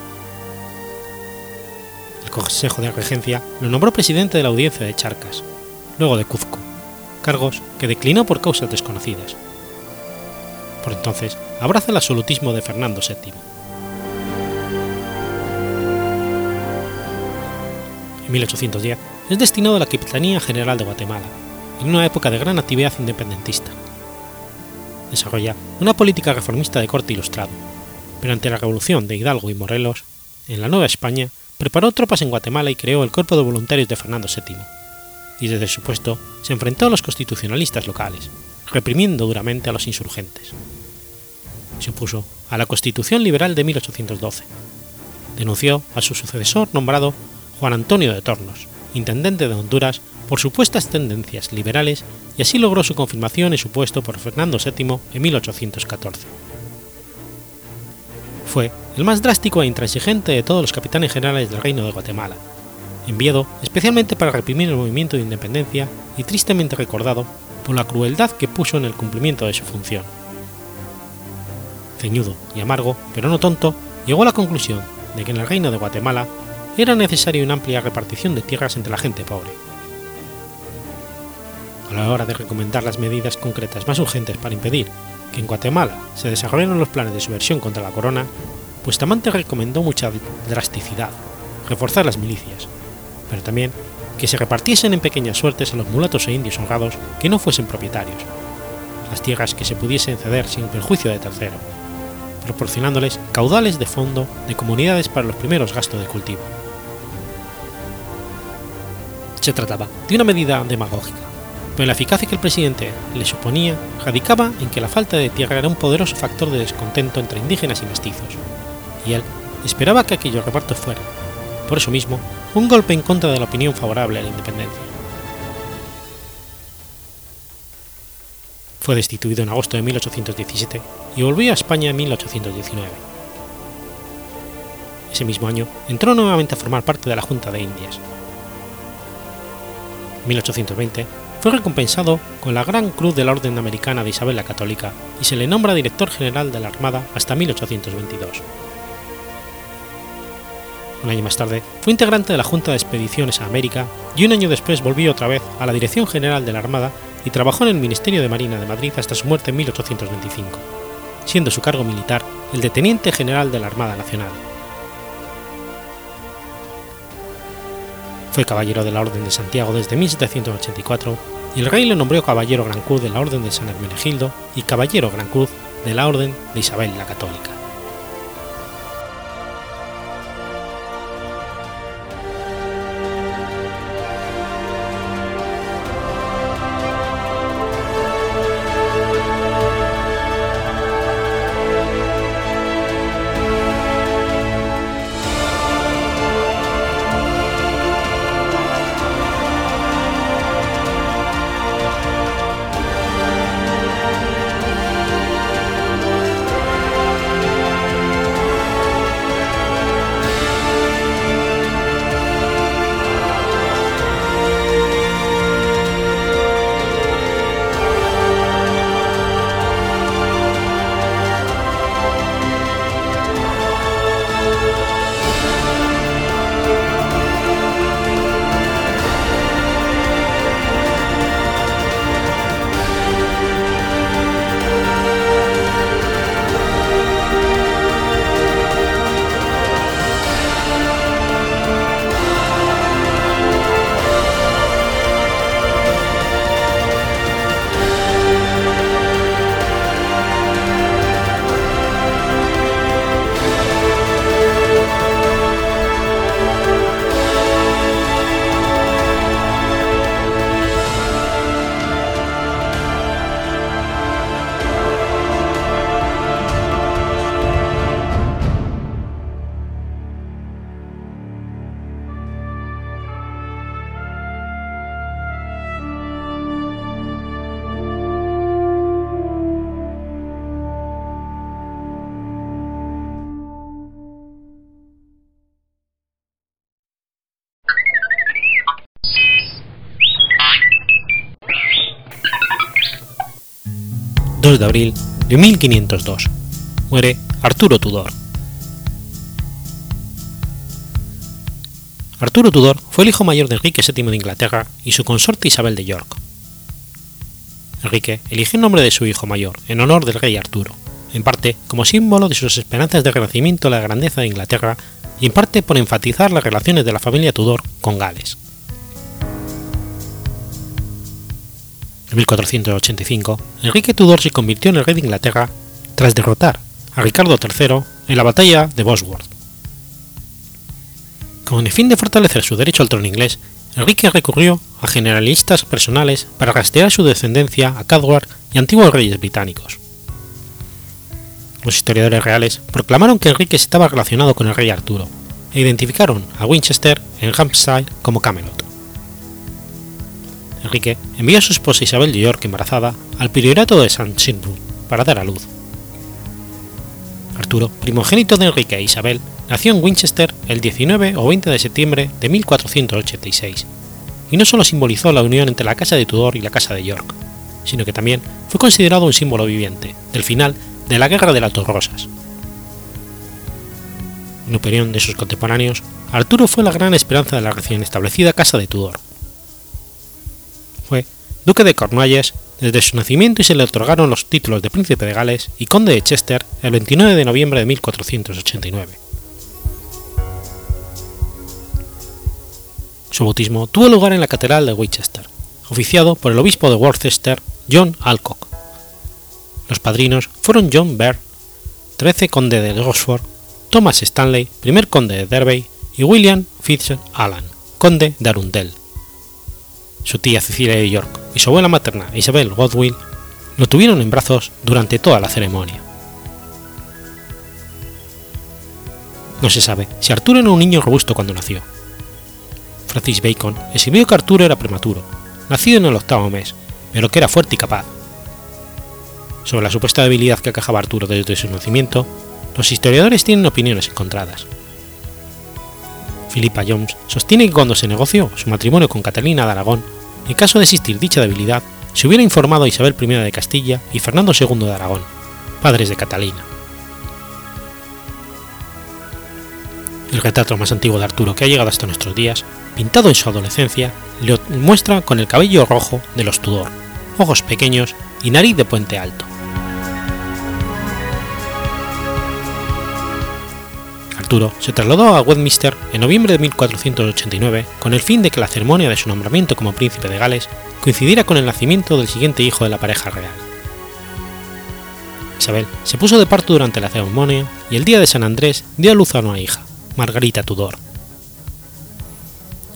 El 2.23 2.31
Consejo 2.31 2.81
de 2.81 2.91
Regencia 2.91 3.43
lo 3.59 3.67
nombró 3.67 3.91
presidente 3.91 4.37
de 4.37 4.43
la 4.43 4.49
Audiencia 4.49 4.85
de 4.85 4.95
Charcas, 4.95 5.43
luego 5.99 6.17
de 6.17 6.25
Cuzco, 6.25 6.57
cargos 7.21 7.61
que 7.79 7.87
declinó 7.87 8.25
por 8.25 8.41
causas 8.41 8.69
desconocidas. 8.69 9.35
Por 10.83 10.93
entonces 10.93 11.37
abraza 11.59 11.91
el 11.91 11.97
absolutismo 11.97 12.53
de 12.53 12.61
Fernando 12.61 13.01
VII. 13.07 13.33
En 18.25 18.31
1810 18.31 18.97
es 19.29 19.39
destinado 19.39 19.75
a 19.75 19.79
la 19.79 19.85
Capitanía 19.85 20.39
General 20.39 20.77
de 20.77 20.85
Guatemala, 20.85 21.25
en 21.81 21.89
una 21.89 22.05
época 22.05 22.29
de 22.29 22.37
gran 22.37 22.59
actividad 22.59 22.93
independentista. 22.99 23.71
Desarrolla 25.11 25.55
una 25.79 25.93
política 25.93 26.33
reformista 26.33 26.79
de 26.79 26.87
corte 26.87 27.13
ilustrado, 27.13 27.49
pero 28.21 28.33
ante 28.33 28.49
la 28.49 28.57
revolución 28.57 29.07
de 29.07 29.17
Hidalgo 29.17 29.49
y 29.49 29.53
Morelos, 29.53 30.03
en 30.47 30.61
la 30.61 30.69
Nueva 30.69 30.85
España, 30.85 31.29
preparó 31.57 31.91
tropas 31.91 32.21
en 32.21 32.29
Guatemala 32.29 32.71
y 32.71 32.75
creó 32.75 33.03
el 33.03 33.11
Cuerpo 33.11 33.35
de 33.35 33.43
Voluntarios 33.43 33.87
de 33.87 33.95
Fernando 33.95 34.27
VII, 34.27 34.55
y 35.41 35.47
desde 35.47 35.67
su 35.67 35.81
puesto 35.81 36.17
se 36.43 36.53
enfrentó 36.53 36.85
a 36.85 36.89
los 36.89 37.01
constitucionalistas 37.01 37.87
locales, 37.87 38.29
reprimiendo 38.71 39.27
duramente 39.27 39.69
a 39.69 39.73
los 39.73 39.87
insurgentes. 39.87 40.51
Se 41.79 41.89
opuso 41.89 42.23
a 42.49 42.57
la 42.57 42.67
Constitución 42.67 43.23
Liberal 43.23 43.55
de 43.55 43.63
1812. 43.63 44.43
Denunció 45.37 45.81
a 45.95 46.01
su 46.01 46.13
sucesor 46.13 46.69
nombrado 46.73 47.13
Juan 47.59 47.73
Antonio 47.73 48.13
de 48.13 48.21
Tornos, 48.21 48.67
intendente 48.93 49.47
de 49.47 49.55
Honduras, 49.55 50.01
por 50.29 50.39
supuestas 50.39 50.87
tendencias 50.87 51.51
liberales 51.51 52.05
y 52.37 52.43
así 52.43 52.57
logró 52.57 52.83
su 52.83 52.95
confirmación 52.95 53.51
en 53.51 53.57
su 53.57 53.69
puesto 53.69 54.01
por 54.01 54.19
Fernando 54.19 54.57
VII 54.63 54.99
en 55.13 55.21
1814. 55.21 56.27
Fue 58.45 58.71
el 58.97 59.03
más 59.03 59.21
drástico 59.21 59.63
e 59.63 59.65
intransigente 59.65 60.31
de 60.33 60.43
todos 60.43 60.61
los 60.61 60.73
capitanes 60.73 61.11
generales 61.11 61.49
del 61.49 61.61
Reino 61.61 61.85
de 61.85 61.91
Guatemala, 61.91 62.35
enviado 63.07 63.47
especialmente 63.63 64.15
para 64.15 64.31
reprimir 64.31 64.69
el 64.69 64.75
movimiento 64.75 65.17
de 65.17 65.23
independencia 65.23 65.87
y 66.17 66.23
tristemente 66.23 66.75
recordado 66.75 67.25
por 67.65 67.75
la 67.75 67.83
crueldad 67.83 68.31
que 68.31 68.47
puso 68.47 68.77
en 68.77 68.85
el 68.85 68.93
cumplimiento 68.93 69.45
de 69.45 69.53
su 69.53 69.63
función. 69.63 70.03
Ceñudo 71.99 72.35
y 72.55 72.61
amargo, 72.61 72.95
pero 73.13 73.29
no 73.29 73.39
tonto, 73.39 73.75
llegó 74.05 74.23
a 74.23 74.25
la 74.25 74.33
conclusión 74.33 74.81
de 75.15 75.23
que 75.23 75.31
en 75.31 75.37
el 75.37 75.47
Reino 75.47 75.71
de 75.71 75.77
Guatemala 75.77 76.27
era 76.77 76.95
necesaria 76.95 77.43
una 77.43 77.53
amplia 77.53 77.81
repartición 77.81 78.33
de 78.33 78.41
tierras 78.41 78.75
entre 78.77 78.91
la 78.91 78.97
gente 78.97 79.23
pobre. 79.23 79.49
A 81.89 81.93
la 81.93 82.09
hora 82.09 82.25
de 82.25 82.33
recomendar 82.33 82.83
las 82.83 82.99
medidas 82.99 83.37
concretas 83.37 83.87
más 83.87 83.99
urgentes 83.99 84.37
para 84.37 84.53
impedir 84.53 84.87
que 85.33 85.41
en 85.41 85.47
Guatemala 85.47 85.97
se 86.15 86.29
desarrollaran 86.29 86.79
los 86.79 86.87
planes 86.87 87.13
de 87.13 87.19
subversión 87.19 87.59
contra 87.59 87.83
la 87.83 87.91
corona, 87.91 88.25
Bustamante 88.85 89.29
recomendó 89.29 89.83
mucha 89.83 90.11
drasticidad, 90.49 91.09
reforzar 91.69 92.05
las 92.05 92.17
milicias, 92.17 92.67
pero 93.31 93.41
también 93.41 93.71
que 94.19 94.27
se 94.27 94.37
repartiesen 94.37 94.93
en 94.93 94.99
pequeñas 94.99 95.37
suertes 95.37 95.73
a 95.73 95.77
los 95.77 95.87
mulatos 95.87 96.27
e 96.27 96.33
indios 96.33 96.59
honrados 96.59 96.93
que 97.19 97.29
no 97.29 97.39
fuesen 97.39 97.65
propietarios, 97.65 98.21
las 99.09 99.23
tierras 99.23 99.55
que 99.55 99.65
se 99.65 99.75
pudiesen 99.75 100.17
ceder 100.17 100.47
sin 100.47 100.67
perjuicio 100.67 101.09
de 101.09 101.17
tercero, 101.17 101.53
proporcionándoles 102.43 103.19
caudales 103.31 103.79
de 103.79 103.85
fondo 103.85 104.27
de 104.47 104.55
comunidades 104.55 105.09
para 105.09 105.25
los 105.25 105.37
primeros 105.37 105.73
gastos 105.73 106.01
de 106.01 106.07
cultivo. 106.07 106.41
Se 109.39 109.53
trataba 109.53 109.87
de 110.07 110.15
una 110.15 110.25
medida 110.25 110.63
demagógica, 110.65 111.17
pero 111.75 111.87
la 111.87 111.93
eficacia 111.93 112.27
que 112.27 112.35
el 112.35 112.41
presidente 112.41 112.91
le 113.15 113.25
suponía 113.25 113.75
radicaba 114.05 114.51
en 114.59 114.69
que 114.69 114.81
la 114.81 114.89
falta 114.89 115.17
de 115.17 115.29
tierra 115.29 115.57
era 115.57 115.69
un 115.69 115.75
poderoso 115.75 116.17
factor 116.17 116.51
de 116.51 116.59
descontento 116.59 117.21
entre 117.21 117.39
indígenas 117.39 117.81
y 117.81 117.85
mestizos, 117.85 118.35
y 119.05 119.13
él 119.13 119.23
esperaba 119.65 120.03
que 120.03 120.15
aquellos 120.15 120.45
repartos 120.45 120.77
fueran, 120.77 121.03
por 121.67 121.77
eso 121.77 121.89
mismo, 121.89 122.19
un 122.53 122.67
golpe 122.67 122.93
en 122.93 123.01
contra 123.01 123.31
de 123.31 123.39
la 123.39 123.45
opinión 123.45 123.73
favorable 123.73 124.19
a 124.19 124.23
la 124.23 124.29
independencia. 124.29 124.81
Fue 128.81 128.95
destituido 128.95 129.43
en 129.43 129.49
agosto 129.49 129.77
de 129.77 129.83
1817 129.83 130.81
y 131.15 131.21
volvió 131.21 131.51
a 131.51 131.53
España 131.53 131.91
en 131.91 131.95
1819. 131.95 132.89
Ese 135.13 135.25
mismo 135.25 135.47
año 135.47 135.67
entró 135.87 136.15
nuevamente 136.15 136.55
a 136.55 136.57
formar 136.57 136.83
parte 136.83 137.09
de 137.09 137.15
la 137.15 137.21
Junta 137.21 137.51
de 137.51 137.61
Indias. 137.61 137.99
En 140.23 140.27
1820 140.27 141.05
fue 141.41 141.51
recompensado 141.51 142.19
con 142.39 142.53
la 142.53 142.63
Gran 142.63 142.91
Cruz 142.91 143.15
de 143.15 143.25
la 143.25 143.31
Orden 143.31 143.57
Americana 143.57 144.03
de 144.03 144.09
Isabel 144.09 144.35
la 144.35 144.43
Católica 144.43 144.93
y 145.19 145.25
se 145.25 145.35
le 145.35 145.47
nombra 145.47 145.73
director 145.73 146.09
general 146.09 146.51
de 146.51 146.59
la 146.59 146.69
Armada 146.69 147.03
hasta 147.15 147.35
1822. 147.35 148.41
Un 151.03 151.09
año 151.09 151.23
más 151.23 151.37
tarde 151.37 151.63
fue 151.81 151.91
integrante 151.91 152.33
de 152.33 152.37
la 152.37 152.43
Junta 152.43 152.71
de 152.71 152.77
Expediciones 152.77 153.41
a 153.41 153.45
América 153.45 153.87
y 154.15 154.25
un 154.25 154.31
año 154.31 154.49
después 154.49 154.83
volvió 154.83 155.11
otra 155.11 155.27
vez 155.27 155.41
a 155.59 155.65
la 155.65 155.73
Dirección 155.73 156.05
General 156.05 156.45
de 156.45 156.53
la 156.53 156.59
Armada 156.59 156.91
y 157.25 157.29
trabajó 157.29 157.63
en 157.63 157.69
el 157.69 157.81
Ministerio 157.81 158.21
de 158.21 158.29
Marina 158.29 158.59
de 158.59 158.67
Madrid 158.67 158.93
hasta 158.97 159.15
su 159.15 159.27
muerte 159.27 159.51
en 159.51 159.57
1825, 159.57 160.59
siendo 161.25 161.51
su 161.51 161.61
cargo 161.61 161.83
militar 161.83 162.23
el 162.53 162.61
de 162.61 162.69
Teniente 162.69 163.11
General 163.11 163.51
de 163.51 163.59
la 163.59 163.67
Armada 163.67 163.95
Nacional. 163.95 164.29
Fue 168.31 168.45
caballero 168.45 168.83
de 168.83 168.91
la 168.91 169.01
Orden 169.01 169.23
de 169.23 169.31
Santiago 169.31 169.73
desde 169.73 169.97
1784 169.97 171.17
y 171.55 171.59
el 171.59 171.65
rey 171.65 171.85
le 171.85 171.95
nombró 171.95 172.23
caballero 172.23 172.63
Gran 172.63 172.81
Cruz 172.81 173.01
de 173.01 173.09
la 173.09 173.19
Orden 173.19 173.43
de 173.43 173.51
San 173.51 173.67
Hermenegildo 173.67 174.31
y 174.55 174.61
caballero 174.61 175.11
Gran 175.11 175.27
Cruz 175.27 175.49
de 175.83 175.93
la 175.93 176.07
Orden 176.07 176.33
de 176.53 176.59
Isabel 176.59 176.91
la 176.97 177.05
Católica. 177.05 177.60
De 294.61 294.65
abril 294.65 294.93
de 295.27 295.37
1502. 295.37 296.29
Muere 296.91 297.17
Arturo 297.41 297.79
Tudor. 297.79 298.11
Arturo 302.19 302.51
Tudor 302.51 302.77
fue 302.91 303.03
el 303.03 303.09
hijo 303.09 303.23
mayor 303.23 303.49
de 303.49 303.55
Enrique 303.55 303.81
VII 303.81 304.05
de 304.05 304.15
Inglaterra 304.15 304.67
y 304.85 304.91
su 304.91 305.03
consorte 305.03 305.47
Isabel 305.47 305.75
de 305.75 305.85
York. 305.85 306.15
Enrique 307.83 308.19
eligió 308.29 308.57
el 308.57 308.61
nombre 308.61 308.83
de 308.83 308.91
su 308.91 309.07
hijo 309.07 309.25
mayor 309.25 309.57
en 309.67 309.79
honor 309.79 310.05
del 310.05 310.13
rey 310.13 310.37
Arturo, 310.37 310.75
en 311.11 311.23
parte 311.23 311.57
como 311.67 311.83
símbolo 311.83 312.29
de 312.29 312.35
sus 312.35 312.59
esperanzas 312.59 313.03
de 313.03 313.11
renacimiento 313.11 313.67
a 313.67 313.71
la 313.71 313.79
grandeza 313.79 314.21
de 314.21 314.27
Inglaterra 314.27 314.77
y 315.19 315.25
en 315.25 315.31
parte 315.31 315.63
por 315.63 315.79
enfatizar 315.79 316.31
las 316.31 316.43
relaciones 316.43 316.85
de 316.85 316.93
la 316.93 316.99
familia 316.99 317.33
Tudor 317.33 317.63
con 317.81 317.97
Gales. 317.97 318.37
En 322.11 322.17
1485, 322.17 323.39
Enrique 323.63 323.93
Tudor 323.93 324.21
se 324.21 324.31
convirtió 324.31 324.69
en 324.69 324.75
el 324.75 324.85
rey 324.85 324.95
de 324.95 325.01
Inglaterra 325.01 325.49
tras 325.95 326.13
derrotar 326.13 326.59
a 326.93 327.01
Ricardo 327.01 327.37
III 327.41 327.83
en 328.09 328.17
la 328.17 328.23
batalla 328.23 328.67
de 328.67 328.83
Bosworth. 328.83 329.25
Con 331.45 331.65
el 331.65 331.71
fin 331.71 331.87
de 331.87 331.95
fortalecer 331.95 332.43
su 332.43 332.57
derecho 332.57 332.83
al 332.83 332.89
trono 332.89 333.07
inglés, 333.07 333.39
Enrique 333.77 334.09
recurrió 334.09 334.59
a 334.81 334.87
generalistas 334.87 335.63
personales 335.63 336.27
para 336.37 336.51
rastrear 336.51 336.91
su 336.91 337.03
descendencia 337.03 337.75
a 337.77 337.85
Cadwar 337.85 338.27
y 338.53 338.57
antiguos 338.57 338.93
reyes 338.93 339.17
británicos. 339.17 339.79
Los 341.63 341.77
historiadores 341.77 342.23
reales 342.23 342.59
proclamaron 342.71 343.19
que 343.19 343.29
Enrique 343.29 343.55
estaba 343.55 343.87
relacionado 343.87 344.33
con 344.33 344.47
el 344.47 344.55
rey 344.55 344.69
Arturo 344.69 345.07
e 345.53 345.61
identificaron 345.61 346.25
a 346.39 346.45
Winchester 346.45 347.01
en 347.21 347.31
Hampshire 347.37 347.85
como 348.01 348.19
Camelot. 348.19 348.70
Enrique 350.63 350.97
envió 351.17 351.37
a 351.37 351.41
su 351.41 351.53
esposa 351.53 351.83
Isabel 351.83 352.11
de 352.11 352.19
York 352.19 352.43
embarazada 352.45 352.93
al 353.19 353.31
priorato 353.31 353.79
de 353.79 353.87
St. 353.87 354.13
Sigmund 354.17 354.57
para 354.89 355.03
dar 355.03 355.19
a 355.19 355.23
luz. 355.23 355.47
Arturo, 357.37 357.69
primogénito 357.69 358.37
de 358.37 358.45
Enrique 358.45 358.75
e 358.75 358.83
Isabel, 358.83 359.19
nació 359.49 359.73
en 359.73 359.83
Winchester 359.83 360.33
el 360.47 360.61
19 360.61 361.15
o 361.17 361.27
20 361.27 361.49
de 361.49 361.59
septiembre 361.59 362.09
de 362.19 362.29
1486, 362.29 363.65
y 364.31 364.37
no 364.37 364.45
solo 364.45 364.63
simbolizó 364.63 365.11
la 365.11 365.23
unión 365.23 365.47
entre 365.47 365.65
la 365.65 365.75
casa 365.75 365.95
de 365.95 366.05
Tudor 366.05 366.35
y 366.35 366.41
la 366.41 366.49
casa 366.49 366.73
de 366.73 366.83
York, 366.83 367.13
sino 367.63 367.85
que 367.85 367.93
también 367.93 368.21
fue 368.49 368.59
considerado 368.59 369.05
un 369.05 369.13
símbolo 369.13 369.45
viviente 369.45 369.95
del 370.13 370.23
final 370.23 370.55
de 370.87 370.99
la 370.99 371.07
Guerra 371.07 371.33
de 371.33 371.41
las 371.41 371.53
Dos 371.53 371.67
Rosas. 371.67 372.07
En 374.47 374.55
opinión 374.55 374.91
de 374.91 374.99
sus 374.99 375.15
contemporáneos, 375.15 375.81
Arturo 376.11 376.47
fue 376.47 376.63
la 376.63 376.71
gran 376.71 376.93
esperanza 376.93 377.37
de 377.37 377.41
la 377.41 377.51
recién 377.51 377.81
establecida 377.81 378.33
casa 378.33 378.57
de 378.57 378.67
Tudor. 378.67 378.99
Duque 381.45 381.63
de 381.63 381.75
Cornualles 381.75 382.33
desde 382.59 382.81
su 382.81 382.95
nacimiento 382.95 383.41
y 383.41 383.45
se 383.45 383.55
le 383.55 383.63
otorgaron 383.63 384.09
los 384.09 384.25
títulos 384.25 384.61
de 384.61 384.69
príncipe 384.69 385.05
de 385.05 385.13
Gales 385.13 385.49
y 385.57 385.65
conde 385.65 385.93
de 385.93 386.01
Chester 386.01 386.45
el 386.61 386.71
29 386.71 387.15
de 387.15 387.25
noviembre 387.25 387.59
de 387.59 387.65
1489. 387.65 388.97
Su 393.09 393.25
bautismo 393.25 393.67
tuvo 393.67 393.89
lugar 393.89 394.13
en 394.13 394.21
la 394.21 394.27
Catedral 394.27 394.65
de 394.65 394.73
Winchester, 394.73 395.25
oficiado 395.69 396.15
por 396.15 396.31
el 396.31 396.39
obispo 396.39 396.69
de 396.69 396.75
Worcester, 396.75 397.41
John 397.69 397.97
Alcock. 397.99 398.47
Los 399.67 399.79
padrinos 399.79 400.29
fueron 400.41 400.69
John 400.71 400.97
Baird, 400.97 401.17
13 401.97 402.29
conde 402.29 402.61
de 402.61 402.73
Gosford, 402.73 403.21
Thomas 403.69 404.01
Stanley, 404.03 404.47
primer 404.61 404.87
conde 404.87 405.17
de 405.17 405.25
Derby, 405.25 405.65
y 405.97 406.03
William 406.03 406.45
Fitz 406.61 406.93
Allan, 407.13 407.43
conde 407.77 408.13
de 408.19 408.29
Arundel. 408.29 408.71
Su 410.03 410.19
tía 410.19 410.41
Cecilia 410.41 410.75
de 410.75 410.89
York 410.89 411.19
y 411.35 411.39
su 411.39 411.49
abuela 411.49 411.67
materna 411.67 412.09
Isabel 412.13 412.49
Godwill 412.49 412.95
lo 413.57 413.67
tuvieron 413.67 414.01
en 414.01 414.09
brazos 414.09 414.51
durante 414.63 414.99
toda 414.99 415.19
la 415.19 415.29
ceremonia. 415.29 415.81
No 419.41 419.49
se 419.49 419.61
sabe 419.61 419.87
si 419.99 420.13
Arturo 420.13 420.39
era 420.39 420.49
un 420.49 420.59
niño 420.59 420.81
robusto 420.81 421.13
cuando 421.13 421.33
nació, 421.33 421.61
Francis 422.91 423.21
Bacon 423.21 423.55
escribió 423.73 424.05
que 424.05 424.15
Arturo 424.15 424.43
era 424.43 424.57
prematuro, 424.57 425.01
nacido 425.49 425.77
en 425.77 425.85
el 425.85 425.95
octavo 425.95 426.29
mes, 426.29 426.53
pero 426.91 427.07
que 427.07 427.19
era 427.19 427.29
fuerte 427.29 427.55
y 427.55 427.57
capaz. 427.57 427.85
Sobre 429.45 429.63
la 429.63 429.71
supuesta 429.71 430.03
debilidad 430.03 430.39
que 430.39 430.49
acajaba 430.49 430.79
Arturo 430.79 431.07
desde 431.07 431.37
su 431.37 431.49
nacimiento, 431.49 432.05
los 432.57 432.69
historiadores 432.69 433.23
tienen 433.23 433.45
opiniones 433.45 433.87
encontradas. 433.87 434.45
Philippa 436.31 436.63
Jones 436.67 436.95
sostiene 437.07 437.47
que 437.47 437.53
cuando 437.53 437.75
se 437.75 437.87
negoció 437.87 438.31
su 438.35 438.49
matrimonio 438.49 438.89
con 438.89 439.01
Catalina 439.01 439.45
de 439.45 439.51
Aragón, 439.51 439.83
en 440.27 440.33
caso 440.33 440.59
de 440.59 440.63
existir 440.63 440.99
dicha 440.99 441.21
debilidad, 441.21 441.63
se 441.93 442.07
hubiera 442.07 442.23
informado 442.23 442.63
a 442.63 442.67
Isabel 442.67 442.95
I 442.99 443.05
de 443.07 443.31
Castilla 443.31 443.81
y 443.91 443.99
Fernando 443.99 444.33
II 444.39 444.59
de 444.59 444.73
Aragón, 444.73 445.01
padres 445.61 445.89
de 445.89 445.95
Catalina. 445.95 446.43
El 450.11 450.21
retrato 450.21 450.57
más 450.57 450.71
antiguo 450.71 450.99
de 450.99 451.05
Arturo 451.05 451.35
que 451.35 451.45
ha 451.45 451.47
llegado 451.47 451.69
hasta 451.69 451.85
nuestros 451.85 452.15
días 452.15 452.43
pintado 452.75 453.09
en 453.09 453.15
su 453.15 453.29
adolescencia, 453.29 453.91
le 454.21 454.37
muestra 454.57 455.01
con 455.01 455.19
el 455.19 455.27
cabello 455.27 455.65
rojo 455.65 456.01
de 456.15 456.23
los 456.23 456.39
Tudor, 456.39 456.69
ojos 457.17 457.41
pequeños 457.41 457.95
y 458.23 458.31
nariz 458.31 458.55
de 458.55 458.65
puente 458.65 458.97
alto. 458.97 459.25
Arturo 464.31 464.53
se 464.61 464.71
trasladó 464.71 465.13
a 465.13 465.21
Westminster 465.21 465.75
en 465.91 465.99
noviembre 465.99 466.31
de 466.31 466.39
1489 466.39 467.65
con 467.79 467.93
el 467.93 467.99
fin 467.99 468.21
de 468.21 468.31
que 468.31 468.39
la 468.39 468.47
ceremonia 468.47 468.87
de 468.87 468.95
su 468.95 469.09
nombramiento 469.09 469.57
como 469.57 469.73
príncipe 469.73 470.07
de 470.07 470.17
Gales 470.17 470.47
coincidiera 470.79 471.25
con 471.25 471.35
el 471.35 471.45
nacimiento 471.45 471.97
del 471.97 472.07
siguiente 472.07 472.41
hijo 472.41 472.63
de 472.63 472.69
la 472.69 472.77
pareja 472.77 473.09
real. 473.09 473.33
Isabel 475.37 475.65
se 475.83 475.97
puso 475.97 476.17
de 476.17 476.27
parto 476.27 476.53
durante 476.53 476.79
la 476.79 476.87
ceremonia 476.87 477.45
y 477.69 477.75
el 477.75 477.83
día 477.83 477.99
de 477.99 478.07
San 478.07 478.23
Andrés 478.23 478.63
dio 478.77 478.93
a 478.93 478.95
luz 478.95 479.15
a 479.15 479.19
una 479.19 479.37
hija, 479.37 479.63
Margarita 479.97 480.43
Tudor. 480.43 480.77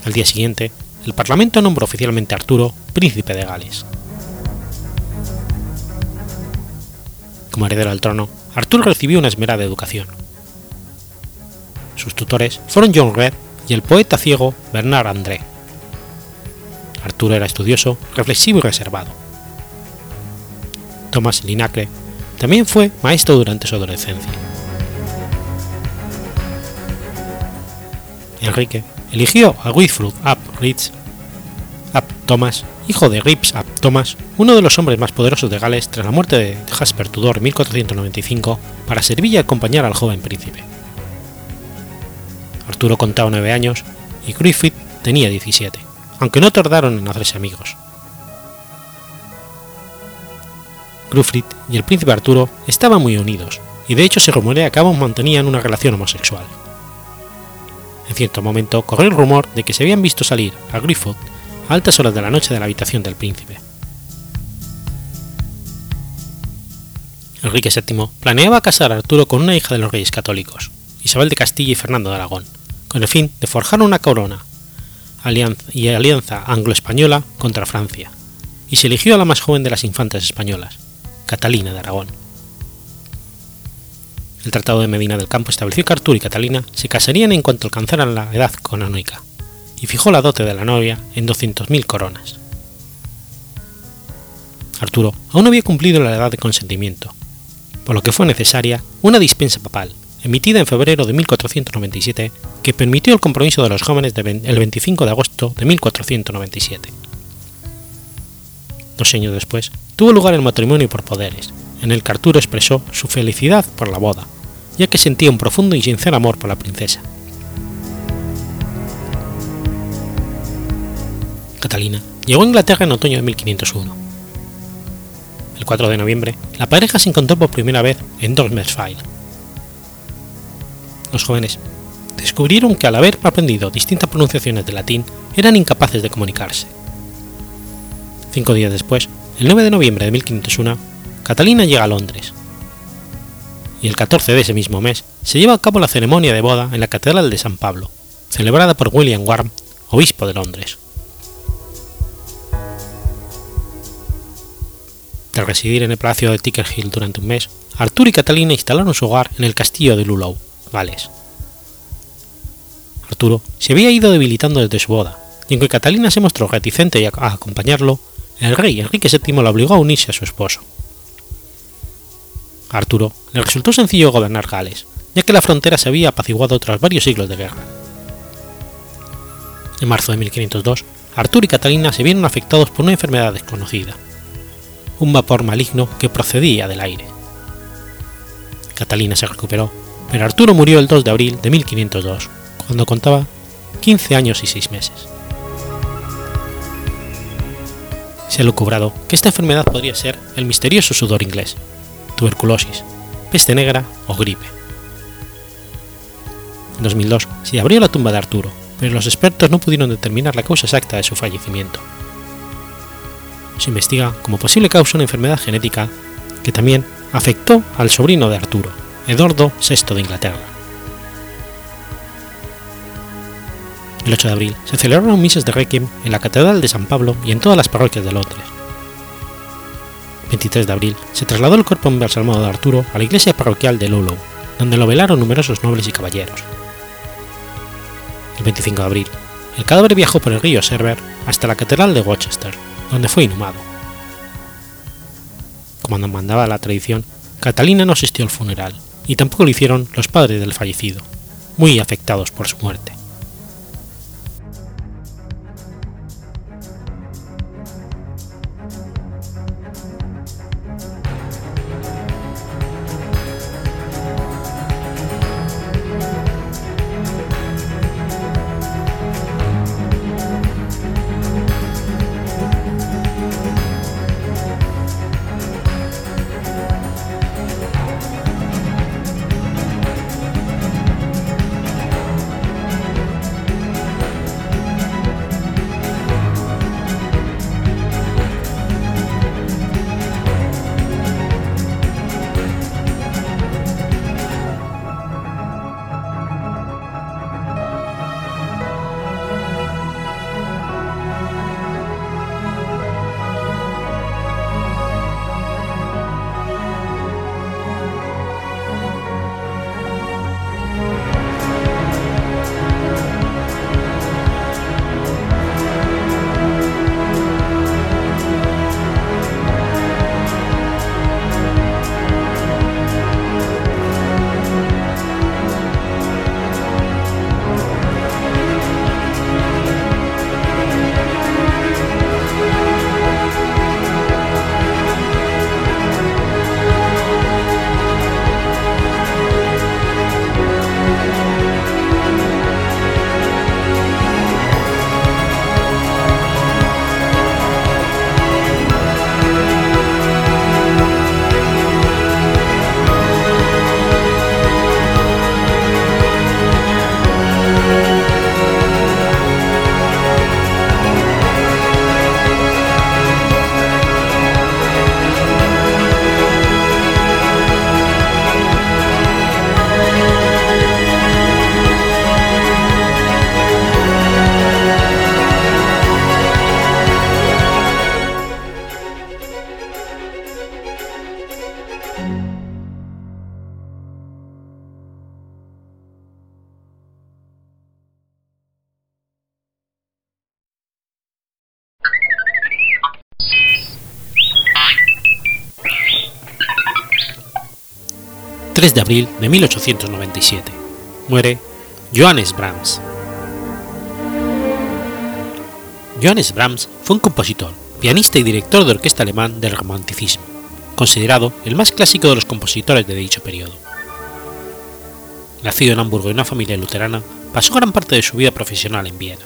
Al 0.03 0.11
día 0.11 0.25
siguiente, 0.25 0.73
el 1.05 1.13
Parlamento 1.13 1.61
nombró 1.61 1.85
oficialmente 1.85 2.35
a 2.35 2.37
Arturo 2.37 2.73
príncipe 2.91 3.33
de 3.33 3.45
Gales. 3.45 3.85
Como 7.49 7.65
heredero 7.65 7.91
al 7.91 8.01
trono, 8.01 8.27
Arturo 8.55 8.83
recibió 8.83 9.19
una 9.19 9.29
esmerada 9.29 9.63
educación. 9.63 10.14
Sus 11.95 12.15
tutores 12.15 12.59
fueron 12.67 12.91
John 12.93 13.13
Red 13.13 13.33
y 13.67 13.73
el 13.73 13.81
poeta 13.81 14.17
ciego 14.17 14.53
Bernard 14.73 15.07
André. 15.07 15.41
Arturo 17.03 17.35
era 17.35 17.45
estudioso, 17.45 17.97
reflexivo 18.15 18.59
y 18.59 18.61
reservado. 18.61 19.11
Thomas 21.11 21.43
Linacre 21.43 21.87
también 22.37 22.65
fue 22.65 22.91
maestro 23.01 23.35
durante 23.35 23.67
su 23.67 23.75
adolescencia. 23.75 24.31
Enrique 28.41 28.83
eligió 29.11 29.55
a 29.63 29.71
Wilfrid 29.71 30.13
ap 30.23 30.39
Rich 30.59 30.91
ap 31.93 32.11
Thomas, 32.25 32.65
hijo 32.87 33.09
de 33.09 33.21
Rips 33.21 33.55
ap 33.55 33.65
Thomas, 33.79 34.17
uno 34.37 34.55
de 34.55 34.61
los 34.61 34.77
hombres 34.77 34.99
más 34.99 35.11
poderosos 35.11 35.49
de 35.49 35.59
Gales 35.59 35.89
tras 35.89 36.05
la 36.05 36.11
muerte 36.11 36.37
de 36.37 36.57
Jasper 36.71 37.07
Tudor 37.07 37.37
en 37.37 37.43
1495, 37.43 38.59
para 38.85 39.01
servir 39.01 39.33
y 39.33 39.37
acompañar 39.37 39.85
al 39.85 39.93
joven 39.93 40.19
príncipe. 40.19 40.74
Arturo 42.67 42.97
contaba 42.97 43.29
nueve 43.29 43.51
años 43.51 43.83
y 44.27 44.33
Griffith 44.33 44.73
tenía 45.03 45.29
17, 45.29 45.79
aunque 46.19 46.41
no 46.41 46.51
tardaron 46.51 46.97
en 46.97 47.07
hacerse 47.07 47.37
amigos. 47.37 47.75
Griffith 51.11 51.45
y 51.69 51.77
el 51.77 51.83
príncipe 51.83 52.11
Arturo 52.11 52.49
estaban 52.67 53.01
muy 53.01 53.17
unidos, 53.17 53.61
y 53.87 53.95
de 53.95 54.03
hecho 54.03 54.19
se 54.19 54.31
rumorea 54.31 54.69
que 54.69 54.79
ambos 54.79 54.97
mantenían 54.97 55.47
una 55.47 55.61
relación 55.61 55.93
homosexual. 55.93 56.43
En 58.09 58.15
cierto 58.15 58.41
momento 58.41 58.81
corrió 58.83 59.07
el 59.09 59.15
rumor 59.15 59.47
de 59.53 59.63
que 59.63 59.73
se 59.73 59.83
habían 59.83 60.01
visto 60.01 60.23
salir 60.23 60.53
a 60.71 60.79
Griffith 60.79 61.17
a 61.69 61.73
altas 61.73 61.99
horas 61.99 62.13
de 62.13 62.21
la 62.21 62.31
noche 62.31 62.53
de 62.53 62.59
la 62.59 62.65
habitación 62.65 63.03
del 63.03 63.15
príncipe. 63.15 63.57
Enrique 67.43 67.69
VII 67.69 68.07
planeaba 68.19 68.61
casar 68.61 68.91
a 68.91 68.97
Arturo 68.97 69.27
con 69.27 69.41
una 69.41 69.55
hija 69.55 69.75
de 69.75 69.79
los 69.79 69.91
reyes 69.91 70.09
católicos, 70.09 70.71
Isabel 71.05 71.29
de 71.29 71.35
Castilla 71.35 71.71
y 71.71 71.75
Fernando 71.75 72.09
de 72.09 72.15
Aragón, 72.15 72.43
con 72.87 73.03
el 73.03 73.07
fin 73.07 73.31
de 73.39 73.45
forjar 73.45 73.81
una 73.83 73.99
corona 73.99 74.43
y 75.71 75.87
alianza 75.87 76.43
anglo-española 76.45 77.23
contra 77.37 77.67
Francia, 77.67 78.11
y 78.69 78.75
se 78.77 78.87
eligió 78.87 79.13
a 79.13 79.17
la 79.19 79.25
más 79.25 79.39
joven 79.39 79.63
de 79.63 79.69
las 79.69 79.83
infantas 79.83 80.23
españolas, 80.23 80.79
Catalina 81.27 81.73
de 81.73 81.79
Aragón. 81.79 82.07
El 84.43 84.51
Tratado 84.51 84.81
de 84.81 84.87
Medina 84.87 85.17
del 85.17 85.27
Campo 85.27 85.51
estableció 85.51 85.85
que 85.85 85.93
Arturo 85.93 86.17
y 86.17 86.19
Catalina 86.19 86.63
se 86.73 86.89
casarían 86.89 87.31
en 87.31 87.43
cuanto 87.43 87.67
alcanzaran 87.67 88.15
la 88.15 88.33
edad 88.33 88.51
canónica, 88.51 89.21
y 89.79 89.85
fijó 89.85 90.11
la 90.11 90.23
dote 90.23 90.43
de 90.43 90.55
la 90.55 90.65
novia 90.65 90.99
en 91.13 91.27
200.000 91.27 91.85
coronas. 91.85 92.39
Arturo 94.79 95.13
aún 95.29 95.43
no 95.43 95.49
había 95.49 95.61
cumplido 95.61 96.03
la 96.03 96.15
edad 96.15 96.31
de 96.31 96.37
consentimiento, 96.37 97.13
por 97.83 97.93
lo 97.93 98.01
que 98.01 98.11
fue 98.11 98.25
necesaria 98.25 98.83
una 99.03 99.19
dispensa 99.19 99.59
papal, 99.59 99.93
emitida 100.25 100.59
en 100.59 100.65
febrero 100.65 101.05
de 101.05 101.13
1497, 101.13 102.31
que 102.63 102.73
permitió 102.73 103.13
el 103.13 103.19
compromiso 103.19 103.61
de 103.61 103.69
los 103.69 103.83
jóvenes 103.83 104.13
el 104.15 104.57
25 104.57 105.05
de 105.05 105.11
agosto 105.11 105.53
de 105.55 105.65
1497. 105.65 106.89
Dos 108.97 109.13
años 109.13 109.33
después, 109.33 109.71
tuvo 109.95 110.13
lugar 110.13 110.33
el 110.33 110.41
matrimonio 110.41 110.89
por 110.89 111.03
poderes, 111.03 111.53
en 111.83 111.91
el 111.91 112.01
que 112.01 112.11
Arturo 112.11 112.39
expresó 112.39 112.81
su 112.91 113.07
felicidad 113.07 113.65
por 113.75 113.87
la 113.87 113.99
boda, 113.99 114.25
ya 114.79 114.87
que 114.87 114.97
sentía 114.97 115.29
un 115.29 115.37
profundo 115.37 115.75
y 115.75 115.83
sincero 115.83 116.17
amor 116.17 116.39
por 116.39 116.49
la 116.49 116.55
princesa. 116.55 117.01
Catalina 121.59 122.01
llegó 122.25 122.41
a 122.41 122.47
Inglaterra 122.47 122.85
en 122.85 122.91
otoño 122.93 123.17
de 123.17 123.21
1501. 123.21 123.95
El 125.59 125.65
4 125.65 125.89
de 125.89 125.97
noviembre, 125.97 126.35
la 126.57 126.67
pareja 126.67 126.97
se 126.97 127.09
encontró 127.09 127.35
por 127.35 127.51
primera 127.51 127.83
vez 127.83 127.97
en 128.21 128.33
Dormersfeld. 128.33 129.14
Los 131.11 131.23
jóvenes 131.23 131.59
descubrieron 132.17 132.75
que 132.75 132.87
al 132.87 132.95
haber 132.95 133.19
aprendido 133.23 133.69
distintas 133.69 134.09
pronunciaciones 134.09 134.65
de 134.65 134.73
latín 134.73 135.05
eran 135.35 135.55
incapaces 135.55 136.01
de 136.01 136.09
comunicarse. 136.09 136.67
Cinco 138.31 138.53
días 138.53 138.71
después, 138.71 139.07
el 139.39 139.47
9 139.47 139.63
de 139.63 139.71
noviembre 139.71 140.05
de 140.05 140.11
1501, 140.11 140.77
Catalina 141.23 141.65
llega 141.65 141.83
a 141.83 141.87
Londres. 141.87 142.33
Y 143.81 143.87
el 143.87 143.95
14 143.95 144.33
de 144.33 144.41
ese 144.41 144.53
mismo 144.53 144.81
mes 144.81 145.03
se 145.23 145.39
lleva 145.39 145.53
a 145.53 145.57
cabo 145.57 145.79
la 145.79 145.87
ceremonia 145.87 146.33
de 146.33 146.41
boda 146.41 146.69
en 146.71 146.79
la 146.79 146.87
Catedral 146.87 147.29
de 147.29 147.37
San 147.37 147.57
Pablo, 147.57 147.91
celebrada 148.29 148.73
por 148.73 148.89
William 148.91 149.21
Warm, 149.25 149.51
obispo 149.89 150.27
de 150.27 150.33
Londres. 150.33 150.77
Tras 155.31 155.47
residir 155.47 155.83
en 155.83 155.91
el 155.91 155.97
palacio 155.97 156.31
de 156.31 156.39
Ticker 156.39 156.65
Hill 156.75 156.89
durante 156.89 157.19
un 157.19 157.27
mes, 157.27 157.49
Arturo 157.77 158.09
y 158.09 158.13
Catalina 158.13 158.53
instalaron 158.53 158.93
su 158.93 159.05
hogar 159.05 159.31
en 159.37 159.43
el 159.43 159.53
castillo 159.53 159.97
de 159.97 160.05
Lulow, 160.05 160.37
Gales. 160.71 161.09
Arturo 163.07 163.41
se 163.59 163.73
había 163.73 163.91
ido 163.91 164.11
debilitando 164.11 164.59
desde 164.59 164.79
su 164.79 164.91
boda, 164.91 165.17
y 165.47 165.53
aunque 165.53 165.69
Catalina 165.69 166.11
se 166.11 166.19
mostró 166.19 166.47
reticente 166.47 167.05
a 167.07 167.27
acompañarlo, 167.27 167.99
el 168.39 168.55
rey 168.55 168.79
Enrique 168.79 169.09
VII 169.09 169.41
la 169.41 169.49
obligó 169.49 169.75
a 169.75 169.79
unirse 169.79 170.11
a 170.11 170.13
su 170.13 170.23
esposo. 170.23 170.61
A 172.69 172.77
Arturo 172.77 173.13
le 173.31 173.41
resultó 173.41 173.71
sencillo 173.71 174.11
gobernar 174.11 174.47
Gales, 174.47 174.85
ya 175.13 175.21
que 175.21 175.33
la 175.33 175.41
frontera 175.41 175.77
se 175.77 175.89
había 175.89 176.09
apaciguado 176.09 176.59
tras 176.59 176.79
varios 176.81 177.03
siglos 177.03 177.29
de 177.29 177.37
guerra. 177.37 177.63
En 179.81 179.87
marzo 179.87 180.11
de 180.11 180.17
1502, 180.17 180.83
Arturo 181.15 181.45
y 181.45 181.47
Catalina 181.47 181.93
se 181.93 182.03
vieron 182.03 182.25
afectados 182.25 182.69
por 182.69 182.83
una 182.83 182.91
enfermedad 182.91 183.33
desconocida, 183.33 183.95
un 184.99 185.13
vapor 185.13 185.43
maligno 185.43 185.87
que 185.97 186.09
procedía 186.09 186.67
del 186.67 186.81
aire. 186.81 187.05
Catalina 188.73 189.15
se 189.15 189.27
recuperó, 189.27 189.71
pero 190.15 190.23
Arturo 190.23 190.53
murió 190.53 190.79
el 190.79 190.87
2 190.87 191.03
de 191.03 191.11
abril 191.11 191.39
de 191.41 191.49
1502, 191.49 192.29
cuando 192.67 192.85
contaba 192.85 193.25
15 193.81 194.15
años 194.15 194.41
y 194.45 194.47
6 194.47 194.71
meses. 194.71 195.09
Se 198.29 198.41
ha 198.41 198.45
lucubrado 198.45 198.93
que 199.09 199.17
esta 199.17 199.27
enfermedad 199.27 199.65
podría 199.65 199.93
ser 199.93 200.17
el 200.37 200.45
misterioso 200.45 200.93
sudor 200.93 201.21
inglés, 201.21 201.57
tuberculosis, 202.15 202.85
peste 203.29 203.55
negra 203.55 203.83
o 204.07 204.15
gripe. 204.15 204.45
En 206.77 206.83
2002 206.85 207.27
se 207.43 207.59
abrió 207.59 207.81
la 207.81 207.89
tumba 207.89 208.13
de 208.13 208.19
Arturo, 208.19 208.49
pero 208.79 208.93
los 208.93 209.07
expertos 209.07 209.51
no 209.51 209.59
pudieron 209.59 209.89
determinar 209.89 210.33
la 210.33 210.43
causa 210.43 210.65
exacta 210.65 210.95
de 210.95 211.03
su 211.03 211.17
fallecimiento 211.17 211.81
se 213.57 213.69
investiga 213.69 214.13
como 214.21 214.37
posible 214.37 214.69
causa 214.69 214.97
una 214.97 215.03
enfermedad 215.03 215.39
genética 215.39 215.87
que 216.43 216.51
también 216.51 216.85
afectó 217.13 217.63
al 217.77 217.89
sobrino 217.89 218.29
de 218.29 218.35
Arturo, 218.35 218.69
Eduardo 219.07 219.51
VI 219.61 219.93
de 219.93 220.01
Inglaterra. 220.01 220.39
El 224.03 224.13
8 224.13 224.27
de 224.27 224.33
abril 224.33 224.55
se 224.65 224.77
celebraron 224.77 225.21
misas 225.21 225.45
de 225.45 225.51
Requiem 225.51 225.87
en 226.03 226.11
la 226.11 226.19
Catedral 226.19 226.59
de 226.59 226.67
San 226.67 226.87
Pablo 226.87 227.15
y 227.23 227.31
en 227.31 227.39
todas 227.39 227.55
las 227.55 227.69
parroquias 227.69 228.03
de 228.03 228.11
Londres. 228.11 228.41
El 230.23 230.29
23 230.29 230.65
de 230.65 230.73
abril 230.73 230.95
se 231.13 231.25
trasladó 231.25 231.53
el 231.53 231.65
cuerpo 231.65 231.89
embalsamado 231.89 232.41
de 232.41 232.47
Arturo 232.47 232.83
a 232.93 232.97
la 232.97 233.03
iglesia 233.03 233.37
parroquial 233.37 233.77
de 233.77 233.89
Lulow, 233.89 234.17
donde 234.57 234.77
lo 234.77 234.87
velaron 234.87 235.19
numerosos 235.19 235.63
nobles 235.63 235.87
y 235.87 235.91
caballeros. 235.91 236.43
El 238.39 238.43
25 238.43 238.81
de 238.81 238.85
abril, 238.85 239.07
el 239.57 239.65
cadáver 239.65 239.93
viajó 239.93 240.19
por 240.19 240.33
el 240.33 240.41
río 240.41 240.63
Server 240.63 240.97
hasta 241.27 241.47
la 241.47 241.55
Catedral 241.55 241.93
de 241.93 242.01
Rochester, 242.01 242.55
donde 242.91 243.07
fue 243.07 243.23
inhumado. 243.23 243.57
Como 245.83 245.99
nos 245.99 246.09
mandaba 246.09 246.47
la 246.47 246.57
tradición, 246.57 247.05
Catalina 247.39 247.85
no 247.85 247.93
asistió 247.93 248.25
al 248.25 248.31
funeral, 248.31 248.73
y 249.07 249.15
tampoco 249.15 249.43
lo 249.43 249.49
hicieron 249.49 249.87
los 249.95 250.07
padres 250.07 250.39
del 250.39 250.53
fallecido, 250.53 251.01
muy 251.57 251.79
afectados 251.79 252.31
por 252.31 252.47
su 252.47 252.57
muerte. 252.57 252.94
3 398.65 398.73
de 398.73 398.81
abril 398.81 399.07
de 399.21 399.29
1897. 399.29 400.51
Muere 401.07 401.37
Johannes 401.95 402.35
Brahms. 402.35 402.81
Johannes 406.01 406.33
Brahms 406.33 406.67
fue 406.81 406.95
un 406.95 406.99
compositor, 406.99 407.51
pianista 407.79 408.17
y 408.17 408.23
director 408.23 408.65
de 408.65 408.71
orquesta 408.71 409.03
alemán 409.03 409.39
del 409.39 409.55
romanticismo, 409.55 410.23
considerado 410.75 411.31
el 411.45 411.55
más 411.55 411.71
clásico 411.71 412.09
de 412.09 412.15
los 412.15 412.25
compositores 412.25 412.87
de 412.87 412.95
dicho 412.95 413.21
periodo. 413.21 413.53
Nacido 415.43 415.73
en 415.73 415.79
Hamburgo 415.79 416.09
en 416.09 416.15
una 416.15 416.25
familia 416.25 416.57
luterana, 416.57 417.03
pasó 417.33 417.53
gran 417.53 417.71
parte 417.71 417.93
de 417.93 418.01
su 418.01 418.17
vida 418.17 418.31
profesional 418.31 418.87
en 418.87 418.97
Viena. 418.97 419.25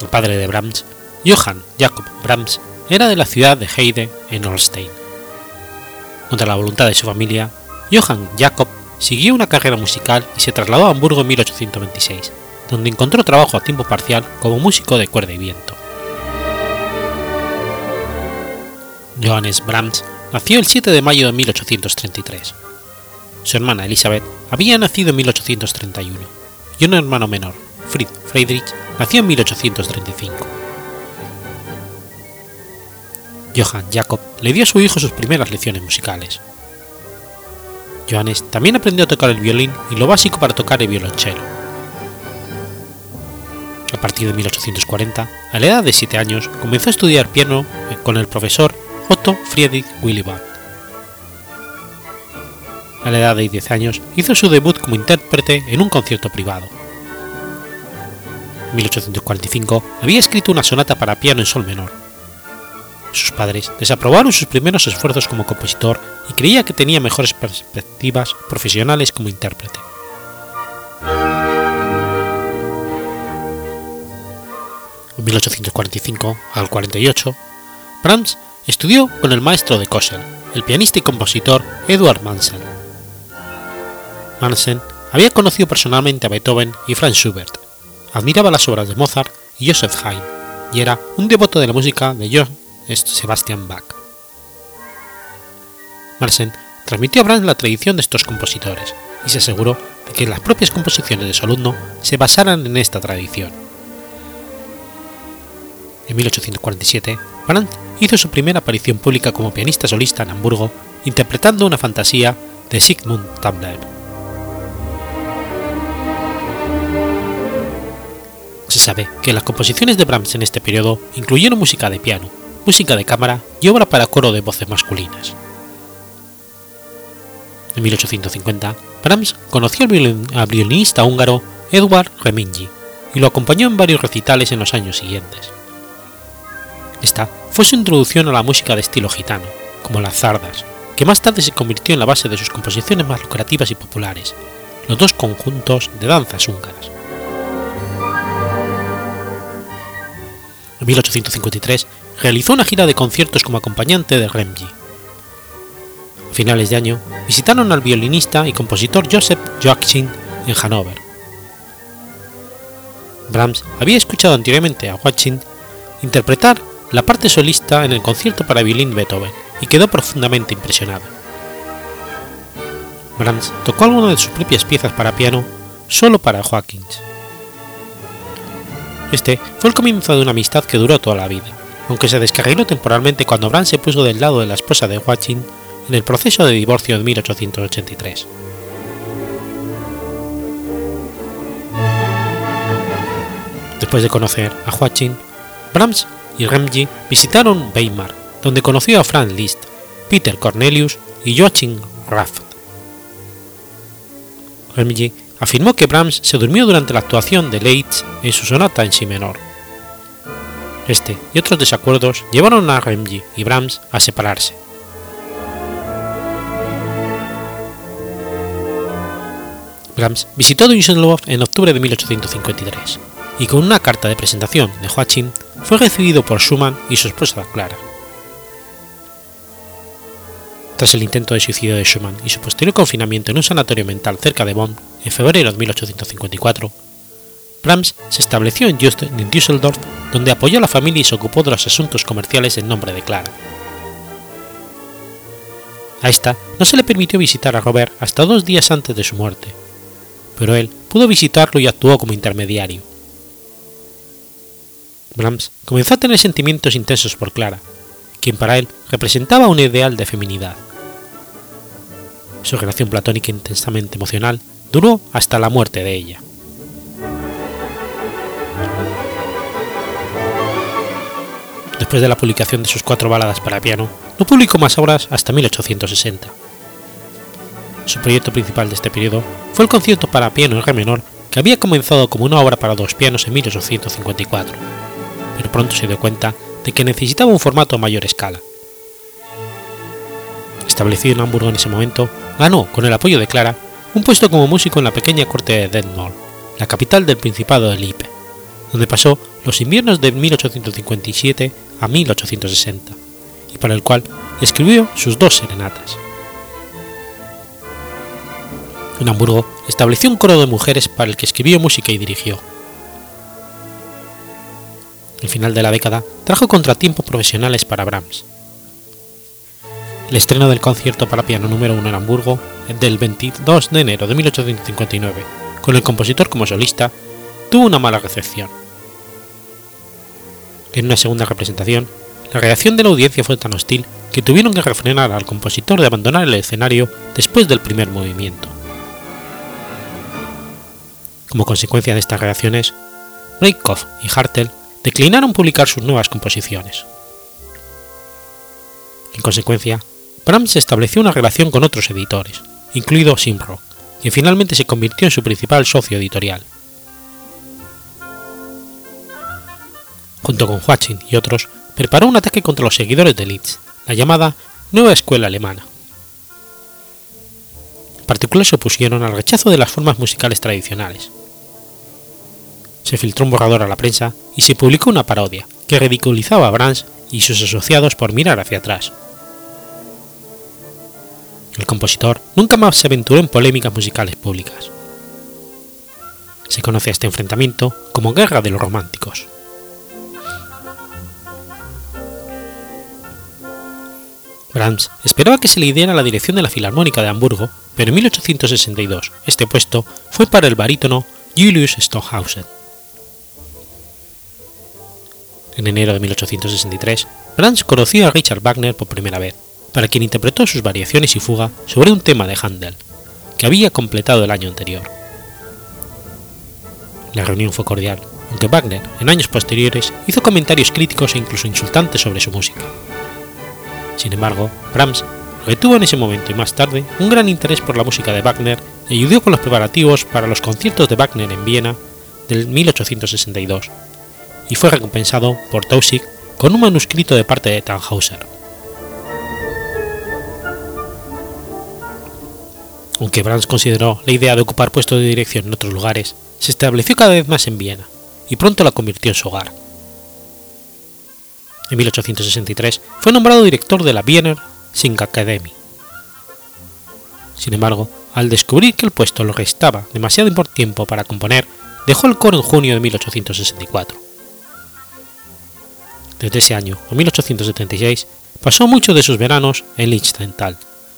El 0.00 0.06
padre 0.06 0.36
de 0.36 0.46
Brahms, 0.46 0.84
Johann 1.26 1.64
Jakob 1.80 2.04
Brahms, 2.22 2.60
era 2.88 3.08
de 3.08 3.16
la 3.16 3.26
ciudad 3.26 3.56
de 3.56 3.66
Heide 3.76 4.08
en 4.30 4.44
Holstein. 4.44 5.05
Contra 6.28 6.46
la 6.46 6.56
voluntad 6.56 6.86
de 6.86 6.94
su 6.94 7.06
familia, 7.06 7.50
Johann 7.92 8.28
Jakob 8.36 8.68
siguió 8.98 9.34
una 9.34 9.46
carrera 9.46 9.76
musical 9.76 10.26
y 10.36 10.40
se 10.40 10.52
trasladó 10.52 10.86
a 10.86 10.90
Hamburgo 10.90 11.20
en 11.20 11.28
1826, 11.28 12.32
donde 12.70 12.90
encontró 12.90 13.22
trabajo 13.22 13.56
a 13.56 13.62
tiempo 13.62 13.84
parcial 13.84 14.24
como 14.40 14.58
músico 14.58 14.98
de 14.98 15.08
cuerda 15.08 15.32
y 15.32 15.38
viento. 15.38 15.74
Johannes 19.22 19.64
Brahms 19.64 20.04
nació 20.32 20.58
el 20.58 20.66
7 20.66 20.90
de 20.90 21.02
mayo 21.02 21.26
de 21.26 21.32
1833. 21.32 22.54
Su 23.44 23.56
hermana 23.56 23.86
Elizabeth 23.86 24.24
había 24.50 24.76
nacido 24.78 25.10
en 25.10 25.16
1831 25.16 26.18
y 26.78 26.84
un 26.84 26.94
hermano 26.94 27.28
menor, 27.28 27.54
Fritz 27.88 28.10
Friedrich, 28.26 28.64
nació 28.98 29.20
en 29.20 29.28
1835. 29.28 30.65
Johann 33.56 33.86
Jakob 33.90 34.20
le 34.42 34.52
dio 34.52 34.64
a 34.64 34.66
su 34.66 34.80
hijo 34.80 35.00
sus 35.00 35.12
primeras 35.12 35.50
lecciones 35.50 35.82
musicales. 35.82 36.40
Johannes 38.08 38.44
también 38.50 38.76
aprendió 38.76 39.04
a 39.04 39.08
tocar 39.08 39.30
el 39.30 39.40
violín 39.40 39.72
y 39.90 39.96
lo 39.96 40.06
básico 40.06 40.38
para 40.38 40.54
tocar 40.54 40.82
el 40.82 40.88
violonchelo. 40.88 41.40
A 43.92 44.00
partir 44.00 44.28
de 44.28 44.34
1840, 44.34 45.30
a 45.52 45.58
la 45.58 45.66
edad 45.66 45.84
de 45.84 45.92
7 45.92 46.18
años, 46.18 46.48
comenzó 46.60 46.90
a 46.90 46.92
estudiar 46.92 47.28
piano 47.28 47.64
con 48.02 48.16
el 48.16 48.28
profesor 48.28 48.74
Otto 49.08 49.36
Friedrich 49.48 49.86
Willibald. 50.02 50.42
A 53.04 53.10
la 53.10 53.18
edad 53.18 53.36
de 53.36 53.48
10 53.48 53.70
años, 53.70 54.02
hizo 54.16 54.34
su 54.34 54.48
debut 54.48 54.78
como 54.78 54.96
intérprete 54.96 55.64
en 55.68 55.80
un 55.80 55.88
concierto 55.88 56.28
privado. 56.28 56.66
En 58.70 58.76
1845 58.76 59.82
había 60.02 60.18
escrito 60.18 60.52
una 60.52 60.62
sonata 60.62 60.96
para 60.96 61.18
piano 61.18 61.40
en 61.40 61.46
sol 61.46 61.64
menor. 61.64 62.05
Sus 63.16 63.32
padres 63.32 63.72
desaprobaron 63.80 64.30
sus 64.30 64.46
primeros 64.46 64.86
esfuerzos 64.86 65.26
como 65.26 65.46
compositor 65.46 65.98
y 66.28 66.34
creía 66.34 66.64
que 66.64 66.74
tenía 66.74 67.00
mejores 67.00 67.32
perspectivas 67.32 68.36
profesionales 68.46 69.10
como 69.10 69.30
intérprete. 69.30 69.80
En 75.16 75.24
1845 75.24 76.36
al 76.52 76.68
48, 76.68 77.34
Brahms 78.04 78.36
estudió 78.66 79.08
con 79.22 79.32
el 79.32 79.40
maestro 79.40 79.78
de 79.78 79.86
Kossel, 79.86 80.20
el 80.54 80.62
pianista 80.62 80.98
y 80.98 81.02
compositor 81.02 81.64
Eduard 81.88 82.20
Mansen. 82.20 82.60
Mansen 84.42 84.82
había 85.10 85.30
conocido 85.30 85.66
personalmente 85.66 86.26
a 86.26 86.30
Beethoven 86.30 86.74
y 86.86 86.94
Franz 86.94 87.16
Schubert, 87.16 87.56
admiraba 88.12 88.50
las 88.50 88.68
obras 88.68 88.88
de 88.88 88.94
Mozart 88.94 89.32
y 89.58 89.68
Joseph 89.68 90.04
Haydn, 90.04 90.22
y 90.74 90.80
era 90.82 91.00
un 91.16 91.28
devoto 91.28 91.58
de 91.58 91.66
la 91.66 91.72
música 91.72 92.12
de 92.12 92.28
Johann 92.28 92.65
Sebastian 92.94 93.66
Bach. 93.66 93.84
Mansen 96.20 96.52
transmitió 96.84 97.22
a 97.22 97.24
Brahms 97.24 97.44
la 97.44 97.56
tradición 97.56 97.96
de 97.96 98.02
estos 98.02 98.24
compositores 98.24 98.94
y 99.26 99.30
se 99.30 99.38
aseguró 99.38 99.76
de 100.06 100.12
que 100.12 100.26
las 100.26 100.40
propias 100.40 100.70
composiciones 100.70 101.26
de 101.26 101.34
su 101.34 101.44
alumno 101.44 101.74
se 102.00 102.16
basaran 102.16 102.64
en 102.64 102.76
esta 102.76 103.00
tradición. 103.00 103.50
En 106.08 106.16
1847, 106.16 107.18
Brahms 107.48 107.70
hizo 107.98 108.16
su 108.16 108.30
primera 108.30 108.60
aparición 108.60 108.98
pública 108.98 109.32
como 109.32 109.52
pianista 109.52 109.88
solista 109.88 110.22
en 110.22 110.30
Hamburgo, 110.30 110.70
interpretando 111.04 111.66
una 111.66 111.78
fantasía 111.78 112.36
de 112.70 112.80
Sigmund 112.80 113.40
Tannhäuser. 113.40 113.96
Se 118.68 118.78
sabe 118.78 119.08
que 119.22 119.32
las 119.32 119.42
composiciones 119.42 119.96
de 119.96 120.04
Brahms 120.04 120.34
en 120.34 120.42
este 120.42 120.60
periodo 120.60 121.00
incluyeron 121.16 121.58
música 121.58 121.90
de 121.90 121.98
piano, 121.98 122.30
música 122.66 122.96
de 122.96 123.04
cámara 123.04 123.40
y 123.60 123.68
obra 123.68 123.88
para 123.88 124.08
coro 124.08 124.32
de 124.32 124.40
voces 124.40 124.68
masculinas. 124.68 125.34
En 127.76 127.82
1850, 127.82 128.74
Brahms 129.04 129.36
conoció 129.50 129.86
al 129.86 130.46
violinista 130.46 131.04
húngaro 131.04 131.42
Edward 131.70 132.10
Remingi 132.22 132.68
y 133.14 133.20
lo 133.20 133.28
acompañó 133.28 133.68
en 133.68 133.76
varios 133.76 134.02
recitales 134.02 134.50
en 134.50 134.58
los 134.58 134.74
años 134.74 134.96
siguientes. 134.96 135.50
Esta 137.02 137.28
fue 137.52 137.64
su 137.64 137.76
introducción 137.76 138.28
a 138.28 138.32
la 138.32 138.42
música 138.42 138.74
de 138.74 138.80
estilo 138.80 139.08
gitano, 139.08 139.44
como 139.82 140.00
las 140.00 140.18
zardas, 140.18 140.64
que 140.96 141.04
más 141.04 141.20
tarde 141.20 141.42
se 141.42 141.52
convirtió 141.52 141.92
en 141.92 142.00
la 142.00 142.06
base 142.06 142.28
de 142.28 142.36
sus 142.36 142.50
composiciones 142.50 143.06
más 143.06 143.22
lucrativas 143.22 143.70
y 143.70 143.74
populares, 143.76 144.34
los 144.88 144.98
dos 144.98 145.12
conjuntos 145.12 145.90
de 146.00 146.06
danzas 146.08 146.48
húngaras. 146.48 146.90
En 150.80 150.86
1853 150.86 151.86
realizó 152.22 152.52
una 152.52 152.64
gira 152.64 152.86
de 152.86 152.94
conciertos 152.94 153.42
como 153.42 153.58
acompañante 153.58 154.18
de 154.18 154.28
Remgi. 154.28 154.64
A 154.64 156.34
finales 156.34 156.70
de 156.70 156.76
año 156.76 157.00
visitaron 157.26 157.72
al 157.72 157.80
violinista 157.80 158.46
y 158.46 158.52
compositor 158.52 159.08
Joseph 159.10 159.38
Joachim 159.62 160.08
en 160.46 160.54
Hannover. 160.54 160.98
Brahms 163.30 163.64
había 163.80 163.96
escuchado 163.96 164.34
anteriormente 164.34 164.88
a 164.88 164.98
Joachim 164.98 165.40
interpretar 166.02 166.60
la 166.92 167.02
parte 167.02 167.28
solista 167.28 167.84
en 167.84 167.92
el 167.92 168.02
concierto 168.02 168.46
para 168.46 168.62
violín 168.62 168.94
Beethoven 168.94 169.32
y 169.60 169.66
quedó 169.66 169.88
profundamente 169.88 170.54
impresionado. 170.54 171.02
Brahms 173.18 173.52
tocó 173.64 173.84
algunas 173.84 174.10
de 174.10 174.16
sus 174.18 174.30
propias 174.30 174.64
piezas 174.64 174.92
para 174.92 175.16
piano 175.16 175.44
solo 175.88 176.18
para 176.18 176.42
Joachim. 176.42 176.82
Este 179.12 179.38
fue 179.58 179.68
el 179.68 179.74
comienzo 179.74 180.14
de 180.14 180.22
una 180.22 180.32
amistad 180.32 180.64
que 180.64 180.78
duró 180.78 180.98
toda 180.98 181.16
la 181.16 181.28
vida, 181.28 181.46
aunque 181.88 182.08
se 182.08 182.18
descarriló 182.18 182.66
temporalmente 182.66 183.24
cuando 183.24 183.50
Brahms 183.50 183.68
se 183.68 183.78
puso 183.78 184.02
del 184.04 184.20
lado 184.20 184.40
de 184.40 184.46
la 184.46 184.54
esposa 184.54 184.88
de 184.88 184.98
Joachim 184.98 185.42
en 185.88 185.94
el 185.94 186.02
proceso 186.02 186.44
de 186.44 186.52
divorcio 186.52 186.98
de 186.98 187.04
1883. 187.04 188.26
Después 193.80 194.02
de 194.02 194.08
conocer 194.08 194.52
a 194.66 194.70
Joachim, 194.70 195.14
Brahms 195.72 196.06
y 196.38 196.46
Remgi 196.46 196.88
visitaron 197.08 197.70
Weimar, 197.74 198.14
donde 198.42 198.62
conoció 198.62 199.00
a 199.00 199.04
Franz 199.04 199.32
Liszt, 199.32 199.58
Peter 200.08 200.38
Cornelius 200.38 200.98
y 201.24 201.38
Joachim 201.38 201.78
Raft. 202.10 202.42
Remgi 204.76 205.12
afirmó 205.38 205.74
que 205.74 205.86
Brahms 205.86 206.20
se 206.22 206.38
durmió 206.38 206.66
durante 206.66 206.92
la 206.92 207.00
actuación 207.00 207.50
de 207.50 207.60
Leitz 207.60 208.04
en 208.22 208.32
su 208.32 208.46
sonata 208.46 208.84
en 208.84 208.92
si 208.92 209.06
menor. 209.06 209.45
Este 210.88 211.18
y 211.34 211.38
otros 211.38 211.58
desacuerdos 211.58 212.24
llevaron 212.32 212.70
a 212.70 212.80
Remgi 212.80 213.22
y 213.36 213.44
Brahms 213.44 213.80
a 213.90 214.00
separarse. 214.00 214.54
Brahms 219.96 220.28
visitó 220.36 220.68
Düsseldorf 220.68 221.26
en 221.26 221.42
octubre 221.42 221.72
de 221.72 221.80
1853 221.80 223.00
y 223.38 223.46
con 223.46 223.64
una 223.64 223.80
carta 223.80 224.08
de 224.08 224.16
presentación 224.16 224.70
de 224.82 224.88
Joachim 224.88 225.30
fue 225.64 225.78
recibido 225.78 226.24
por 226.24 226.40
Schumann 226.40 226.76
y 226.90 226.96
su 226.96 227.08
esposa 227.08 227.44
Clara. 227.52 227.76
Tras 230.76 230.92
el 230.94 231.02
intento 231.02 231.32
de 231.32 231.40
suicidio 231.40 231.76
de 231.76 231.84
Schumann 231.84 232.16
y 232.24 232.28
su 232.28 232.40
posterior 232.40 232.74
confinamiento 232.74 233.30
en 233.30 233.38
un 233.38 233.42
sanatorio 233.42 233.86
mental 233.86 234.18
cerca 234.20 234.44
de 234.44 234.52
Bonn 234.52 234.76
en 235.04 235.12
febrero 235.12 235.50
de 235.50 235.56
1854, 235.56 236.70
Brahms 237.66 237.96
se 238.10 238.22
estableció 238.22 238.68
en 238.68 238.78
Düsseldorf, 238.78 239.76
donde 240.12 240.30
apoyó 240.30 240.58
a 240.58 240.60
la 240.60 240.68
familia 240.68 241.00
y 241.00 241.04
se 241.04 241.16
ocupó 241.16 241.42
de 241.42 241.50
los 241.50 241.66
asuntos 241.66 242.04
comerciales 242.04 242.56
en 242.58 242.68
nombre 242.68 242.92
de 242.92 243.02
Clara. 243.02 243.30
A 246.00 246.08
esta 246.08 246.36
no 246.60 246.64
se 246.64 246.76
le 246.76 246.84
permitió 246.84 247.18
visitar 247.18 247.56
a 247.56 247.60
Robert 247.60 247.92
hasta 247.98 248.24
dos 248.24 248.44
días 248.44 248.70
antes 248.70 248.94
de 248.94 249.02
su 249.02 249.16
muerte, 249.16 249.48
pero 250.38 250.54
él 250.54 250.70
pudo 250.88 251.08
visitarlo 251.08 251.58
y 251.58 251.66
actuó 251.66 251.98
como 251.98 252.12
intermediario. 252.12 252.82
Brahms 255.16 255.50
comenzó 255.64 255.94
a 255.94 255.96
tener 255.96 256.18
sentimientos 256.18 256.76
intensos 256.76 257.16
por 257.16 257.32
Clara, 257.32 257.58
quien 258.20 258.36
para 258.36 258.58
él 258.58 258.68
representaba 258.90 259.48
un 259.48 259.58
ideal 259.58 259.96
de 259.96 260.06
feminidad. 260.06 260.54
Su 262.44 262.58
relación 262.58 262.88
platónica 262.90 263.32
intensamente 263.32 263.96
emocional 263.96 264.40
duró 264.70 265.00
hasta 265.12 265.40
la 265.40 265.48
muerte 265.48 265.82
de 265.82 265.94
ella. 265.94 266.20
Después 271.78 272.00
de 272.02 272.08
la 272.08 272.16
publicación 272.16 272.62
de 272.62 272.68
sus 272.68 272.82
cuatro 272.82 273.08
baladas 273.08 273.40
para 273.40 273.60
piano, 273.60 273.88
no 274.18 274.26
publicó 274.26 274.58
más 274.58 274.78
obras 274.78 275.08
hasta 275.10 275.32
1860. 275.32 276.28
Su 277.84 278.00
proyecto 278.00 278.32
principal 278.32 278.68
de 278.68 278.74
este 278.74 278.90
periodo 278.90 279.22
fue 279.52 279.64
el 279.64 279.68
concierto 279.68 280.08
para 280.08 280.30
piano 280.30 280.56
en 280.56 280.62
re 280.62 280.72
menor 280.72 281.02
que 281.30 281.38
había 281.38 281.58
comenzado 281.58 282.08
como 282.08 282.24
una 282.24 282.40
obra 282.40 282.56
para 282.56 282.74
dos 282.74 282.94
pianos 282.94 283.26
en 283.26 283.34
1854 283.34 284.56
pero 285.36 285.52
pronto 285.52 285.74
se 285.74 285.86
dio 285.86 285.98
cuenta 285.98 286.34
de 286.64 286.72
que 286.72 286.84
necesitaba 286.84 287.30
un 287.30 287.38
formato 287.38 287.76
a 287.76 287.78
mayor 287.78 288.04
escala. 288.04 288.40
Establecido 290.66 291.14
en 291.14 291.20
Hamburgo 291.20 291.48
en 291.48 291.56
ese 291.56 291.68
momento, 291.68 292.08
ganó, 292.38 292.66
con 292.72 292.84
el 292.84 292.92
apoyo 292.92 293.18
de 293.18 293.26
Clara, 293.26 293.56
un 293.94 294.02
puesto 294.02 294.30
como 294.30 294.46
músico 294.46 294.78
en 294.78 294.84
la 294.84 294.92
pequeña 294.92 295.26
corte 295.26 295.52
de 295.52 295.68
Detmold, 295.68 296.14
la 296.58 296.66
capital 296.66 297.06
del 297.06 297.16
Principado 297.16 297.70
de 297.70 297.78
Lippe, 297.78 298.06
donde 298.72 298.86
pasó 298.86 299.18
los 299.44 299.60
inviernos 299.60 300.00
de 300.00 300.12
1857 300.12 301.52
a 301.80 301.88
1860, 301.88 302.92
y 303.54 303.58
para 303.58 303.74
el 303.74 303.82
cual 303.82 304.02
escribió 304.40 304.88
sus 304.94 305.18
dos 305.18 305.36
serenatas. 305.36 305.96
En 309.00 309.08
Hamburgo 309.08 309.46
estableció 309.68 310.08
un 310.08 310.16
coro 310.16 310.40
de 310.40 310.46
mujeres 310.46 310.88
para 310.88 311.10
el 311.10 311.16
que 311.16 311.26
escribió 311.26 311.60
música 311.60 311.92
y 311.92 311.98
dirigió. 311.98 312.38
El 315.20 315.28
final 315.28 315.54
de 315.54 315.62
la 315.62 315.70
década 315.70 316.02
trajo 316.24 316.48
contratiempos 316.48 317.04
profesionales 317.04 317.64
para 317.64 317.84
Brahms. 317.84 318.24
El 320.08 320.16
estreno 320.16 320.48
del 320.48 320.60
concierto 320.60 321.08
para 321.08 321.24
piano 321.24 321.48
número 321.48 321.74
1 321.74 321.88
en 321.88 321.94
Hamburgo, 321.94 322.38
del 322.80 322.96
22 322.96 323.70
de 323.70 323.80
enero 323.80 324.06
de 324.06 324.14
1859, 324.14 325.24
con 325.62 325.74
el 325.74 325.82
compositor 325.82 326.28
como 326.28 326.46
solista, 326.46 326.92
tuvo 327.50 327.66
una 327.66 327.78
mala 327.78 327.98
recepción. 327.98 328.48
En 330.76 330.84
una 330.84 330.98
segunda 330.98 331.24
representación, 331.24 331.88
la 332.34 332.40
reacción 332.40 332.76
de 332.76 332.82
la 332.82 332.90
audiencia 332.90 333.24
fue 333.24 333.38
tan 333.38 333.54
hostil 333.54 333.86
que 334.12 334.20
tuvieron 334.20 334.52
que 334.52 334.60
refrenar 334.60 335.10
al 335.10 335.24
compositor 335.24 335.80
de 335.80 335.86
abandonar 335.86 336.24
el 336.24 336.34
escenario 336.34 336.86
después 337.14 337.48
del 337.48 337.60
primer 337.60 337.88
movimiento. 337.88 338.46
Como 341.30 341.46
consecuencia 341.46 341.94
de 341.94 342.00
estas 342.00 342.20
reacciones, 342.20 342.74
Breitkopf 343.40 343.84
y 344.02 344.08
Hartel 344.14 344.50
declinaron 344.84 345.32
publicar 345.32 345.66
sus 345.66 345.82
nuevas 345.82 346.10
composiciones. 346.10 346.84
En 349.14 349.22
consecuencia, 349.22 349.80
Brahms 350.26 350.56
estableció 350.56 351.00
una 351.00 351.12
relación 351.12 351.50
con 351.50 351.64
otros 351.64 351.90
editores, 351.90 352.42
incluido 352.74 353.16
Simrock, 353.16 353.62
quien 354.02 354.12
finalmente 354.12 354.54
se 354.54 354.66
convirtió 354.66 355.06
en 355.06 355.12
su 355.12 355.22
principal 355.22 355.64
socio 355.64 355.96
editorial. 355.96 356.42
Junto 360.26 360.48
con 360.48 360.58
Joachim 360.58 360.98
y 361.08 361.14
otros, 361.14 361.48
preparó 361.76 362.08
un 362.08 362.16
ataque 362.16 362.42
contra 362.42 362.64
los 362.64 362.74
seguidores 362.74 363.14
de 363.14 363.26
Liszt, 363.26 363.60
la 363.86 363.94
llamada 363.94 364.34
Nueva 364.72 364.92
Escuela 364.92 365.28
Alemana. 365.28 365.64
En 368.00 368.06
particular 368.06 368.44
se 368.44 368.56
opusieron 368.56 369.04
al 369.04 369.12
rechazo 369.12 369.50
de 369.50 369.58
las 369.58 369.70
formas 369.70 370.00
musicales 370.00 370.40
tradicionales. 370.40 371.12
Se 372.82 372.96
filtró 372.96 373.24
un 373.24 373.30
borrador 373.30 373.62
a 373.62 373.68
la 373.68 373.76
prensa 373.76 374.14
y 374.34 374.42
se 374.42 374.56
publicó 374.56 374.90
una 374.90 375.06
parodia 375.06 375.46
que 375.68 375.78
ridiculizaba 375.78 376.48
a 376.48 376.50
Brahms 376.50 376.86
y 377.12 377.20
sus 377.20 377.40
asociados 377.40 377.94
por 377.94 378.12
mirar 378.12 378.40
hacia 378.40 378.58
atrás. 378.58 378.92
El 381.56 381.66
compositor 381.66 382.20
nunca 382.34 382.56
más 382.56 382.76
se 382.76 382.88
aventuró 382.88 383.20
en 383.20 383.28
polémicas 383.28 383.72
musicales 383.72 384.16
públicas. 384.16 384.72
Se 386.48 386.62
conoce 386.62 386.90
a 386.90 386.94
este 386.94 387.06
enfrentamiento 387.06 387.72
como 387.92 388.12
Guerra 388.12 388.42
de 388.42 388.50
los 388.50 388.60
Románticos. 388.60 389.28
Brahms 394.56 394.90
esperaba 395.04 395.36
que 395.36 395.48
se 395.48 395.60
le 395.60 395.70
diera 395.74 395.92
la 395.92 396.02
dirección 396.02 396.34
de 396.34 396.42
la 396.42 396.48
Filarmónica 396.48 397.02
de 397.02 397.08
Hamburgo, 397.08 397.50
pero 397.76 397.90
en 397.90 397.96
1862 397.96 399.12
este 399.26 399.46
puesto 399.46 399.84
fue 400.10 400.26
para 400.26 400.46
el 400.46 400.54
barítono 400.54 401.04
Julius 401.36 401.76
Stockhausen. 401.78 402.46
En 405.58 405.66
enero 405.66 405.92
de 405.92 406.00
1863, 406.00 407.06
Brahms 407.36 407.64
conoció 407.64 408.06
a 408.06 408.10
Richard 408.10 408.40
Wagner 408.40 408.74
por 408.74 408.88
primera 408.88 409.18
vez, 409.18 409.34
para 409.72 409.88
quien 409.88 410.02
interpretó 410.02 410.46
sus 410.46 410.62
variaciones 410.62 411.16
y 411.16 411.20
fuga 411.20 411.50
sobre 411.66 411.92
un 411.92 412.00
tema 412.00 412.26
de 412.26 412.38
Handel, 412.40 412.76
que 413.36 413.44
había 413.44 413.70
completado 413.70 414.24
el 414.24 414.30
año 414.30 414.48
anterior. 414.48 414.90
La 417.12 417.26
reunión 417.26 417.52
fue 417.52 417.66
cordial, 417.66 418.00
aunque 418.30 418.48
Wagner, 418.48 418.80
en 419.00 419.10
años 419.10 419.28
posteriores, 419.28 419.92
hizo 420.06 420.22
comentarios 420.22 420.72
críticos 420.72 421.14
e 421.14 421.18
incluso 421.18 421.46
insultantes 421.46 422.00
sobre 422.00 422.20
su 422.20 422.30
música. 422.30 422.64
Sin 423.96 424.12
embargo, 424.12 424.50
Brahms 424.74 425.04
retuvo 425.46 425.76
en 425.76 425.82
ese 425.82 425.96
momento 425.96 426.32
y 426.32 426.34
más 426.34 426.54
tarde 426.54 426.84
un 426.98 427.08
gran 427.08 427.28
interés 427.28 427.60
por 427.60 427.76
la 427.76 427.84
música 427.84 428.12
de 428.12 428.22
Wagner 428.22 428.58
y 428.88 428.98
ayudó 428.98 429.20
con 429.20 429.30
los 429.30 429.40
preparativos 429.40 430.04
para 430.04 430.26
los 430.26 430.40
conciertos 430.40 430.88
de 430.88 430.96
Wagner 430.96 431.30
en 431.30 431.44
Viena 431.44 431.76
del 432.28 432.46
1862, 432.48 433.70
y 434.48 434.54
fue 434.56 434.70
recompensado 434.70 435.36
por 435.50 435.64
Tausig 435.64 436.02
con 436.36 436.54
un 436.54 436.60
manuscrito 436.60 437.14
de 437.14 437.24
parte 437.24 437.50
de 437.50 437.62
Tannhauser. 437.62 438.26
Aunque 442.98 443.22
Brahms 443.22 443.46
consideró 443.46 444.00
la 444.06 444.12
idea 444.12 444.34
de 444.34 444.42
ocupar 444.42 444.70
puestos 444.70 444.98
de 444.98 445.06
dirección 445.06 445.46
en 445.46 445.54
otros 445.54 445.72
lugares, 445.72 446.14
se 446.38 446.50
estableció 446.50 446.96
cada 446.96 447.10
vez 447.10 447.28
más 447.28 447.46
en 447.46 447.58
Viena, 447.58 447.86
y 448.28 448.36
pronto 448.36 448.64
la 448.64 448.72
convirtió 448.72 449.10
en 449.10 449.14
su 449.14 449.28
hogar. 449.28 449.52
En 451.70 451.78
1863 451.78 452.80
fue 453.00 453.12
nombrado 453.12 453.42
director 453.42 453.82
de 453.82 453.92
la 453.92 454.04
Wiener 454.06 454.36
Singakademie. 454.72 455.52
Sin 457.36 457.54
embargo, 457.54 457.88
al 458.14 458.28
descubrir 458.28 458.74
que 458.74 458.86
el 458.86 458.92
puesto 458.92 459.24
lo 459.24 459.32
restaba 459.32 459.84
demasiado 459.92 460.30
tiempo 460.44 460.86
para 460.86 461.04
componer, 461.04 461.46
dejó 461.86 462.06
el 462.06 462.16
coro 462.16 462.38
en 462.38 462.42
junio 462.42 462.74
de 462.74 462.80
1864. 462.80 463.98
Desde 466.18 466.38
ese 466.38 466.54
año 466.54 466.78
a 466.90 466.94
1876 466.94 468.06
pasó 468.40 468.66
muchos 468.66 468.94
de 468.94 469.02
sus 469.02 469.18
veranos 469.18 469.64
en 469.76 469.90
Liechtental, 469.90 470.56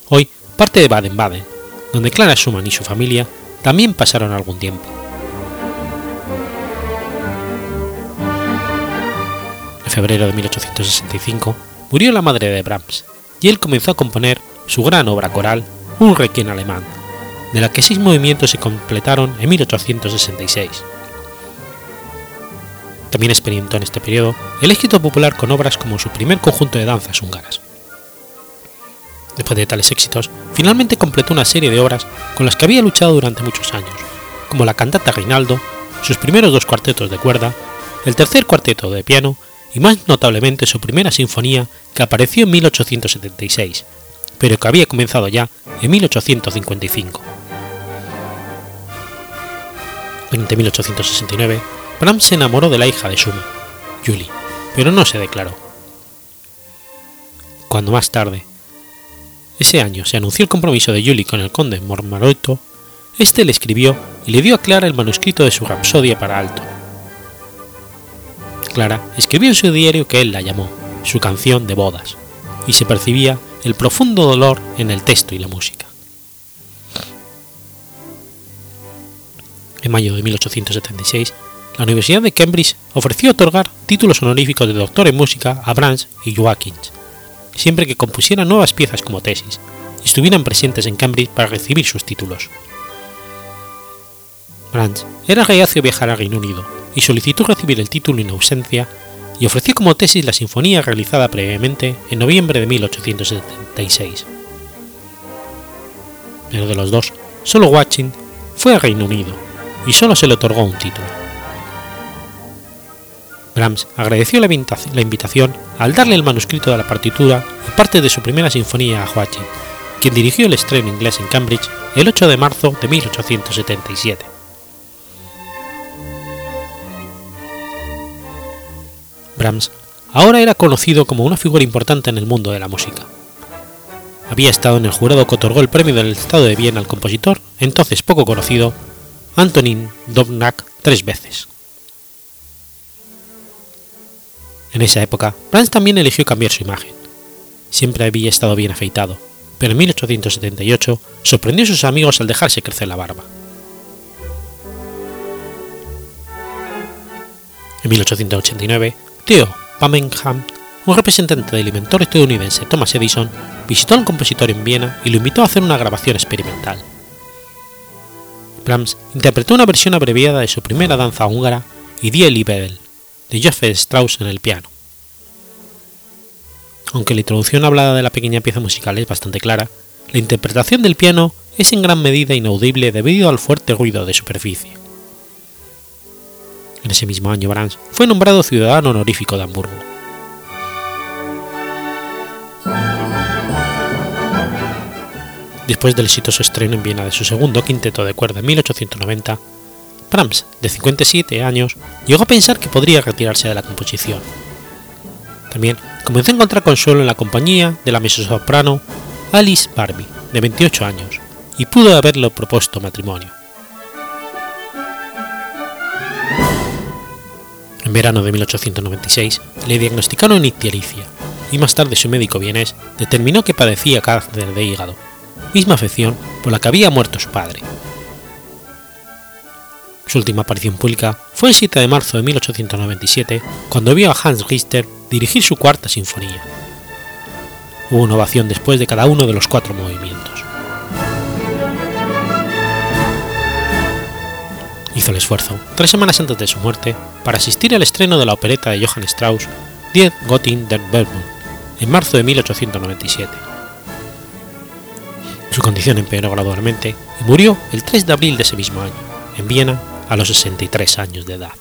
hoy 0.09 0.29
parte 0.57 0.81
de 0.81 0.89
Baden-Baden, 0.89 1.45
donde 1.93 2.11
Clara 2.11 2.35
Schumann 2.35 2.67
y 2.67 2.71
su 2.71 2.85
familia 2.85 3.27
también 3.63 3.95
pasaron 3.95 4.33
algún 4.33 4.59
tiempo. 4.59 4.98
Febrero 9.99 10.27
de 10.27 10.33
1865 10.33 11.57
murió 11.91 12.13
la 12.13 12.23
madre 12.23 12.49
de 12.51 12.63
Brahms 12.63 13.05
y 13.41 13.49
él 13.49 13.59
comenzó 13.59 13.91
a 13.91 13.97
componer 13.97 14.41
su 14.69 14.85
gran 14.85 15.09
obra 15.09 15.33
coral, 15.33 15.65
Un 15.99 16.15
requiem 16.15 16.49
alemán, 16.51 16.85
de 17.53 17.61
la 17.61 17.73
que 17.73 17.83
seis 17.83 17.99
movimientos 17.99 18.51
se 18.51 18.59
completaron 18.59 19.35
en 19.41 19.49
1866. 19.49 20.85
También 23.11 23.33
experimentó 23.33 23.77
en 23.77 23.83
este 23.83 24.01
periodo 24.01 24.37
el 24.63 24.71
éxito 24.71 25.03
popular 25.03 25.37
con 25.37 25.51
obras 25.51 25.77
como 25.77 25.99
su 25.99 26.11
primer 26.11 26.39
conjunto 26.39 26.79
de 26.79 26.85
danzas 26.85 27.21
húngaras. 27.21 27.61
Después 29.37 29.57
de 29.57 29.67
tales 29.67 29.91
éxitos, 29.91 30.31
finalmente 30.55 30.97
completó 30.97 31.33
una 31.33 31.45
serie 31.45 31.71
de 31.71 31.81
obras 31.81 32.07
con 32.37 32.47
las 32.47 32.55
que 32.55 32.67
había 32.67 32.83
luchado 32.83 33.15
durante 33.15 33.43
muchos 33.43 33.75
años, 33.75 33.99
como 34.49 34.65
la 34.65 34.75
cantata 34.75 35.11
Reinaldo, 35.11 35.61
sus 36.03 36.19
primeros 36.19 36.53
dos 36.53 36.67
cuartetos 36.67 37.11
de 37.11 37.19
cuerda, 37.19 37.53
el 38.05 38.15
tercer 38.15 38.47
cuarteto 38.47 38.93
de 38.93 39.03
piano 39.03 39.37
y 39.75 39.81
más 39.81 39.99
notablemente 40.07 40.67
su 40.67 40.81
primera 40.81 41.11
sinfonía 41.11 41.67
que 41.95 42.03
apareció 42.03 42.45
en 42.45 42.51
1876, 42.51 43.85
pero 44.39 44.59
que 44.59 44.69
había 44.69 44.87
comenzado 44.87 45.29
ya 45.29 45.49
en 45.83 45.91
1855. 45.91 47.21
En 50.33 50.47
1869, 50.47 51.61
Brahms 52.01 52.25
se 52.25 52.35
enamoró 52.35 52.69
de 52.69 52.79
la 52.79 52.87
hija 52.87 53.09
de 53.09 53.17
Schumann, 53.17 53.43
Julie, 54.05 54.29
pero 54.77 54.93
no 54.93 55.05
se 55.05 55.19
declaró. 55.19 55.57
Cuando 57.69 57.93
más 57.93 58.11
tarde, 58.11 58.45
ese 59.59 59.81
año, 59.81 60.05
se 60.05 60.17
anunció 60.17 60.45
el 60.45 60.49
compromiso 60.49 60.93
de 60.93 61.03
Julie 61.03 61.25
con 61.25 61.41
el 61.41 61.51
conde 61.51 61.81
Mormaroto, 61.81 62.59
este 63.19 63.45
le 63.45 63.51
escribió 63.51 63.97
y 64.27 64.31
le 64.31 64.43
dio 64.43 64.55
a 64.55 64.59
Clara 64.59 64.87
el 64.87 64.95
manuscrito 64.95 65.45
de 65.45 65.51
su 65.51 65.67
Rapsodia 65.67 66.19
para 66.19 66.39
alto, 66.39 66.63
Clara 68.69 69.13
escribió 69.17 69.49
en 69.49 69.55
su 69.55 69.73
diario 69.73 70.07
que 70.07 70.21
él 70.21 70.33
la 70.33 70.41
llamó 70.41 70.69
su 71.05 71.21
canción 71.21 71.67
de 71.67 71.75
bodas, 71.75 72.17
y 72.67 72.75
se 72.75 72.85
percibía 72.85 73.39
el 73.65 73.75
profundo 73.75 74.25
dolor 74.25 74.61
en 74.77 74.91
el 74.91 75.03
texto 75.03 75.35
y 75.35 75.39
la 75.39 75.49
música. 75.49 75.87
En 79.83 79.93
mayo 79.93 80.15
de 80.15 80.23
1876, 80.23 81.33
la 81.79 81.85
Universidad 81.85 82.21
de 82.21 82.33
Cambridge 82.33 82.77
ofreció 82.95 83.31
otorgar 83.31 83.71
títulos 83.87 84.23
honoríficos 84.23 84.67
de 84.67 84.75
doctor 84.75 85.09
en 85.09 85.17
música 85.17 85.63
a 85.65 85.73
Brahms 85.73 86.09
y 86.25 86.35
Joachins, 86.35 86.93
siempre 87.55 87.87
que 87.87 87.97
compusieran 87.97 88.49
nuevas 88.49 88.73
piezas 88.73 89.03
como 89.03 89.21
tesis 89.21 89.61
y 90.03 90.07
estuvieran 90.07 90.45
presentes 90.45 90.87
en 90.87 90.97
Cambridge 90.97 91.31
para 91.31 91.49
recibir 91.49 91.87
sus 91.87 92.05
títulos. 92.05 92.51
Brahms 94.73 95.07
era 95.27 95.45
reacio 95.45 95.81
viajar 95.81 96.11
a 96.11 96.17
Reino 96.17 96.39
Unido 96.39 96.78
y 96.95 97.01
solicitó 97.01 97.45
recibir 97.45 97.81
el 97.81 97.91
título 97.91 98.21
en 98.21 98.31
ausencia 98.31 98.89
y 99.41 99.47
ofreció 99.47 99.75
como 99.75 99.95
tesis 99.95 100.25
la 100.25 100.33
sinfonía 100.33 100.83
realizada 100.83 101.29
previamente 101.29 101.95
en 102.11 102.19
noviembre 102.19 102.61
de 102.61 102.67
1876. 102.67 104.27
Pero 106.51 106.67
de 106.67 106.75
los 106.75 106.91
dos, 106.91 107.13
solo 107.45 107.69
Watching 107.69 108.13
fue 108.57 108.75
a 108.75 108.79
Reino 108.79 109.05
Unido 109.05 109.33
y 109.87 109.93
solo 109.93 110.17
se 110.17 110.27
le 110.27 110.35
otorgó 110.35 110.65
un 110.65 110.77
título. 110.77 111.07
Brahms 113.55 113.89
agradeció 113.97 114.41
la 114.41 115.01
invitación 115.01 115.55
al 115.79 115.95
darle 115.95 116.15
el 116.15 116.23
manuscrito 116.23 116.71
de 116.71 116.79
la 116.79 116.87
partitura 116.87 117.45
y 117.67 117.71
parte 117.77 118.01
de 118.01 118.09
su 118.09 118.21
primera 118.21 118.51
sinfonía 118.51 119.03
a 119.03 119.07
Joachim, 119.07 119.43
quien 120.01 120.15
dirigió 120.15 120.47
el 120.47 120.55
estreno 120.55 120.89
inglés 120.89 121.19
en 121.19 121.27
Cambridge 121.27 121.69
el 121.97 122.07
8 122.07 122.29
de 122.29 122.37
marzo 122.37 122.75
de 122.81 122.89
1877. 122.89 124.38
Brahms 129.39 129.71
ahora 130.13 130.41
era 130.43 130.55
conocido 130.55 131.05
como 131.05 131.25
una 131.25 131.37
figura 131.37 131.65
importante 131.65 132.11
en 132.11 132.19
el 132.19 132.27
mundo 132.27 132.51
de 132.51 132.59
la 132.59 132.69
música. 132.69 133.07
Había 134.31 134.51
estado 134.51 134.77
en 134.77 134.85
el 134.85 134.91
jurado 134.93 135.27
que 135.27 135.35
otorgó 135.37 135.61
el 135.61 135.69
premio 135.69 135.95
del 135.95 136.13
Estado 136.13 136.45
de 136.45 136.57
Viena 136.57 136.81
al 136.81 136.87
compositor, 136.87 137.41
entonces 137.61 138.03
poco 138.03 138.27
conocido, 138.27 138.75
Antonin 139.37 139.89
Dvořák 140.09 140.65
tres 140.83 141.05
veces. 141.05 141.49
En 144.73 144.83
esa 144.83 145.03
época, 145.03 145.35
Brahms 145.51 145.71
también 145.71 145.97
eligió 145.97 146.25
cambiar 146.25 146.53
su 146.53 146.63
imagen. 146.63 146.93
Siempre 147.71 148.05
había 148.05 148.29
estado 148.29 148.55
bien 148.55 148.71
afeitado, 148.71 149.19
pero 149.59 149.73
en 149.73 149.79
1878 149.79 151.01
sorprendió 151.23 151.65
a 151.65 151.69
sus 151.69 151.85
amigos 151.85 152.21
al 152.21 152.27
dejarse 152.27 152.63
crecer 152.63 152.89
la 152.89 152.97
barba. 152.97 153.25
En 157.83 157.91
1889, 157.91 158.95
Theo 159.29 159.47
Pamenham, 159.79 160.43
un 160.87 160.97
representante 160.97 161.55
del 161.55 161.69
inventor 161.69 162.01
estadounidense 162.01 162.65
Thomas 162.65 162.95
Edison, 162.95 163.29
visitó 163.69 163.93
al 163.93 164.07
compositor 164.07 164.51
en 164.51 164.65
Viena 164.65 165.03
y 165.05 165.11
lo 165.11 165.19
invitó 165.19 165.43
a 165.43 165.45
hacer 165.45 165.63
una 165.63 165.77
grabación 165.77 166.17
experimental. 166.17 166.79
Brahms 168.65 168.97
interpretó 169.15 169.53
una 169.53 169.67
versión 169.67 169.93
abreviada 169.93 170.41
de 170.41 170.49
su 170.49 170.63
primera 170.63 170.97
danza 170.97 171.27
húngara, 171.27 171.63
Die 172.01 172.31
Liebel, 172.31 172.79
de 173.29 173.43
Joseph 173.43 173.77
Strauss 173.77 174.19
en 174.23 174.29
el 174.29 174.41
piano. 174.41 174.71
Aunque 176.95 177.13
la 177.13 177.21
introducción 177.21 177.67
hablada 177.67 177.95
de 177.95 178.03
la 178.03 178.09
pequeña 178.09 178.41
pieza 178.41 178.61
musical 178.61 178.97
es 178.97 179.07
bastante 179.07 179.41
clara, 179.41 179.69
la 180.11 180.19
interpretación 180.21 180.81
del 180.81 180.95
piano 180.95 181.35
es 181.59 181.73
en 181.73 181.83
gran 181.83 182.01
medida 182.01 182.35
inaudible 182.35 182.93
debido 182.93 183.29
al 183.29 183.39
fuerte 183.39 183.75
ruido 183.75 184.07
de 184.07 184.15
superficie. 184.15 184.78
En 186.89 186.93
ese 186.93 187.05
mismo 187.05 187.31
año 187.31 187.51
Brahms 187.51 187.79
fue 187.91 188.07
nombrado 188.07 188.43
ciudadano 188.43 188.89
honorífico 188.89 189.37
de 189.37 189.43
Hamburgo. 189.43 189.75
Después 195.67 195.95
del 195.95 196.07
exitoso 196.07 196.41
estreno 196.41 196.73
en 196.77 196.83
Viena 196.83 197.05
de 197.05 197.13
su 197.13 197.27
segundo 197.27 197.63
quinteto 197.63 198.07
de 198.07 198.15
cuerda 198.15 198.41
en 198.41 198.47
1890, 198.47 199.39
Brahms, 200.11 200.47
de 200.63 200.69
57 200.71 201.43
años, 201.43 201.77
llegó 202.07 202.23
a 202.23 202.27
pensar 202.27 202.59
que 202.59 202.71
podría 202.71 203.03
retirarse 203.03 203.49
de 203.49 203.55
la 203.55 203.63
composición. 203.63 204.21
También 205.53 205.77
comenzó 206.05 206.33
a 206.33 206.37
encontrar 206.37 206.63
consuelo 206.63 207.01
en 207.01 207.07
la 207.07 207.17
compañía 207.17 207.77
de 207.85 207.93
la 207.93 208.01
mezzosoprano 208.01 208.81
Alice 209.33 209.69
Barbie, 209.77 210.07
de 210.33 210.41
28 210.41 210.87
años, 210.87 211.21
y 211.59 211.67
pudo 211.67 211.95
haberle 211.95 212.31
propuesto 212.31 212.81
matrimonio. 212.81 213.29
En 217.89 217.95
verano 217.95 218.23
de 218.23 218.33
1896 218.33 219.41
le 219.67 219.79
diagnosticaron 219.79 220.45
ictericia 220.45 221.07
y 221.51 221.57
más 221.57 221.75
tarde 221.75 221.97
su 221.97 222.11
médico 222.11 222.39
vienés 222.39 222.75
determinó 222.99 223.43
que 223.43 223.55
padecía 223.55 224.03
cáncer 224.03 224.53
de 224.55 224.63
hígado, 224.63 224.95
misma 225.55 225.77
afección 225.77 226.15
por 226.43 226.53
la 226.53 226.59
que 226.59 226.69
había 226.69 226.91
muerto 226.91 227.19
su 227.19 227.31
padre. 227.31 227.63
Su 230.07 230.19
última 230.19 230.43
aparición 230.43 230.77
pública 230.77 231.19
fue 231.33 231.49
el 231.49 231.55
7 231.55 231.81
de 231.81 231.89
marzo 231.89 232.19
de 232.19 232.25
1897, 232.25 233.43
cuando 233.71 233.95
vio 233.95 234.11
a 234.11 234.17
Hans 234.23 234.47
Richter 234.47 234.87
dirigir 235.09 235.43
su 235.43 235.57
cuarta 235.57 235.89
sinfonía. 235.89 236.43
Hubo 237.91 238.03
una 238.03 238.17
ovación 238.17 238.49
después 238.49 238.79
de 238.79 238.87
cada 238.87 239.07
uno 239.07 239.27
de 239.27 239.33
los 239.33 239.49
cuatro 239.49 239.73
movimientos. 239.73 240.38
El 245.09 245.17
esfuerzo, 245.17 245.59
tres 245.75 245.89
semanas 245.89 246.21
antes 246.21 246.37
de 246.37 246.47
su 246.47 246.59
muerte, 246.59 246.95
para 247.25 247.39
asistir 247.39 247.75
al 247.75 247.83
estreno 247.83 248.19
de 248.19 248.27
la 248.27 248.35
opereta 248.35 248.71
de 248.71 248.87
Johann 248.87 249.05
Strauss, 249.05 249.49
Die 249.95 250.13
Göttin 250.29 250.69
der 250.69 250.83
Wehrmacht, 250.93 251.25
en 251.81 251.91
marzo 251.91 252.19
de 252.19 252.23
1897. 252.25 253.33
Su 255.51 255.63
condición 255.63 255.97
empeoró 255.97 256.31
gradualmente 256.31 256.95
y 257.21 257.25
murió 257.25 257.57
el 257.73 257.85
3 257.85 258.05
de 258.05 258.13
abril 258.13 258.37
de 258.37 258.43
ese 258.43 258.55
mismo 258.55 258.83
año, 258.83 258.93
en 259.39 259.49
Viena, 259.49 259.81
a 260.11 260.17
los 260.17 260.29
63 260.29 260.99
años 260.99 261.25
de 261.25 261.35
edad. 261.35 261.53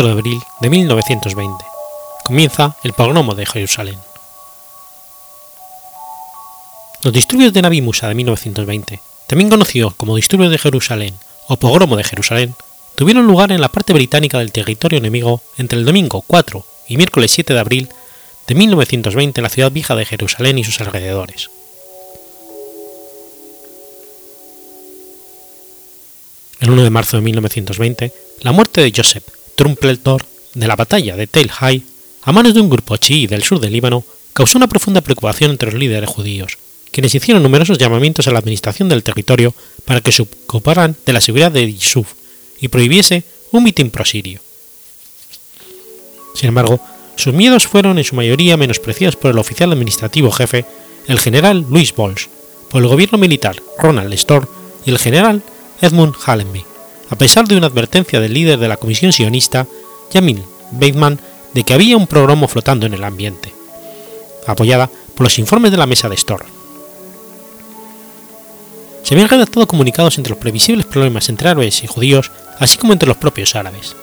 4 0.00 0.14
de 0.14 0.18
abril 0.18 0.42
de 0.62 0.70
1920. 0.70 1.62
Comienza 2.24 2.74
el 2.84 2.94
pogromo 2.94 3.34
de 3.34 3.44
Jerusalén. 3.44 3.98
Los 7.02 7.12
disturbios 7.12 7.52
de 7.52 7.60
Nabi 7.60 7.82
Musa 7.82 8.08
de 8.08 8.14
1920, 8.14 8.98
también 9.26 9.50
conocidos 9.50 9.94
como 9.96 10.16
disturbios 10.16 10.50
de 10.50 10.56
Jerusalén 10.56 11.14
o 11.48 11.58
pogromo 11.58 11.96
de 11.96 12.04
Jerusalén, 12.04 12.54
tuvieron 12.94 13.26
lugar 13.26 13.52
en 13.52 13.60
la 13.60 13.68
parte 13.68 13.92
británica 13.92 14.38
del 14.38 14.52
territorio 14.52 14.98
enemigo 14.98 15.42
entre 15.58 15.78
el 15.78 15.84
domingo 15.84 16.24
4 16.26 16.64
y 16.88 16.96
miércoles 16.96 17.32
7 17.32 17.52
de 17.52 17.60
abril 17.60 17.88
de 18.46 18.54
1920 18.54 19.40
en 19.40 19.42
la 19.42 19.50
ciudad 19.50 19.70
vieja 19.70 19.96
de 19.96 20.06
Jerusalén 20.06 20.56
y 20.56 20.64
sus 20.64 20.80
alrededores. 20.80 21.50
El 26.60 26.70
1 26.70 26.84
de 26.84 26.90
marzo 26.90 27.18
de 27.18 27.22
1920, 27.22 28.14
la 28.40 28.52
muerte 28.52 28.80
de 28.80 28.92
Joseph 28.96 29.39
Trumpletor 29.60 30.24
de 30.54 30.66
la 30.66 30.74
batalla 30.74 31.16
de 31.16 31.26
Tel 31.26 31.50
Hai 31.52 31.84
a 32.22 32.32
manos 32.32 32.54
de 32.54 32.62
un 32.62 32.70
grupo 32.70 32.96
chií 32.96 33.26
del 33.26 33.44
sur 33.44 33.60
del 33.60 33.74
Líbano 33.74 34.04
causó 34.32 34.56
una 34.56 34.72
profunda 34.72 35.02
preocupación 35.02 35.50
entre 35.50 35.70
los 35.70 35.78
líderes 35.78 36.08
judíos, 36.08 36.56
quienes 36.90 37.14
hicieron 37.14 37.42
numerosos 37.42 37.76
llamamientos 37.76 38.26
a 38.26 38.30
la 38.30 38.38
administración 38.38 38.88
del 38.88 39.02
territorio 39.02 39.52
para 39.84 40.00
que 40.00 40.12
se 40.12 40.22
ocuparan 40.22 40.96
de 41.04 41.12
la 41.12 41.20
seguridad 41.20 41.52
de 41.52 41.74
Yusuf 41.74 42.14
y 42.58 42.68
prohibiese 42.68 43.24
un 43.52 43.64
mitin 43.64 43.90
prosirio. 43.90 44.40
Sin 46.34 46.48
embargo, 46.48 46.80
sus 47.16 47.34
miedos 47.34 47.66
fueron 47.66 47.98
en 47.98 48.04
su 48.04 48.16
mayoría 48.16 48.56
menospreciados 48.56 49.16
por 49.16 49.30
el 49.30 49.38
oficial 49.38 49.72
administrativo 49.72 50.32
jefe, 50.32 50.64
el 51.06 51.20
general 51.20 51.66
Louis 51.68 51.94
Bols, 51.94 52.30
por 52.70 52.80
el 52.80 52.88
gobierno 52.88 53.18
militar 53.18 53.56
Ronald 53.76 54.14
Storr 54.14 54.48
y 54.86 54.90
el 54.90 54.98
general 54.98 55.42
Edmund 55.82 56.14
Hallenby, 56.24 56.64
a 57.10 57.16
pesar 57.16 57.46
de 57.46 57.56
una 57.56 57.66
advertencia 57.66 58.20
del 58.20 58.34
líder 58.34 58.58
de 58.58 58.68
la 58.68 58.76
comisión 58.76 59.12
sionista, 59.12 59.66
Jamil 60.12 60.44
Bateman, 60.70 61.18
de 61.52 61.64
que 61.64 61.74
había 61.74 61.96
un 61.96 62.06
programa 62.06 62.46
flotando 62.48 62.86
en 62.86 62.94
el 62.94 63.04
ambiente. 63.04 63.52
apoyada 64.46 64.90
por 65.14 65.24
los 65.24 65.38
informes 65.38 65.70
de 65.70 65.76
la 65.76 65.86
mesa 65.86 66.08
de 66.08 66.16
Storr. 66.16 66.44
Se 69.02 69.14
habían 69.14 69.28
redactado 69.28 69.66
comunicados 69.66 70.18
entre 70.18 70.30
los 70.30 70.38
previsibles 70.38 70.86
problemas 70.86 71.28
entre 71.28 71.48
árabes 71.48 71.84
y 71.84 71.86
judíos, 71.86 72.30
así 72.58 72.78
como 72.78 72.92
entre 72.92 73.06
los 73.06 73.16
propios 73.16 73.54
árabes. 73.54 73.94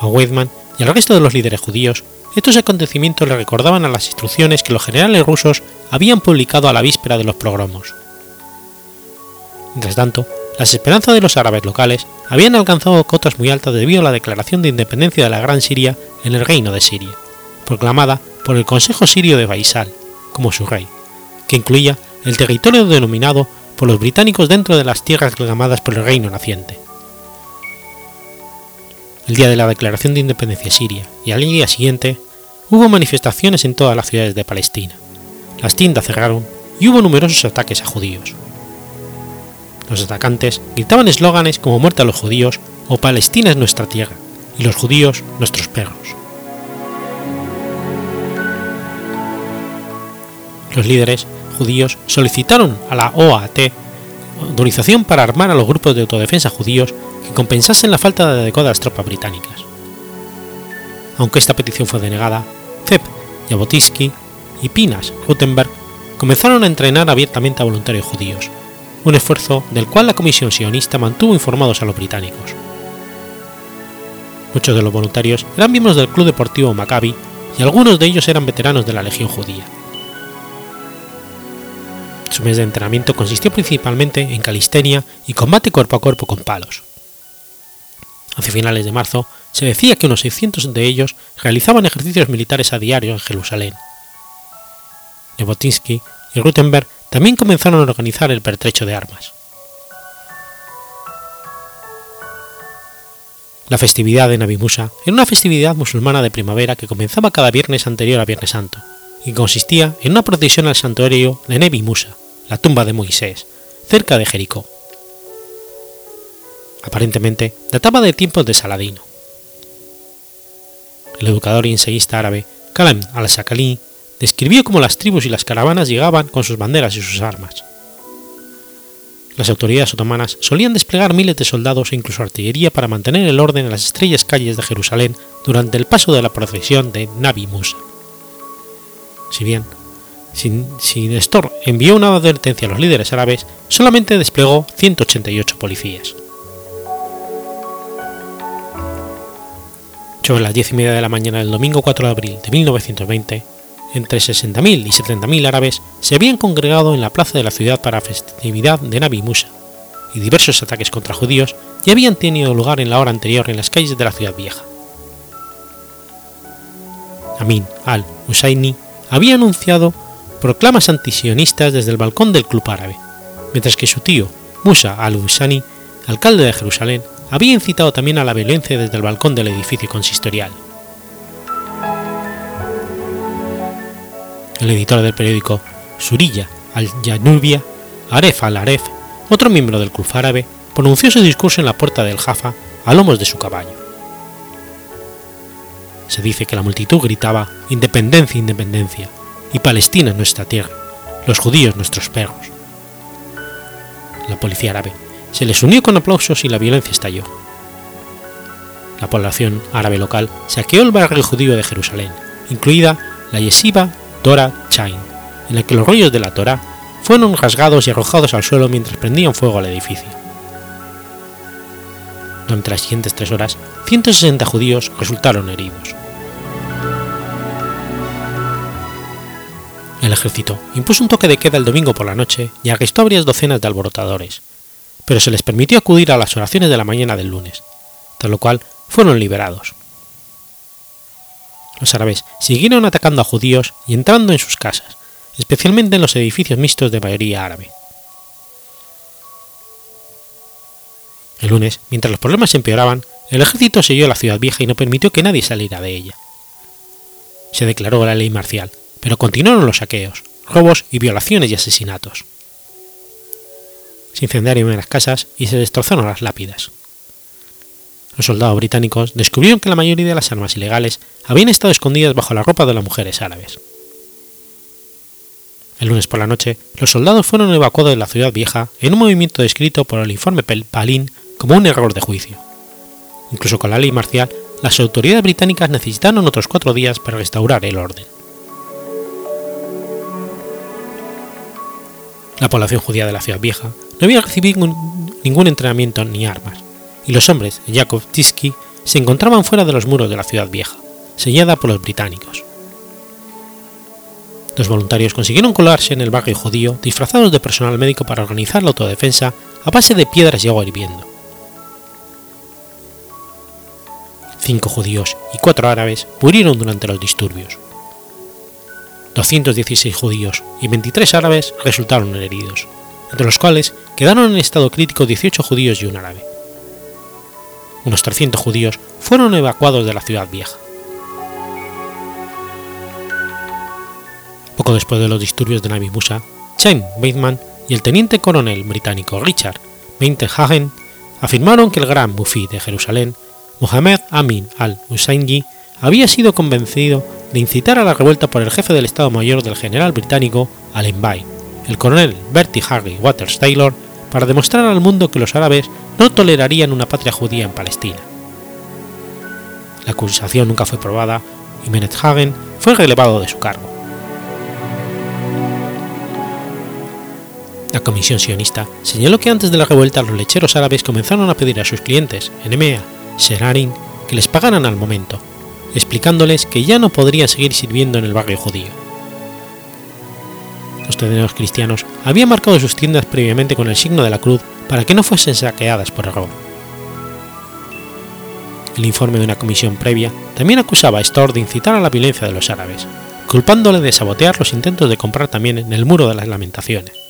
A 0.00 0.06
Weidman 0.06 0.50
y 0.78 0.82
al 0.82 0.94
resto 0.94 1.14
de 1.14 1.20
los 1.20 1.34
líderes 1.34 1.60
judíos, 1.60 2.04
estos 2.34 2.56
acontecimientos 2.56 3.28
le 3.28 3.36
recordaban 3.36 3.84
a 3.84 3.88
las 3.88 4.06
instrucciones 4.06 4.62
que 4.62 4.72
los 4.72 4.82
generales 4.84 5.24
rusos 5.24 5.62
habían 5.90 6.20
publicado 6.20 6.68
a 6.68 6.72
la 6.72 6.82
víspera 6.82 7.18
de 7.18 7.24
los 7.24 7.36
progromos. 7.36 7.94
Mientras 9.74 9.94
tanto, 9.94 10.26
las 10.58 10.74
esperanzas 10.74 11.14
de 11.14 11.20
los 11.20 11.36
árabes 11.36 11.64
locales 11.64 12.06
habían 12.28 12.54
alcanzado 12.54 13.02
cotas 13.04 13.38
muy 13.38 13.50
altas 13.50 13.74
debido 13.74 14.00
a 14.00 14.04
la 14.04 14.12
declaración 14.12 14.62
de 14.62 14.68
independencia 14.68 15.24
de 15.24 15.30
la 15.30 15.40
Gran 15.40 15.60
Siria 15.60 15.96
en 16.24 16.34
el 16.34 16.44
Reino 16.44 16.72
de 16.72 16.80
Siria, 16.80 17.10
proclamada 17.64 18.20
por 18.44 18.56
el 18.56 18.64
Consejo 18.64 19.06
Sirio 19.06 19.36
de 19.36 19.46
Faisal 19.46 19.92
como 20.32 20.52
su 20.52 20.66
rey, 20.66 20.86
que 21.48 21.56
incluía 21.56 21.98
el 22.24 22.36
territorio 22.36 22.86
denominado 22.86 23.46
por 23.76 23.88
los 23.88 23.98
británicos 23.98 24.48
dentro 24.48 24.76
de 24.76 24.84
las 24.84 25.04
tierras 25.04 25.38
reclamadas 25.38 25.80
por 25.80 25.94
el 25.94 26.04
reino 26.04 26.30
naciente. 26.30 26.78
El 29.28 29.36
día 29.36 29.48
de 29.48 29.56
la 29.56 29.66
declaración 29.66 30.14
de 30.14 30.20
independencia 30.20 30.70
siria 30.70 31.06
y 31.24 31.32
al 31.32 31.40
día 31.40 31.66
siguiente 31.66 32.18
hubo 32.70 32.88
manifestaciones 32.88 33.64
en 33.64 33.74
todas 33.74 33.96
las 33.96 34.06
ciudades 34.08 34.34
de 34.34 34.44
Palestina, 34.44 34.94
las 35.62 35.76
tiendas 35.76 36.04
cerraron 36.04 36.44
y 36.80 36.88
hubo 36.88 37.00
numerosos 37.00 37.44
ataques 37.44 37.82
a 37.82 37.86
judíos. 37.86 38.34
Los 39.90 40.04
atacantes 40.04 40.60
gritaban 40.74 41.08
eslóganes 41.08 41.58
como 41.58 41.78
muerte 41.78 42.02
a 42.02 42.04
los 42.04 42.16
judíos 42.16 42.60
o 42.88 42.98
Palestina 42.98 43.50
es 43.50 43.56
nuestra 43.56 43.86
tierra 43.86 44.16
y 44.58 44.64
los 44.64 44.76
judíos 44.76 45.22
nuestros 45.38 45.68
perros. 45.68 45.96
Los 50.74 50.86
líderes 50.86 51.26
judíos 51.58 51.98
solicitaron 52.06 52.76
a 52.88 52.94
la 52.94 53.12
OAT 53.14 53.72
autorización 54.40 55.04
para 55.04 55.22
armar 55.22 55.50
a 55.50 55.54
los 55.54 55.66
grupos 55.66 55.94
de 55.94 56.02
autodefensa 56.02 56.50
judíos 56.50 56.92
que 57.24 57.34
compensasen 57.34 57.90
la 57.90 57.98
falta 57.98 58.34
de 58.34 58.40
adecuadas 58.42 58.80
tropas 58.80 59.06
británicas. 59.06 59.64
Aunque 61.18 61.38
esta 61.38 61.54
petición 61.54 61.86
fue 61.86 62.00
denegada, 62.00 62.44
Zepp, 62.88 63.02
Jabotinsky 63.48 64.10
y 64.62 64.68
Pinas 64.68 65.12
Rutenberg 65.28 65.70
comenzaron 66.18 66.62
a 66.64 66.66
entrenar 66.66 67.08
abiertamente 67.10 67.62
a 67.62 67.64
voluntarios 67.64 68.06
judíos, 68.06 68.50
un 69.04 69.14
esfuerzo 69.14 69.64
del 69.70 69.86
cual 69.86 70.06
la 70.06 70.14
Comisión 70.14 70.52
sionista 70.52 70.98
mantuvo 70.98 71.34
informados 71.34 71.82
a 71.82 71.84
los 71.84 71.96
británicos. 71.96 72.54
Muchos 74.54 74.76
de 74.76 74.82
los 74.82 74.92
voluntarios 74.92 75.46
eran 75.56 75.72
miembros 75.72 75.96
del 75.96 76.08
Club 76.08 76.26
Deportivo 76.26 76.74
Maccabi 76.74 77.14
y 77.58 77.62
algunos 77.62 77.98
de 77.98 78.06
ellos 78.06 78.28
eran 78.28 78.46
veteranos 78.46 78.86
de 78.86 78.92
la 78.92 79.02
Legión 79.02 79.28
Judía. 79.28 79.64
Su 82.30 82.42
mes 82.42 82.56
de 82.56 82.62
entrenamiento 82.62 83.14
consistió 83.14 83.50
principalmente 83.50 84.20
en 84.20 84.40
calistenia 84.40 85.04
y 85.26 85.34
combate 85.34 85.70
cuerpo 85.70 85.96
a 85.96 86.00
cuerpo 86.00 86.26
con 86.26 86.38
palos. 86.38 86.82
Hacia 88.36 88.52
finales 88.52 88.86
de 88.86 88.92
marzo, 88.92 89.26
se 89.52 89.66
decía 89.66 89.96
que 89.96 90.06
unos 90.06 90.20
600 90.20 90.72
de 90.72 90.84
ellos 90.84 91.14
realizaban 91.42 91.84
ejercicios 91.84 92.30
militares 92.30 92.72
a 92.72 92.78
diario 92.78 93.12
en 93.12 93.18
Jerusalén. 93.18 93.74
Jabotinsky 95.38 96.00
y 96.34 96.40
Rutenberg 96.40 96.86
también 97.12 97.36
comenzaron 97.36 97.78
a 97.78 97.82
organizar 97.82 98.30
el 98.30 98.40
pertrecho 98.40 98.86
de 98.86 98.94
armas. 98.94 99.32
La 103.68 103.76
festividad 103.76 104.30
de 104.30 104.38
Nabi 104.38 104.56
Musa 104.56 104.90
era 105.04 105.12
una 105.12 105.26
festividad 105.26 105.76
musulmana 105.76 106.22
de 106.22 106.30
primavera 106.30 106.74
que 106.74 106.86
comenzaba 106.86 107.30
cada 107.30 107.50
viernes 107.50 107.86
anterior 107.86 108.18
a 108.18 108.24
Viernes 108.24 108.50
Santo 108.50 108.78
y 109.26 109.32
consistía 109.32 109.94
en 110.00 110.12
una 110.12 110.22
procesión 110.22 110.66
al 110.66 110.74
santuario 110.74 111.38
de 111.48 111.58
Nebi 111.58 111.82
Musa, 111.82 112.16
la 112.48 112.56
tumba 112.56 112.86
de 112.86 112.94
Moisés, 112.94 113.46
cerca 113.86 114.16
de 114.16 114.24
Jericó. 114.24 114.64
Aparentemente 116.82 117.54
databa 117.70 118.00
de 118.00 118.14
tiempos 118.14 118.46
de 118.46 118.54
Saladino. 118.54 119.02
El 121.20 121.26
educador 121.26 121.66
y 121.66 121.72
ensayista 121.72 122.18
árabe 122.18 122.46
Kalam 122.72 123.00
al-Sakali 123.12 123.78
describió 124.22 124.62
cómo 124.62 124.78
las 124.78 124.98
tribus 124.98 125.26
y 125.26 125.28
las 125.28 125.44
caravanas 125.44 125.88
llegaban 125.88 126.28
con 126.28 126.44
sus 126.44 126.56
banderas 126.56 126.94
y 126.94 127.02
sus 127.02 127.20
armas. 127.22 127.64
Las 129.36 129.50
autoridades 129.50 129.94
otomanas 129.94 130.38
solían 130.40 130.74
desplegar 130.74 131.12
miles 131.12 131.34
de 131.34 131.44
soldados 131.44 131.90
e 131.90 131.96
incluso 131.96 132.22
artillería 132.22 132.70
para 132.70 132.86
mantener 132.86 133.26
el 133.26 133.40
orden 133.40 133.64
en 133.64 133.72
las 133.72 133.84
estrellas 133.84 134.24
calles 134.24 134.56
de 134.56 134.62
Jerusalén 134.62 135.16
durante 135.44 135.76
el 135.76 135.86
paso 135.86 136.12
de 136.12 136.22
la 136.22 136.32
procesión 136.32 136.92
de 136.92 137.08
Nabi 137.18 137.48
Musa. 137.48 137.76
Si 139.32 139.42
bien 139.42 139.64
sin, 140.34 140.68
Nestor 141.10 141.52
envió 141.66 141.96
una 141.96 142.14
advertencia 142.14 142.68
a 142.68 142.70
los 142.70 142.78
líderes 142.78 143.12
árabes, 143.12 143.44
solamente 143.66 144.18
desplegó 144.18 144.68
188 144.76 145.58
policías. 145.58 146.14
Sobre 150.22 150.42
las 150.42 150.54
10 150.54 150.70
y 150.70 150.74
media 150.74 150.92
de 150.92 151.00
la 151.00 151.08
mañana 151.08 151.38
del 151.38 151.50
domingo 151.50 151.82
4 151.82 152.06
de 152.06 152.12
abril 152.12 152.38
de 152.44 152.50
1920, 152.52 153.51
entre 153.94 154.18
60.000 154.18 154.86
y 154.86 154.90
70.000 154.90 155.46
árabes 155.46 155.82
se 156.00 156.14
habían 156.14 156.36
congregado 156.36 156.94
en 156.94 157.00
la 157.00 157.10
plaza 157.10 157.38
de 157.38 157.44
la 157.44 157.50
ciudad 157.50 157.80
para 157.80 158.00
festividad 158.00 158.80
de 158.80 159.00
Nabi 159.00 159.22
Musa, 159.22 159.48
y 160.14 160.20
diversos 160.20 160.62
ataques 160.62 160.90
contra 160.90 161.14
judíos 161.14 161.54
ya 161.84 161.92
habían 161.92 162.16
tenido 162.16 162.54
lugar 162.54 162.80
en 162.80 162.90
la 162.90 162.98
hora 162.98 163.10
anterior 163.10 163.48
en 163.50 163.56
las 163.56 163.70
calles 163.70 163.96
de 163.96 164.04
la 164.04 164.12
ciudad 164.12 164.34
vieja. 164.36 164.62
Amin 167.38 167.66
al-Husayni 167.84 168.76
había 169.10 169.34
anunciado 169.34 169.92
proclamas 170.40 170.88
antisionistas 170.88 171.72
desde 171.72 171.90
el 171.90 171.96
balcón 171.96 172.32
del 172.32 172.46
club 172.46 172.62
árabe, 172.66 172.96
mientras 173.52 173.76
que 173.76 173.86
su 173.86 174.00
tío, 174.00 174.28
Musa 174.64 174.94
al-Husani, 174.94 175.62
alcalde 176.06 176.44
de 176.44 176.52
Jerusalén, 176.52 177.02
había 177.30 177.52
incitado 177.52 177.92
también 177.92 178.18
a 178.18 178.24
la 178.24 178.34
violencia 178.34 178.78
desde 178.78 178.96
el 178.96 179.02
balcón 179.02 179.34
del 179.34 179.48
edificio 179.48 179.88
consistorial. 179.88 180.50
El 184.62 184.70
editor 184.70 185.02
del 185.02 185.12
periódico 185.12 185.60
Surilla 185.98 186.48
al-Janubia, 186.74 187.60
Aref 188.12 188.44
al-Aref, 188.44 188.82
otro 189.28 189.50
miembro 189.50 189.80
del 189.80 189.90
club 189.90 190.06
árabe, 190.12 190.46
pronunció 190.72 191.10
su 191.10 191.20
discurso 191.20 191.60
en 191.60 191.64
la 191.64 191.72
puerta 191.72 192.04
del 192.04 192.16
Jaffa 192.16 192.54
a 192.84 192.94
lomos 192.94 193.18
de 193.18 193.24
su 193.24 193.38
caballo. 193.38 193.74
Se 196.06 196.22
dice 196.22 196.46
que 196.46 196.54
la 196.54 196.62
multitud 196.62 197.00
gritaba 197.00 197.48
Independencia, 197.70 198.38
independencia, 198.38 199.08
y 199.52 199.58
Palestina 199.58 200.12
es 200.12 200.16
nuestra 200.16 200.44
tierra, 200.44 200.70
los 201.26 201.40
judíos 201.40 201.74
nuestros 201.74 202.08
perros. 202.08 202.52
La 204.28 204.38
policía 204.38 204.70
árabe 204.70 204.92
se 205.32 205.44
les 205.44 205.60
unió 205.64 205.82
con 205.82 205.96
aplausos 205.96 206.44
y 206.44 206.48
la 206.48 206.58
violencia 206.58 206.92
estalló. 206.92 207.24
La 209.00 209.10
población 209.10 209.60
árabe 209.72 209.98
local 209.98 210.30
saqueó 210.46 210.82
el 210.82 210.92
barrio 210.92 211.24
judío 211.24 211.56
de 211.56 211.64
Jerusalén, 211.64 212.12
incluida 212.48 212.96
la 213.32 213.40
yeshiva 213.40 213.92
Torah 214.22 214.52
Chain, 214.68 214.96
en 215.48 215.56
la 215.56 215.62
que 215.64 215.74
los 215.74 215.86
rollos 215.86 216.12
de 216.12 216.20
la 216.20 216.32
Torah 216.32 216.60
fueron 217.02 217.36
rasgados 217.36 217.86
y 217.86 217.90
arrojados 217.90 218.34
al 218.34 218.44
suelo 218.44 218.68
mientras 218.68 218.96
prendían 218.96 219.34
fuego 219.34 219.58
al 219.58 219.66
edificio. 219.66 220.08
Durante 222.46 222.70
las 222.70 222.82
siguientes 222.82 223.14
tres 223.14 223.32
horas, 223.32 223.56
160 223.86 224.44
judíos 224.44 224.92
resultaron 224.98 225.48
heridos. 225.50 225.94
El 230.02 230.12
ejército 230.12 230.58
impuso 230.74 231.02
un 231.02 231.08
toque 231.08 231.28
de 231.28 231.36
queda 231.36 231.58
el 231.58 231.64
domingo 231.64 231.94
por 231.94 232.06
la 232.06 232.14
noche 232.14 232.50
y 232.62 232.70
arrestó 232.70 233.02
a 233.02 233.04
varias 233.04 233.24
docenas 233.24 233.60
de 233.60 233.68
alborotadores, 233.68 234.42
pero 235.04 235.20
se 235.20 235.30
les 235.30 235.42
permitió 235.42 235.78
acudir 235.78 236.12
a 236.12 236.16
las 236.16 236.36
oraciones 236.36 236.70
de 236.70 236.76
la 236.76 236.84
mañana 236.84 237.16
del 237.16 237.28
lunes, 237.28 237.62
tras 238.18 238.30
lo 238.30 238.38
cual 238.38 238.60
fueron 238.88 239.18
liberados. 239.18 239.74
Los 241.82 241.96
árabes 241.96 242.24
siguieron 242.38 242.84
atacando 242.84 243.22
a 243.22 243.24
judíos 243.24 243.74
y 243.88 243.94
entrando 243.94 244.32
en 244.32 244.38
sus 244.38 244.56
casas, 244.56 244.96
especialmente 245.36 245.96
en 245.96 246.02
los 246.02 246.14
edificios 246.14 246.56
mixtos 246.56 246.92
de 246.92 247.00
mayoría 247.00 247.44
árabe. 247.44 247.72
El 251.40 251.48
lunes, 251.48 251.80
mientras 251.90 252.12
los 252.12 252.20
problemas 252.20 252.54
empeoraban, 252.54 253.04
el 253.32 253.42
ejército 253.42 253.82
selló 253.82 254.06
la 254.06 254.14
ciudad 254.14 254.38
vieja 254.38 254.62
y 254.62 254.68
no 254.68 254.76
permitió 254.76 255.10
que 255.10 255.24
nadie 255.24 255.42
saliera 255.42 255.80
de 255.80 255.90
ella. 255.90 256.14
Se 257.52 257.66
declaró 257.66 258.06
la 258.06 258.14
ley 258.14 258.30
marcial, 258.30 258.70
pero 259.00 259.16
continuaron 259.16 259.66
los 259.66 259.78
saqueos, 259.78 260.22
robos 260.46 260.84
y 260.92 261.00
violaciones 261.00 261.50
y 261.50 261.56
asesinatos. 261.56 262.24
Se 264.12 264.26
incendiaron 264.26 264.76
las 264.76 264.86
casas 264.86 265.26
y 265.36 265.48
se 265.48 265.56
destrozaron 265.56 266.06
las 266.06 266.22
lápidas. 266.22 266.70
Los 268.16 268.26
soldados 268.26 268.56
británicos 268.56 269.12
descubrieron 269.14 269.60
que 269.60 269.70
la 269.70 269.76
mayoría 269.76 270.06
de 270.06 270.14
las 270.14 270.30
armas 270.32 270.56
ilegales 270.56 271.00
habían 271.24 271.48
estado 271.48 271.72
escondidas 271.72 272.14
bajo 272.14 272.34
la 272.34 272.42
ropa 272.42 272.66
de 272.66 272.74
las 272.74 272.84
mujeres 272.84 273.22
árabes. 273.22 273.58
El 275.80 275.88
lunes 275.88 276.06
por 276.06 276.20
la 276.20 276.26
noche, 276.26 276.58
los 276.76 276.90
soldados 276.90 277.26
fueron 277.26 277.52
evacuados 277.52 277.92
de 277.92 277.96
la 277.96 278.06
ciudad 278.06 278.32
vieja 278.32 278.68
en 278.80 278.92
un 278.92 279.00
movimiento 279.00 279.42
descrito 279.42 279.84
por 279.84 279.98
el 280.00 280.10
informe 280.10 280.42
Palin 280.42 281.10
como 281.38 281.56
un 281.56 281.66
error 281.66 281.94
de 281.94 282.00
juicio. 282.00 282.36
Incluso 283.32 283.58
con 283.58 283.70
la 283.70 283.78
ley 283.78 283.90
marcial, 283.90 284.28
las 284.62 284.78
autoridades 284.78 285.22
británicas 285.22 285.70
necesitaron 285.70 286.26
otros 286.26 286.46
cuatro 286.46 286.74
días 286.74 287.00
para 287.00 287.16
restaurar 287.16 287.64
el 287.64 287.78
orden. 287.78 288.04
La 292.38 292.48
población 292.48 292.80
judía 292.80 293.06
de 293.06 293.12
la 293.12 293.20
ciudad 293.20 293.40
vieja 293.40 293.72
no 294.00 294.04
había 294.04 294.20
recibido 294.20 294.68
ningún 295.24 295.46
entrenamiento 295.46 296.04
ni 296.04 296.26
armas 296.26 296.62
y 297.06 297.12
los 297.12 297.28
hombres 297.28 297.60
de 297.66 297.86
Titsky 298.10 298.54
se 298.84 298.98
encontraban 298.98 299.44
fuera 299.44 299.64
de 299.64 299.72
los 299.72 299.86
muros 299.86 300.10
de 300.10 300.16
la 300.16 300.24
ciudad 300.24 300.48
vieja, 300.48 300.76
sellada 301.16 301.56
por 301.56 301.70
los 301.70 301.80
británicos. 301.80 302.44
Los 304.56 304.68
voluntarios 304.68 305.14
consiguieron 305.14 305.54
colarse 305.54 305.94
en 305.94 306.02
el 306.02 306.10
barrio 306.10 306.36
judío 306.36 306.76
disfrazados 306.82 307.32
de 307.32 307.40
personal 307.40 307.78
médico 307.78 308.04
para 308.04 308.22
organizar 308.22 308.62
la 308.62 308.68
autodefensa 308.68 309.32
a 309.64 309.70
base 309.70 309.94
de 309.94 310.06
piedras 310.06 310.44
y 310.44 310.48
agua 310.48 310.64
hirviendo. 310.64 311.06
Cinco 314.40 314.68
judíos 314.68 315.16
y 315.32 315.38
cuatro 315.38 315.68
árabes 315.68 316.06
murieron 316.20 316.58
durante 316.58 316.88
los 316.88 317.00
disturbios. 317.00 317.58
216 319.14 319.94
judíos 319.94 320.42
y 320.60 320.68
23 320.68 321.14
árabes 321.14 321.54
resultaron 321.64 322.14
heridos, 322.16 322.66
entre 323.10 323.26
los 323.26 323.38
cuales 323.38 323.74
quedaron 323.96 324.32
en 324.32 324.38
estado 324.38 324.70
crítico 324.70 325.06
18 325.06 325.42
judíos 325.42 325.82
y 325.82 325.86
un 325.86 325.96
árabe. 325.96 326.31
Unos 327.84 328.02
300 328.02 328.40
judíos 328.40 328.78
fueron 329.00 329.34
evacuados 329.34 329.86
de 329.86 329.94
la 329.94 330.00
ciudad 330.00 330.28
vieja. 330.30 330.56
Poco 334.56 334.74
después 334.74 335.00
de 335.00 335.08
los 335.08 335.20
disturbios 335.20 335.62
de 335.62 335.68
Navi 335.68 335.90
Musa, 335.90 336.22
Chaim 336.58 336.82
Bateman 336.98 337.40
y 337.68 337.74
el 337.74 337.82
teniente 337.82 338.18
coronel 338.18 338.62
británico 338.64 339.20
Richard 339.20 339.60
Hagen 340.36 340.72
afirmaron 341.20 341.70
que 341.70 341.80
el 341.80 341.86
gran 341.86 342.14
mufí 342.14 342.48
de 342.48 342.60
Jerusalén, 342.60 343.14
Mohammed 343.60 344.00
Amin 344.10 344.48
al-Husseini, 344.58 345.44
había 345.80 346.08
sido 346.08 346.34
convencido 346.34 347.04
de 347.32 347.40
incitar 347.40 347.78
a 347.78 347.84
la 347.84 347.94
revuelta 347.94 348.28
por 348.28 348.42
el 348.42 348.50
jefe 348.50 348.74
del 348.74 348.84
Estado 348.84 349.10
Mayor 349.10 349.42
del 349.42 349.56
general 349.56 349.92
británico 349.92 350.48
Allenby, 350.74 351.24
el 351.68 351.78
coronel 351.78 352.16
Bertie 352.32 352.62
Harry 352.68 352.98
Waters 353.00 353.38
Taylor, 353.38 353.72
para 354.12 354.26
demostrar 354.26 354.66
al 354.66 354.80
mundo 354.80 355.10
que 355.10 355.18
los 355.18 355.34
árabes 355.34 355.70
no 355.98 356.10
tolerarían 356.10 356.72
una 356.72 356.86
patria 356.86 357.10
judía 357.10 357.44
en 357.44 357.50
Palestina. 357.50 357.96
La 359.86 359.92
acusación 359.92 360.48
nunca 360.48 360.66
fue 360.66 360.78
probada 360.78 361.22
y 361.66 361.70
Menet 361.70 361.96
Hagen 362.02 362.34
fue 362.60 362.74
relevado 362.74 363.20
de 363.20 363.28
su 363.28 363.38
cargo. 363.38 363.68
La 367.72 367.80
comisión 367.80 368.18
sionista 368.18 368.68
señaló 368.82 369.18
que 369.18 369.30
antes 369.30 369.50
de 369.50 369.56
la 369.56 369.64
revuelta 369.64 370.02
los 370.02 370.12
lecheros 370.12 370.56
árabes 370.56 370.82
comenzaron 370.82 371.30
a 371.30 371.34
pedir 371.34 371.58
a 371.58 371.64
sus 371.64 371.80
clientes, 371.80 372.30
Enemea, 372.44 372.82
Serarin, 373.16 373.72
que 374.06 374.14
les 374.14 374.28
pagaran 374.28 374.66
al 374.66 374.76
momento, 374.76 375.18
explicándoles 375.74 376.44
que 376.44 376.64
ya 376.64 376.78
no 376.78 376.90
podrían 376.90 377.28
seguir 377.28 377.54
sirviendo 377.54 377.98
en 377.98 378.04
el 378.04 378.12
barrio 378.12 378.36
judío. 378.36 378.81
Los 380.86 380.96
tenderos 380.96 381.34
cristianos 381.34 381.86
habían 382.04 382.28
marcado 382.28 382.58
sus 382.58 382.76
tiendas 382.76 383.06
previamente 383.06 383.56
con 383.56 383.68
el 383.68 383.76
signo 383.76 384.02
de 384.02 384.10
la 384.10 384.18
cruz 384.18 384.40
para 384.68 384.84
que 384.84 384.94
no 384.94 385.02
fuesen 385.02 385.34
saqueadas 385.34 385.90
por 385.90 386.06
error. 386.06 386.28
El 388.76 388.86
informe 388.86 389.18
de 389.18 389.24
una 389.24 389.38
comisión 389.38 389.76
previa 389.76 390.12
también 390.34 390.58
acusaba 390.58 390.98
a 390.98 391.02
Storr 391.02 391.32
de 391.32 391.40
incitar 391.40 391.74
a 391.74 391.80
la 391.80 391.90
violencia 391.90 392.26
de 392.26 392.32
los 392.32 392.50
árabes, 392.50 392.86
culpándole 393.28 393.80
de 393.80 393.92
sabotear 393.92 394.38
los 394.38 394.52
intentos 394.52 394.88
de 394.88 394.96
comprar 394.96 395.28
también 395.28 395.58
en 395.58 395.72
el 395.72 395.84
Muro 395.84 396.08
de 396.08 396.14
las 396.14 396.28
Lamentaciones 396.28 397.02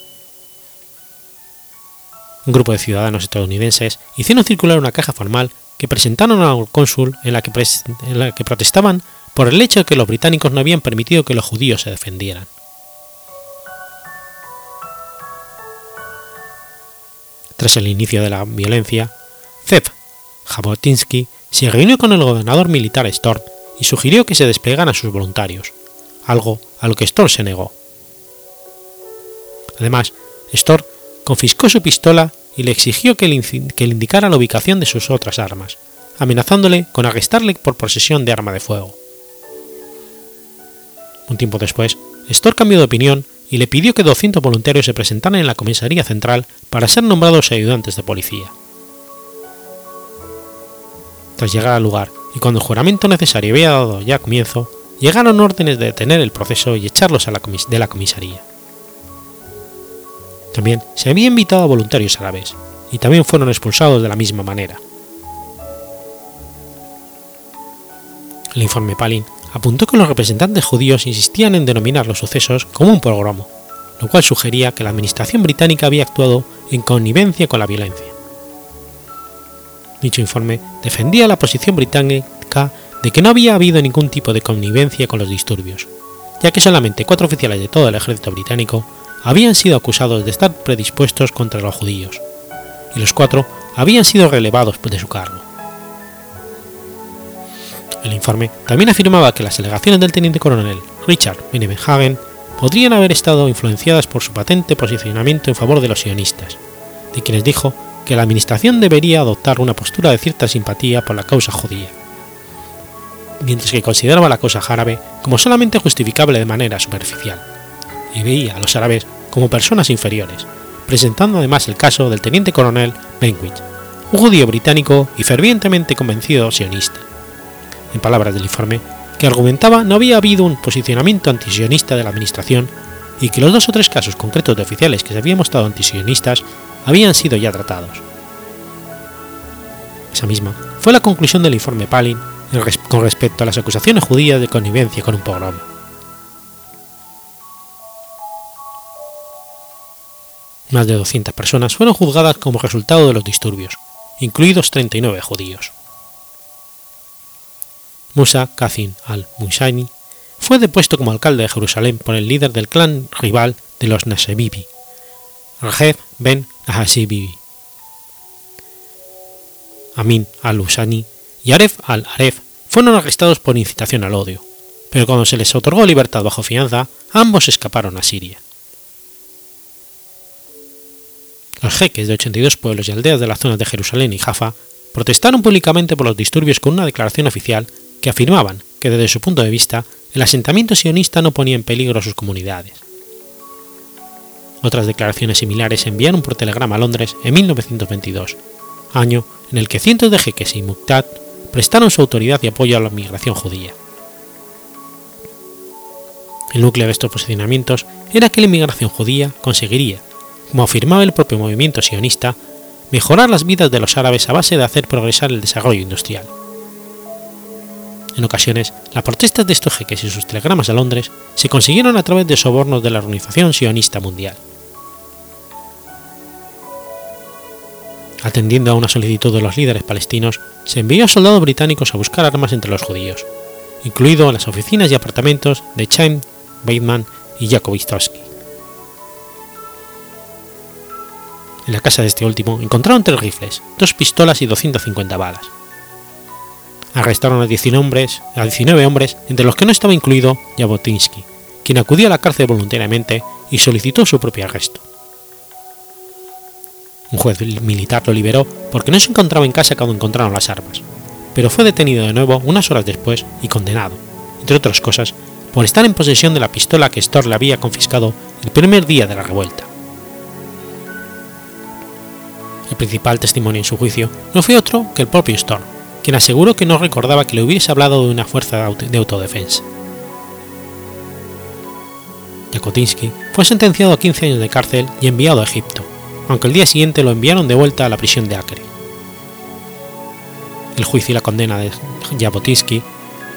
un 2.47 2.53
grupo 2.53 2.73
de 2.73 2.79
ciudadanos 2.79 3.25
estadounidenses 3.25 3.99
hicieron 4.17 4.45
circular 4.45 4.79
una 4.79 4.93
caja 4.93 5.13
formal 5.13 5.51
que 5.79 5.89
presentaron 5.89 6.41
al 6.43 6.69
cónsul 6.71 7.17
en 7.25 7.33
la 7.33 7.43
que, 7.43 8.45
protestaban 8.45 9.03
por 9.35 9.49
el 9.49 9.61
hecho 9.61 9.81
de 9.81 9.85
que 9.85 9.97
los 9.97 10.07
británicos 10.07 10.53
no 10.53 10.61
habían 10.61 10.81
permitido 10.81 11.25
que 11.25 11.35
los 11.35 11.45
judíos 11.45 11.83
se 11.83 11.91
defendieran. 11.91 12.47
Tras 17.63 17.77
el 17.77 17.87
inicio 17.87 18.21
de 18.25 18.29
la 18.29 18.45
violencia, 18.45 19.13
Zev 19.65 19.85
Jabotinsky 20.47 21.29
se 21.49 21.71
reunió 21.71 21.97
con 21.97 22.13
el 22.13 22.21
gobernador 22.21 22.67
militar 22.67 23.07
Storm 23.07 23.41
y 23.79 23.85
sugirió 23.85 24.27
que 24.27 24.35
se 24.35 24.47
desplegaran 24.47 24.93
sus 24.95 25.13
voluntarios, 25.13 25.73
algo 26.27 26.59
a 26.81 26.89
lo 26.89 26.97
que 26.97 27.05
Storm 27.05 27.29
se 27.29 27.45
negó. 27.45 27.73
Además, 29.79 30.13
Storm 30.53 30.83
confiscó 31.23 31.69
su 31.69 31.81
pistola 31.83 32.33
y 32.57 32.65
le 32.65 32.73
exigió 32.73 33.17
que 33.17 33.29
le, 33.29 33.41
indicara 33.87 34.29
la 34.29 34.37
ubicación 34.37 34.81
de 34.81 34.87
sus 34.87 35.09
otras 35.11 35.39
armas, 35.39 35.79
amenazándole 36.19 36.87
con 36.91 37.07
arrestarle 37.07 37.55
por 37.55 37.77
posesión 37.77 38.25
de 38.25 38.33
arma 38.33 38.53
de 38.53 38.59
fuego. 38.59 38.93
Un 41.29 41.37
tiempo 41.37 41.59
después, 41.59 41.97
Storr 42.29 42.57
cambió 42.57 42.79
de 42.79 42.87
opinión 42.87 43.25
y 43.53 43.59
le 43.59 43.67
pidió 43.67 43.93
que 43.93 44.03
200 44.03 44.43
voluntarios 44.43 44.87
se 44.87 44.95
presentaran 44.95 45.39
en 45.39 45.47
la 45.47 45.55
comisaría 45.55 46.03
central 46.05 46.47
para 46.71 46.89
ser 46.89 47.05
nombrados 47.05 47.53
ayudantes 47.53 47.97
de 47.97 48.03
policía. 48.03 48.51
Tras 51.37 51.53
llegar 51.53 51.75
al 51.75 51.83
lugar 51.83 52.11
y 52.35 52.39
cuando 52.39 52.61
el 52.61 52.67
juramento 52.67 53.09
necesario 53.09 53.53
había 53.53 53.73
dado 53.73 54.01
ya 54.01 54.19
comienzo, 54.19 54.71
llegaron 55.01 55.39
órdenes 55.39 55.79
de 55.79 55.85
detener 55.85 56.21
el 56.21 56.33
proceso 56.33 56.77
y 56.77 56.87
echarlos 56.87 57.29
de 57.69 57.79
la 57.79 57.89
comisaría. 57.89 58.41
También 60.55 60.83
se 60.95 61.11
había 61.11 61.27
invitado 61.27 61.65
a 61.65 61.67
voluntarios 61.67 62.19
árabes, 62.19 62.55
y 62.91 62.97
también 62.97 63.27
fueron 63.27 63.51
expulsados 63.51 64.03
de 64.03 64.09
la 64.09 64.17
misma 64.17 64.43
manera. 64.43 64.79
El 68.55 68.63
informe 68.63 68.97
Palin 68.97 69.27
apuntó 69.53 69.87
que 69.87 69.97
los 69.97 70.09
representantes 70.09 70.65
judíos 70.65 71.07
insistían 71.07 71.55
en 71.55 71.67
denominar 71.67 72.07
los 72.07 72.19
sucesos 72.19 72.65
como 72.67 72.93
un 72.93 73.01
pogromo, 73.01 73.49
lo 74.01 74.09
cual 74.09 74.23
sugería 74.23 74.73
que 74.73 74.85
la 74.85 74.91
administración 74.91 75.43
británica 75.43 75.87
había 75.87 76.03
actuado 76.03 76.45
en 76.71 76.83
connivencia 76.83 77.47
con 77.47 77.61
la 77.61 77.67
violencia. 77.67 78.07
Dicho 80.01 80.21
informe 80.21 80.61
defendía 80.83 81.29
la 81.29 81.39
posición 81.39 81.77
británica 81.77 82.73
de 83.03 83.11
que 83.11 83.23
no 83.23 83.29
había 83.29 83.55
habido 83.55 83.81
ningún 83.81 84.09
tipo 84.09 84.33
de 84.33 84.41
connivencia 84.41 85.07
con 85.07 85.19
los 85.19 85.29
disturbios, 85.29 85.87
ya 86.43 86.51
que 86.51 86.61
solamente 86.61 87.05
cuatro 87.05 87.27
oficiales 87.27 87.61
de 87.61 87.69
todo 87.69 87.89
el 87.89 87.95
ejército 87.95 88.31
británico 88.33 88.85
habían 89.23 89.55
sido 89.55 89.77
acusados 89.77 90.25
de 90.25 90.31
estar 90.31 90.53
predispuestos 90.53 91.31
contra 91.31 91.61
los 91.61 91.75
judíos, 91.75 92.21
y 92.97 93.01
los 93.01 93.13
cuatro 93.13 93.47
habían 93.77 94.05
sido 94.05 94.29
relevados 94.29 94.81
de 94.83 94.99
su 94.99 95.09
cargo. 95.09 95.52
El 98.05 98.13
informe 98.13 98.51
también 98.67 98.91
afirmaba 98.91 99.33
que 99.33 99.43
las 99.43 99.59
alegaciones 99.59 100.01
del 100.01 100.13
teniente 100.13 100.41
coronel 100.41 100.79
Richard 101.07 101.39
Hagen 101.87 102.19
podrían 102.59 102.93
haber 102.93 103.13
estado 103.13 103.49
influenciadas 103.49 104.07
por 104.07 104.23
su 104.23 104.33
patente 104.33 104.77
posicionamiento 104.77 105.51
en 105.51 105.57
favor 105.57 105.81
de 105.81 105.89
los 105.89 106.01
sionistas, 106.01 106.59
de 107.15 107.23
quienes 107.23 107.45
dijo 107.45 107.75
que 108.05 108.17
la 108.17 108.23
administración 108.23 108.81
debería 108.81 109.21
adoptar 109.21 109.61
una 109.61 109.75
postura 109.75 110.11
de 110.11 110.19
cierta 110.19 110.49
simpatía 110.49 111.03
por 111.03 111.17
la 111.17 111.23
causa 111.23 111.53
judía, 111.53 111.89
mientras 113.41 113.71
que 113.71 113.83
consideraba 113.83 114.29
la 114.29 114.39
causa 114.39 114.61
árabe 114.69 114.99
como 115.23 115.39
solamente 115.39 115.79
justificable 115.79 116.39
de 116.39 116.45
manera 116.45 116.79
superficial 116.81 117.41
y 118.15 118.23
veía 118.23 118.57
a 118.57 118.61
los 118.61 118.77
árabes 118.77 119.07
como 119.31 119.49
personas 119.49 119.91
inferiores, 119.91 120.47
presentando 120.87 121.39
además 121.39 121.69
el 121.69 121.77
caso 121.77 122.11
del 122.11 122.21
teniente 122.21 122.53
coronel 122.53 122.93
Benwich, 123.21 123.63
un 124.13 124.19
judío 124.19 124.47
británico 124.47 125.09
y 125.17 125.23
fervientemente 125.23 125.97
convencido 125.97 126.51
sionista. 126.51 127.01
En 127.95 128.01
palabras 128.01 128.35
del 128.35 128.45
informe, 128.45 128.81
que 129.19 129.27
argumentaba 129.27 129.85
no 129.85 129.95
había 129.95 130.17
habido 130.17 130.45
un 130.45 130.61
posicionamiento 130.61 131.31
antisionista 131.31 131.97
de 131.97 132.05
la 132.05 132.11
administración 132.11 132.69
y 133.21 133.29
que 133.29 133.41
los 133.41 133.53
dos 133.53 133.69
o 133.69 133.73
tres 133.73 133.89
casos 133.89 134.17
concretos 134.17 134.57
de 134.57 134.63
oficiales 134.63 135.05
que 135.05 135.13
se 135.13 135.19
habían 135.19 135.39
mostrado 135.39 135.67
antisionistas 135.67 136.43
habían 136.87 137.15
sido 137.15 137.37
ya 137.37 137.53
tratados. 137.53 138.01
Esa 140.13 140.27
misma 140.27 140.55
fue 140.81 140.93
la 140.93 141.01
conclusión 141.01 141.43
del 141.43 141.55
informe 141.55 141.87
Palin 141.87 142.19
con 142.89 143.03
respecto 143.03 143.45
a 143.45 143.47
las 143.47 143.57
acusaciones 143.59 144.05
judías 144.05 144.41
de 144.41 144.49
connivencia 144.49 145.03
con 145.03 145.15
un 145.15 145.23
pogrom. 145.23 145.55
Más 150.71 150.87
de 150.87 150.95
200 150.95 151.33
personas 151.35 151.77
fueron 151.77 151.95
juzgadas 151.95 152.39
como 152.39 152.59
resultado 152.59 153.07
de 153.07 153.13
los 153.13 153.25
disturbios, 153.25 153.75
incluidos 154.21 154.71
39 154.71 155.21
judíos. 155.21 155.73
Musa 158.15 158.49
Kazin 158.55 158.95
al-Musaini 159.07 159.89
fue 160.39 160.59
depuesto 160.59 160.99
como 160.99 161.13
alcalde 161.13 161.45
de 161.45 161.49
Jerusalén 161.49 161.99
por 161.99 162.15
el 162.15 162.29
líder 162.29 162.53
del 162.53 162.69
clan 162.69 163.09
rival 163.21 163.55
de 163.81 163.87
los 163.89 164.07
Nasebibi, 164.07 164.67
Rajev 165.61 165.97
ben 166.19 166.47
Nahasibibi. 166.67 167.35
Amin 169.97 170.27
al-Usani 170.43 171.05
y 171.45 171.53
Aref 171.53 171.79
al-Aref 171.85 172.41
fueron 172.69 172.95
arrestados 172.95 173.39
por 173.39 173.57
incitación 173.57 174.05
al 174.05 174.15
odio, 174.15 174.43
pero 174.91 175.07
cuando 175.07 175.25
se 175.25 175.37
les 175.37 175.55
otorgó 175.55 175.87
libertad 175.87 176.23
bajo 176.23 176.43
fianza, 176.43 176.89
ambos 177.13 177.49
escaparon 177.49 177.97
a 177.97 178.03
Siria. 178.03 178.39
Los 181.63 181.75
jeques 181.75 182.09
de 182.09 182.15
82 182.15 182.57
pueblos 182.57 182.89
y 182.89 182.93
aldeas 182.93 183.21
de 183.21 183.27
las 183.27 183.39
zonas 183.39 183.59
de 183.59 183.65
Jerusalén 183.65 184.13
y 184.13 184.19
Jaffa 184.19 184.55
protestaron 184.93 185.43
públicamente 185.43 185.97
por 185.97 186.07
los 186.07 186.17
disturbios 186.17 186.59
con 186.59 186.73
una 186.73 186.85
declaración 186.85 187.27
oficial 187.27 187.67
que 188.03 188.11
afirmaban 188.11 188.63
que 188.81 188.91
desde 188.91 189.09
su 189.09 189.21
punto 189.21 189.43
de 189.43 189.49
vista 189.49 189.87
el 190.13 190.21
asentamiento 190.21 190.75
sionista 190.75 191.23
no 191.23 191.31
ponía 191.31 191.55
en 191.55 191.63
peligro 191.63 192.01
a 192.01 192.03
sus 192.03 192.15
comunidades. 192.15 192.75
Otras 194.63 194.87
declaraciones 194.87 195.39
similares 195.39 195.81
se 195.81 195.89
enviaron 195.89 196.21
por 196.21 196.35
telegrama 196.35 196.77
a 196.77 196.79
Londres 196.79 197.17
en 197.25 197.33
1922, 197.33 198.37
año 198.93 199.25
en 199.51 199.59
el 199.59 199.69
que 199.69 199.79
cientos 199.79 200.11
de 200.11 200.19
jeques 200.19 200.55
y 200.55 200.63
muqtad 200.63 201.07
prestaron 201.53 201.91
su 201.91 202.03
autoridad 202.03 202.41
y 202.43 202.49
apoyo 202.49 202.77
a 202.77 202.81
la 202.81 202.91
migración 202.91 203.35
judía. 203.35 203.73
El 206.53 206.61
núcleo 206.61 206.87
de 206.87 206.93
estos 206.93 207.11
posicionamientos 207.11 207.87
era 208.13 208.29
que 208.29 208.41
la 208.41 208.47
inmigración 208.47 208.91
judía 208.91 209.33
conseguiría, 209.41 210.01
como 210.51 210.65
afirmaba 210.65 211.03
el 211.03 211.13
propio 211.13 211.39
movimiento 211.39 211.81
sionista, 211.81 212.37
mejorar 212.91 213.31
las 213.31 213.45
vidas 213.45 213.71
de 213.71 213.81
los 213.81 213.97
árabes 213.97 214.29
a 214.29 214.35
base 214.35 214.57
de 214.57 214.65
hacer 214.65 214.87
progresar 214.87 215.33
el 215.33 215.41
desarrollo 215.41 215.81
industrial. 215.81 216.27
En 218.17 218.25
ocasiones, 218.25 218.73
las 218.93 219.05
protestas 219.05 219.47
de 219.47 219.53
estos 219.53 219.75
jeques 219.77 220.05
y 220.05 220.11
sus 220.11 220.27
telegramas 220.27 220.69
a 220.69 220.75
Londres 220.75 221.11
se 221.35 221.49
consiguieron 221.49 221.97
a 221.97 222.03
través 222.03 222.27
de 222.27 222.37
sobornos 222.37 222.83
de 222.83 222.91
la 222.91 222.99
Organización 222.99 223.53
Sionista 223.53 224.01
Mundial. 224.01 224.37
Atendiendo 228.23 228.71
a 228.71 228.75
una 228.75 228.89
solicitud 228.89 229.35
de 229.35 229.41
los 229.41 229.57
líderes 229.57 229.83
palestinos, 229.83 230.41
se 230.65 230.81
envió 230.81 231.05
a 231.05 231.09
soldados 231.09 231.41
británicos 231.41 231.95
a 231.95 231.99
buscar 231.99 232.25
armas 232.25 232.53
entre 232.53 232.71
los 232.71 232.83
judíos, 232.83 233.27
incluido 233.85 234.29
en 234.29 234.35
las 234.35 234.47
oficinas 234.47 234.91
y 234.91 234.95
apartamentos 234.95 235.65
de 235.75 235.87
Chaim 235.87 236.21
Weidman 236.67 237.05
y 237.41 237.49
Jacob 237.49 237.77
En 241.67 241.73
la 241.73 241.81
casa 241.81 242.03
de 242.03 242.09
este 242.09 242.25
último 242.25 242.61
encontraron 242.61 243.03
tres 243.03 243.19
rifles, 243.19 243.63
dos 243.79 243.95
pistolas 243.95 244.43
y 244.43 244.47
250 244.47 245.17
balas. 245.17 245.62
Arrestaron 246.95 247.41
a 247.41 247.47
19 247.47 247.79
hombres, 247.79 248.23
a 248.37 248.43
19 248.43 248.85
hombres 248.85 249.17
entre 249.29 249.47
los 249.47 249.57
que 249.57 249.65
no 249.65 249.73
estaba 249.73 249.95
incluido 249.95 250.39
Jabotinsky, 250.59 251.25
quien 251.65 251.79
acudió 251.79 252.07
a 252.07 252.11
la 252.11 252.19
cárcel 252.19 252.47
voluntariamente 252.47 253.23
y 253.51 253.59
solicitó 253.59 254.05
su 254.05 254.19
propio 254.21 254.45
arresto. 254.45 254.81
Un 257.11 257.19
juez 257.19 257.41
militar 257.63 258.03
lo 258.07 258.13
liberó 258.13 258.45
porque 258.45 258.91
no 258.91 258.99
se 258.99 259.11
encontraba 259.11 259.47
en 259.47 259.53
casa 259.53 259.77
cuando 259.77 259.95
encontraron 259.95 260.33
las 260.33 260.49
armas, 260.51 260.83
pero 261.35 261.51
fue 261.51 261.65
detenido 261.65 262.07
de 262.07 262.13
nuevo 262.13 262.41
unas 262.45 262.71
horas 262.71 262.87
después 262.87 263.25
y 263.43 263.49
condenado, 263.49 263.95
entre 264.41 264.57
otras 264.57 264.81
cosas, 264.81 265.15
por 265.53 265.65
estar 265.65 265.85
en 265.85 265.95
posesión 265.95 266.33
de 266.35 266.41
la 266.41 266.51
pistola 266.51 266.91
que 266.91 267.01
Storr 267.01 267.27
le 267.27 267.35
había 267.35 267.59
confiscado 267.59 268.15
el 268.43 268.51
primer 268.51 268.87
día 268.87 269.07
de 269.07 269.15
la 269.15 269.23
revuelta. 269.23 269.65
El 272.71 272.77
principal 272.77 273.21
testimonio 273.21 273.61
en 273.61 273.65
su 273.65 273.77
juicio 273.77 274.09
no 274.33 274.43
fue 274.43 274.57
otro 274.57 274.87
que 274.95 275.03
el 275.03 275.09
propio 275.09 275.37
Storr, 275.37 275.61
quien 276.03 276.17
aseguró 276.17 276.55
que 276.57 276.67
no 276.67 276.79
recordaba 276.79 277.27
que 277.27 277.37
le 277.37 277.43
hubiese 277.43 277.71
hablado 277.71 278.05
de 278.05 278.11
una 278.11 278.25
fuerza 278.25 278.69
de 278.71 278.99
autodefensa. 278.99 279.63
Jakotinsky 282.53 283.11
fue 283.33 283.45
sentenciado 283.45 283.93
a 283.93 283.99
15 283.99 284.27
años 284.27 284.39
de 284.39 284.49
cárcel 284.49 284.87
y 285.01 285.07
enviado 285.07 285.41
a 285.41 285.45
Egipto, 285.45 285.83
aunque 286.29 286.49
el 286.49 286.53
día 286.53 286.67
siguiente 286.67 287.03
lo 287.03 287.11
enviaron 287.11 287.49
de 287.49 287.55
vuelta 287.55 287.87
a 287.87 287.89
la 287.89 287.97
prisión 287.97 288.29
de 288.29 288.37
Acre. 288.37 288.63
El 290.77 290.85
juicio 290.85 291.13
y 291.13 291.15
la 291.15 291.21
condena 291.21 291.59
de 291.59 291.71
Jabotinsky 292.19 292.83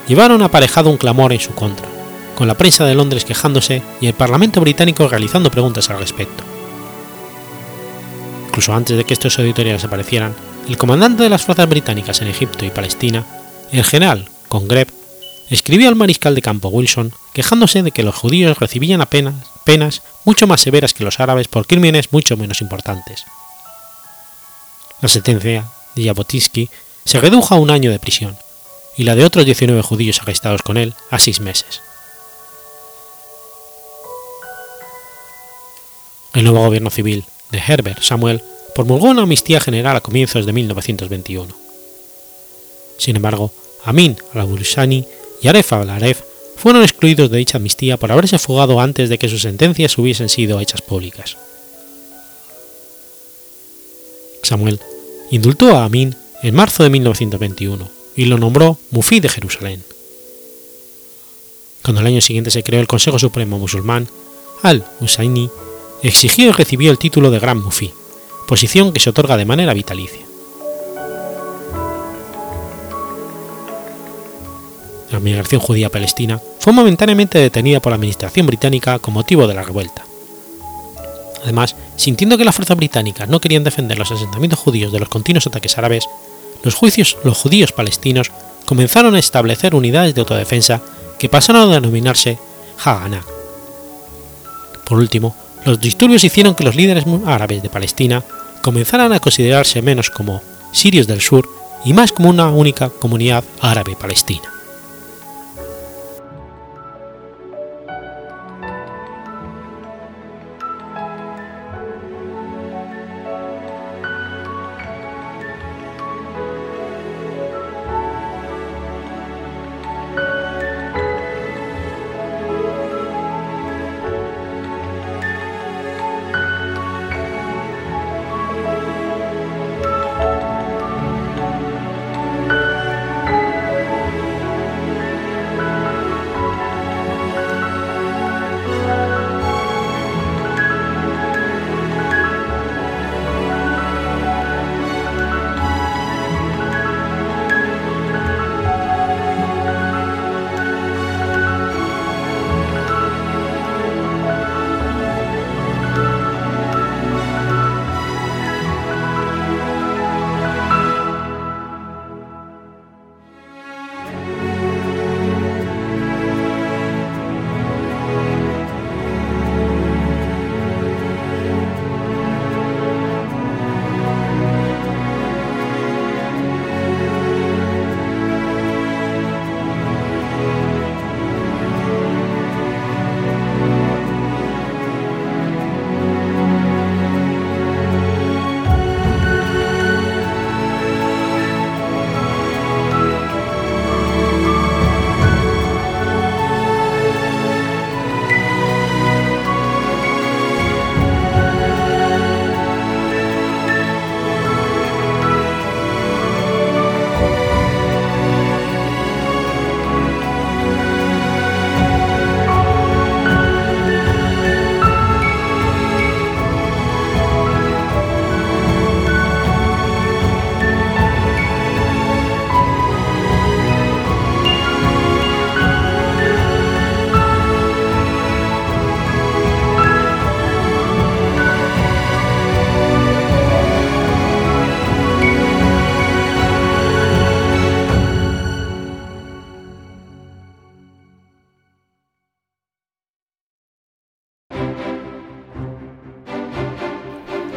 llevaron 0.07 0.41
aparejado 0.41 0.89
un 0.89 0.97
clamor 0.97 1.33
en 1.33 1.39
su 1.39 1.53
contra, 1.53 1.87
con 2.35 2.47
la 2.47 2.57
prensa 2.57 2.85
de 2.85 2.95
Londres 2.95 3.25
quejándose 3.25 3.81
y 4.01 4.07
el 4.07 4.13
Parlamento 4.13 4.61
británico 4.61 5.07
realizando 5.07 5.51
preguntas 5.51 5.89
al 5.89 5.99
respecto. 5.99 6.43
Incluso 8.47 8.73
antes 8.73 8.97
de 8.97 9.03
que 9.03 9.13
estos 9.13 9.37
editoriales 9.39 9.83
aparecieran, 9.83 10.35
el 10.67 10.77
comandante 10.77 11.23
de 11.23 11.29
las 11.29 11.43
fuerzas 11.43 11.69
británicas 11.69 12.21
en 12.21 12.27
Egipto 12.27 12.65
y 12.65 12.71
Palestina, 12.71 13.25
el 13.71 13.83
general 13.83 14.29
Congreve, 14.47 14.91
escribió 15.49 15.89
al 15.89 15.95
mariscal 15.95 16.33
de 16.33 16.41
campo 16.41 16.69
Wilson 16.69 17.13
quejándose 17.33 17.83
de 17.83 17.91
que 17.91 18.03
los 18.03 18.15
judíos 18.15 18.57
recibían 18.57 19.01
apenas 19.01 19.35
penas 19.63 20.01
mucho 20.23 20.47
más 20.47 20.61
severas 20.61 20.93
que 20.93 21.03
los 21.03 21.19
árabes 21.19 21.47
por 21.47 21.67
crímenes 21.67 22.11
mucho 22.11 22.35
menos 22.35 22.61
importantes. 22.61 23.25
La 25.01 25.09
sentencia 25.09 25.65
de 25.95 26.05
Jabotinsky 26.05 26.69
se 27.03 27.19
redujo 27.19 27.53
a 27.53 27.59
un 27.59 27.69
año 27.69 27.91
de 27.91 27.99
prisión 27.99 28.35
y 28.97 29.03
la 29.03 29.15
de 29.15 29.25
otros 29.25 29.45
19 29.45 29.81
judíos 29.83 30.21
arrestados 30.21 30.63
con 30.63 30.77
él 30.77 30.95
a 31.11 31.19
seis 31.19 31.41
meses. 31.41 31.81
El 36.33 36.43
nuevo 36.43 36.65
gobierno 36.65 36.89
civil 36.89 37.25
de 37.51 37.59
Herbert 37.59 38.01
Samuel 38.01 38.43
promulgó 38.76 39.07
una 39.07 39.22
amnistía 39.22 39.61
general 39.61 39.95
a 39.95 40.02
comienzos 40.02 40.45
de 40.45 40.52
1921. 40.52 41.56
Sin 42.97 43.15
embargo, 43.15 43.52
Amin 43.85 44.18
al-Awlishani 44.34 45.06
y 45.41 45.47
Aref 45.47 45.72
al-Aref 45.73 46.22
fueron 46.57 46.84
excluidos 46.84 47.31
de 47.31 47.38
dicha 47.38 47.57
amnistía 47.57 47.95
por 47.95 48.11
haberse 48.11 48.38
fugado 48.38 48.81
antes 48.81 49.07
de 49.07 49.18
que 49.18 49.30
sus 49.30 49.41
sentencias 49.41 49.97
hubiesen 49.97 50.27
sido 50.27 50.60
hechas 50.60 50.81
públicas. 50.81 51.38
Samuel 54.43 54.80
indultó 55.31 55.76
a 55.77 55.85
Amin 55.85 56.14
en 56.43 56.53
marzo 56.53 56.84
de 56.84 56.89
1921 56.89 57.89
y 58.18 58.26
lo 58.26 58.38
nombró 58.38 58.77
Mufí 58.91 59.22
de 59.22 59.30
Jerusalén. 59.30 59.84
Cuando 61.81 62.02
el 62.02 62.07
año 62.07 62.22
siguiente 62.22 62.52
se 62.52 62.64
creó 62.64 62.81
el 62.81 62.88
Consejo 62.88 63.19
Supremo 63.19 63.57
Musulmán, 63.57 64.10
al-Husayni 64.64 65.49
exigió 66.03 66.49
y 66.49 66.52
recibió 66.52 66.91
el 66.91 66.97
título 66.97 67.31
de 67.31 67.39
Gran 67.39 67.61
Mufí, 67.61 67.93
posición 68.47 68.93
que 68.93 68.99
se 68.99 69.09
otorga 69.09 69.38
de 69.38 69.45
manera 69.45 69.73
vitalicia. 69.73 70.26
La 75.11 75.19
migración 75.19 75.61
judía 75.61 75.89
palestina 75.89 76.41
fue 76.59 76.73
momentáneamente 76.73 77.38
detenida 77.38 77.80
por 77.80 77.91
la 77.91 77.95
administración 77.95 78.47
británica 78.47 78.99
con 78.99 79.13
motivo 79.13 79.47
de 79.47 79.53
la 79.53 79.63
revuelta. 79.63 80.03
Además, 81.43 81.76
sintiendo 81.95 82.38
que 82.38 82.43
las 82.43 82.55
fuerzas 82.55 82.76
británicas 82.76 83.30
no 83.30 83.39
querían 83.39 83.63
defender 83.63 83.99
los 83.99 84.11
asentamientos 84.11 84.59
judíos 84.59 84.91
de 84.91 84.99
los 84.99 85.09
continuos 85.09 85.45
ataques 85.45 85.77
árabes, 85.77 86.09
los, 86.63 86.73
juicios, 86.73 87.15
judíos 87.35 87.72
palestinos 87.72 88.31
comenzaron 88.65 89.13
a 89.15 89.19
establecer 89.19 89.76
unidades 89.76 90.15
de 90.15 90.22
autodefensa 90.22 90.81
que 91.19 91.30
pasaron 91.30 91.69
a 91.72 91.76
denominarse 91.76 92.39
Haganah. 92.84 93.23
Por 94.85 94.97
último, 94.97 95.35
los 95.65 95.79
disturbios 95.79 96.23
hicieron 96.23 96.55
que 96.55 96.63
los 96.63 96.75
líderes 96.75 97.05
árabes 97.25 97.61
de 97.61 97.69
Palestina 97.69 98.23
comenzaran 98.61 99.11
a 99.13 99.19
considerarse 99.19 99.81
menos 99.81 100.09
como 100.09 100.41
sirios 100.71 101.07
del 101.07 101.21
sur 101.21 101.49
y 101.83 101.93
más 101.93 102.11
como 102.11 102.29
una 102.29 102.49
única 102.49 102.89
comunidad 102.89 103.43
árabe 103.61 103.95
palestina. 103.99 104.55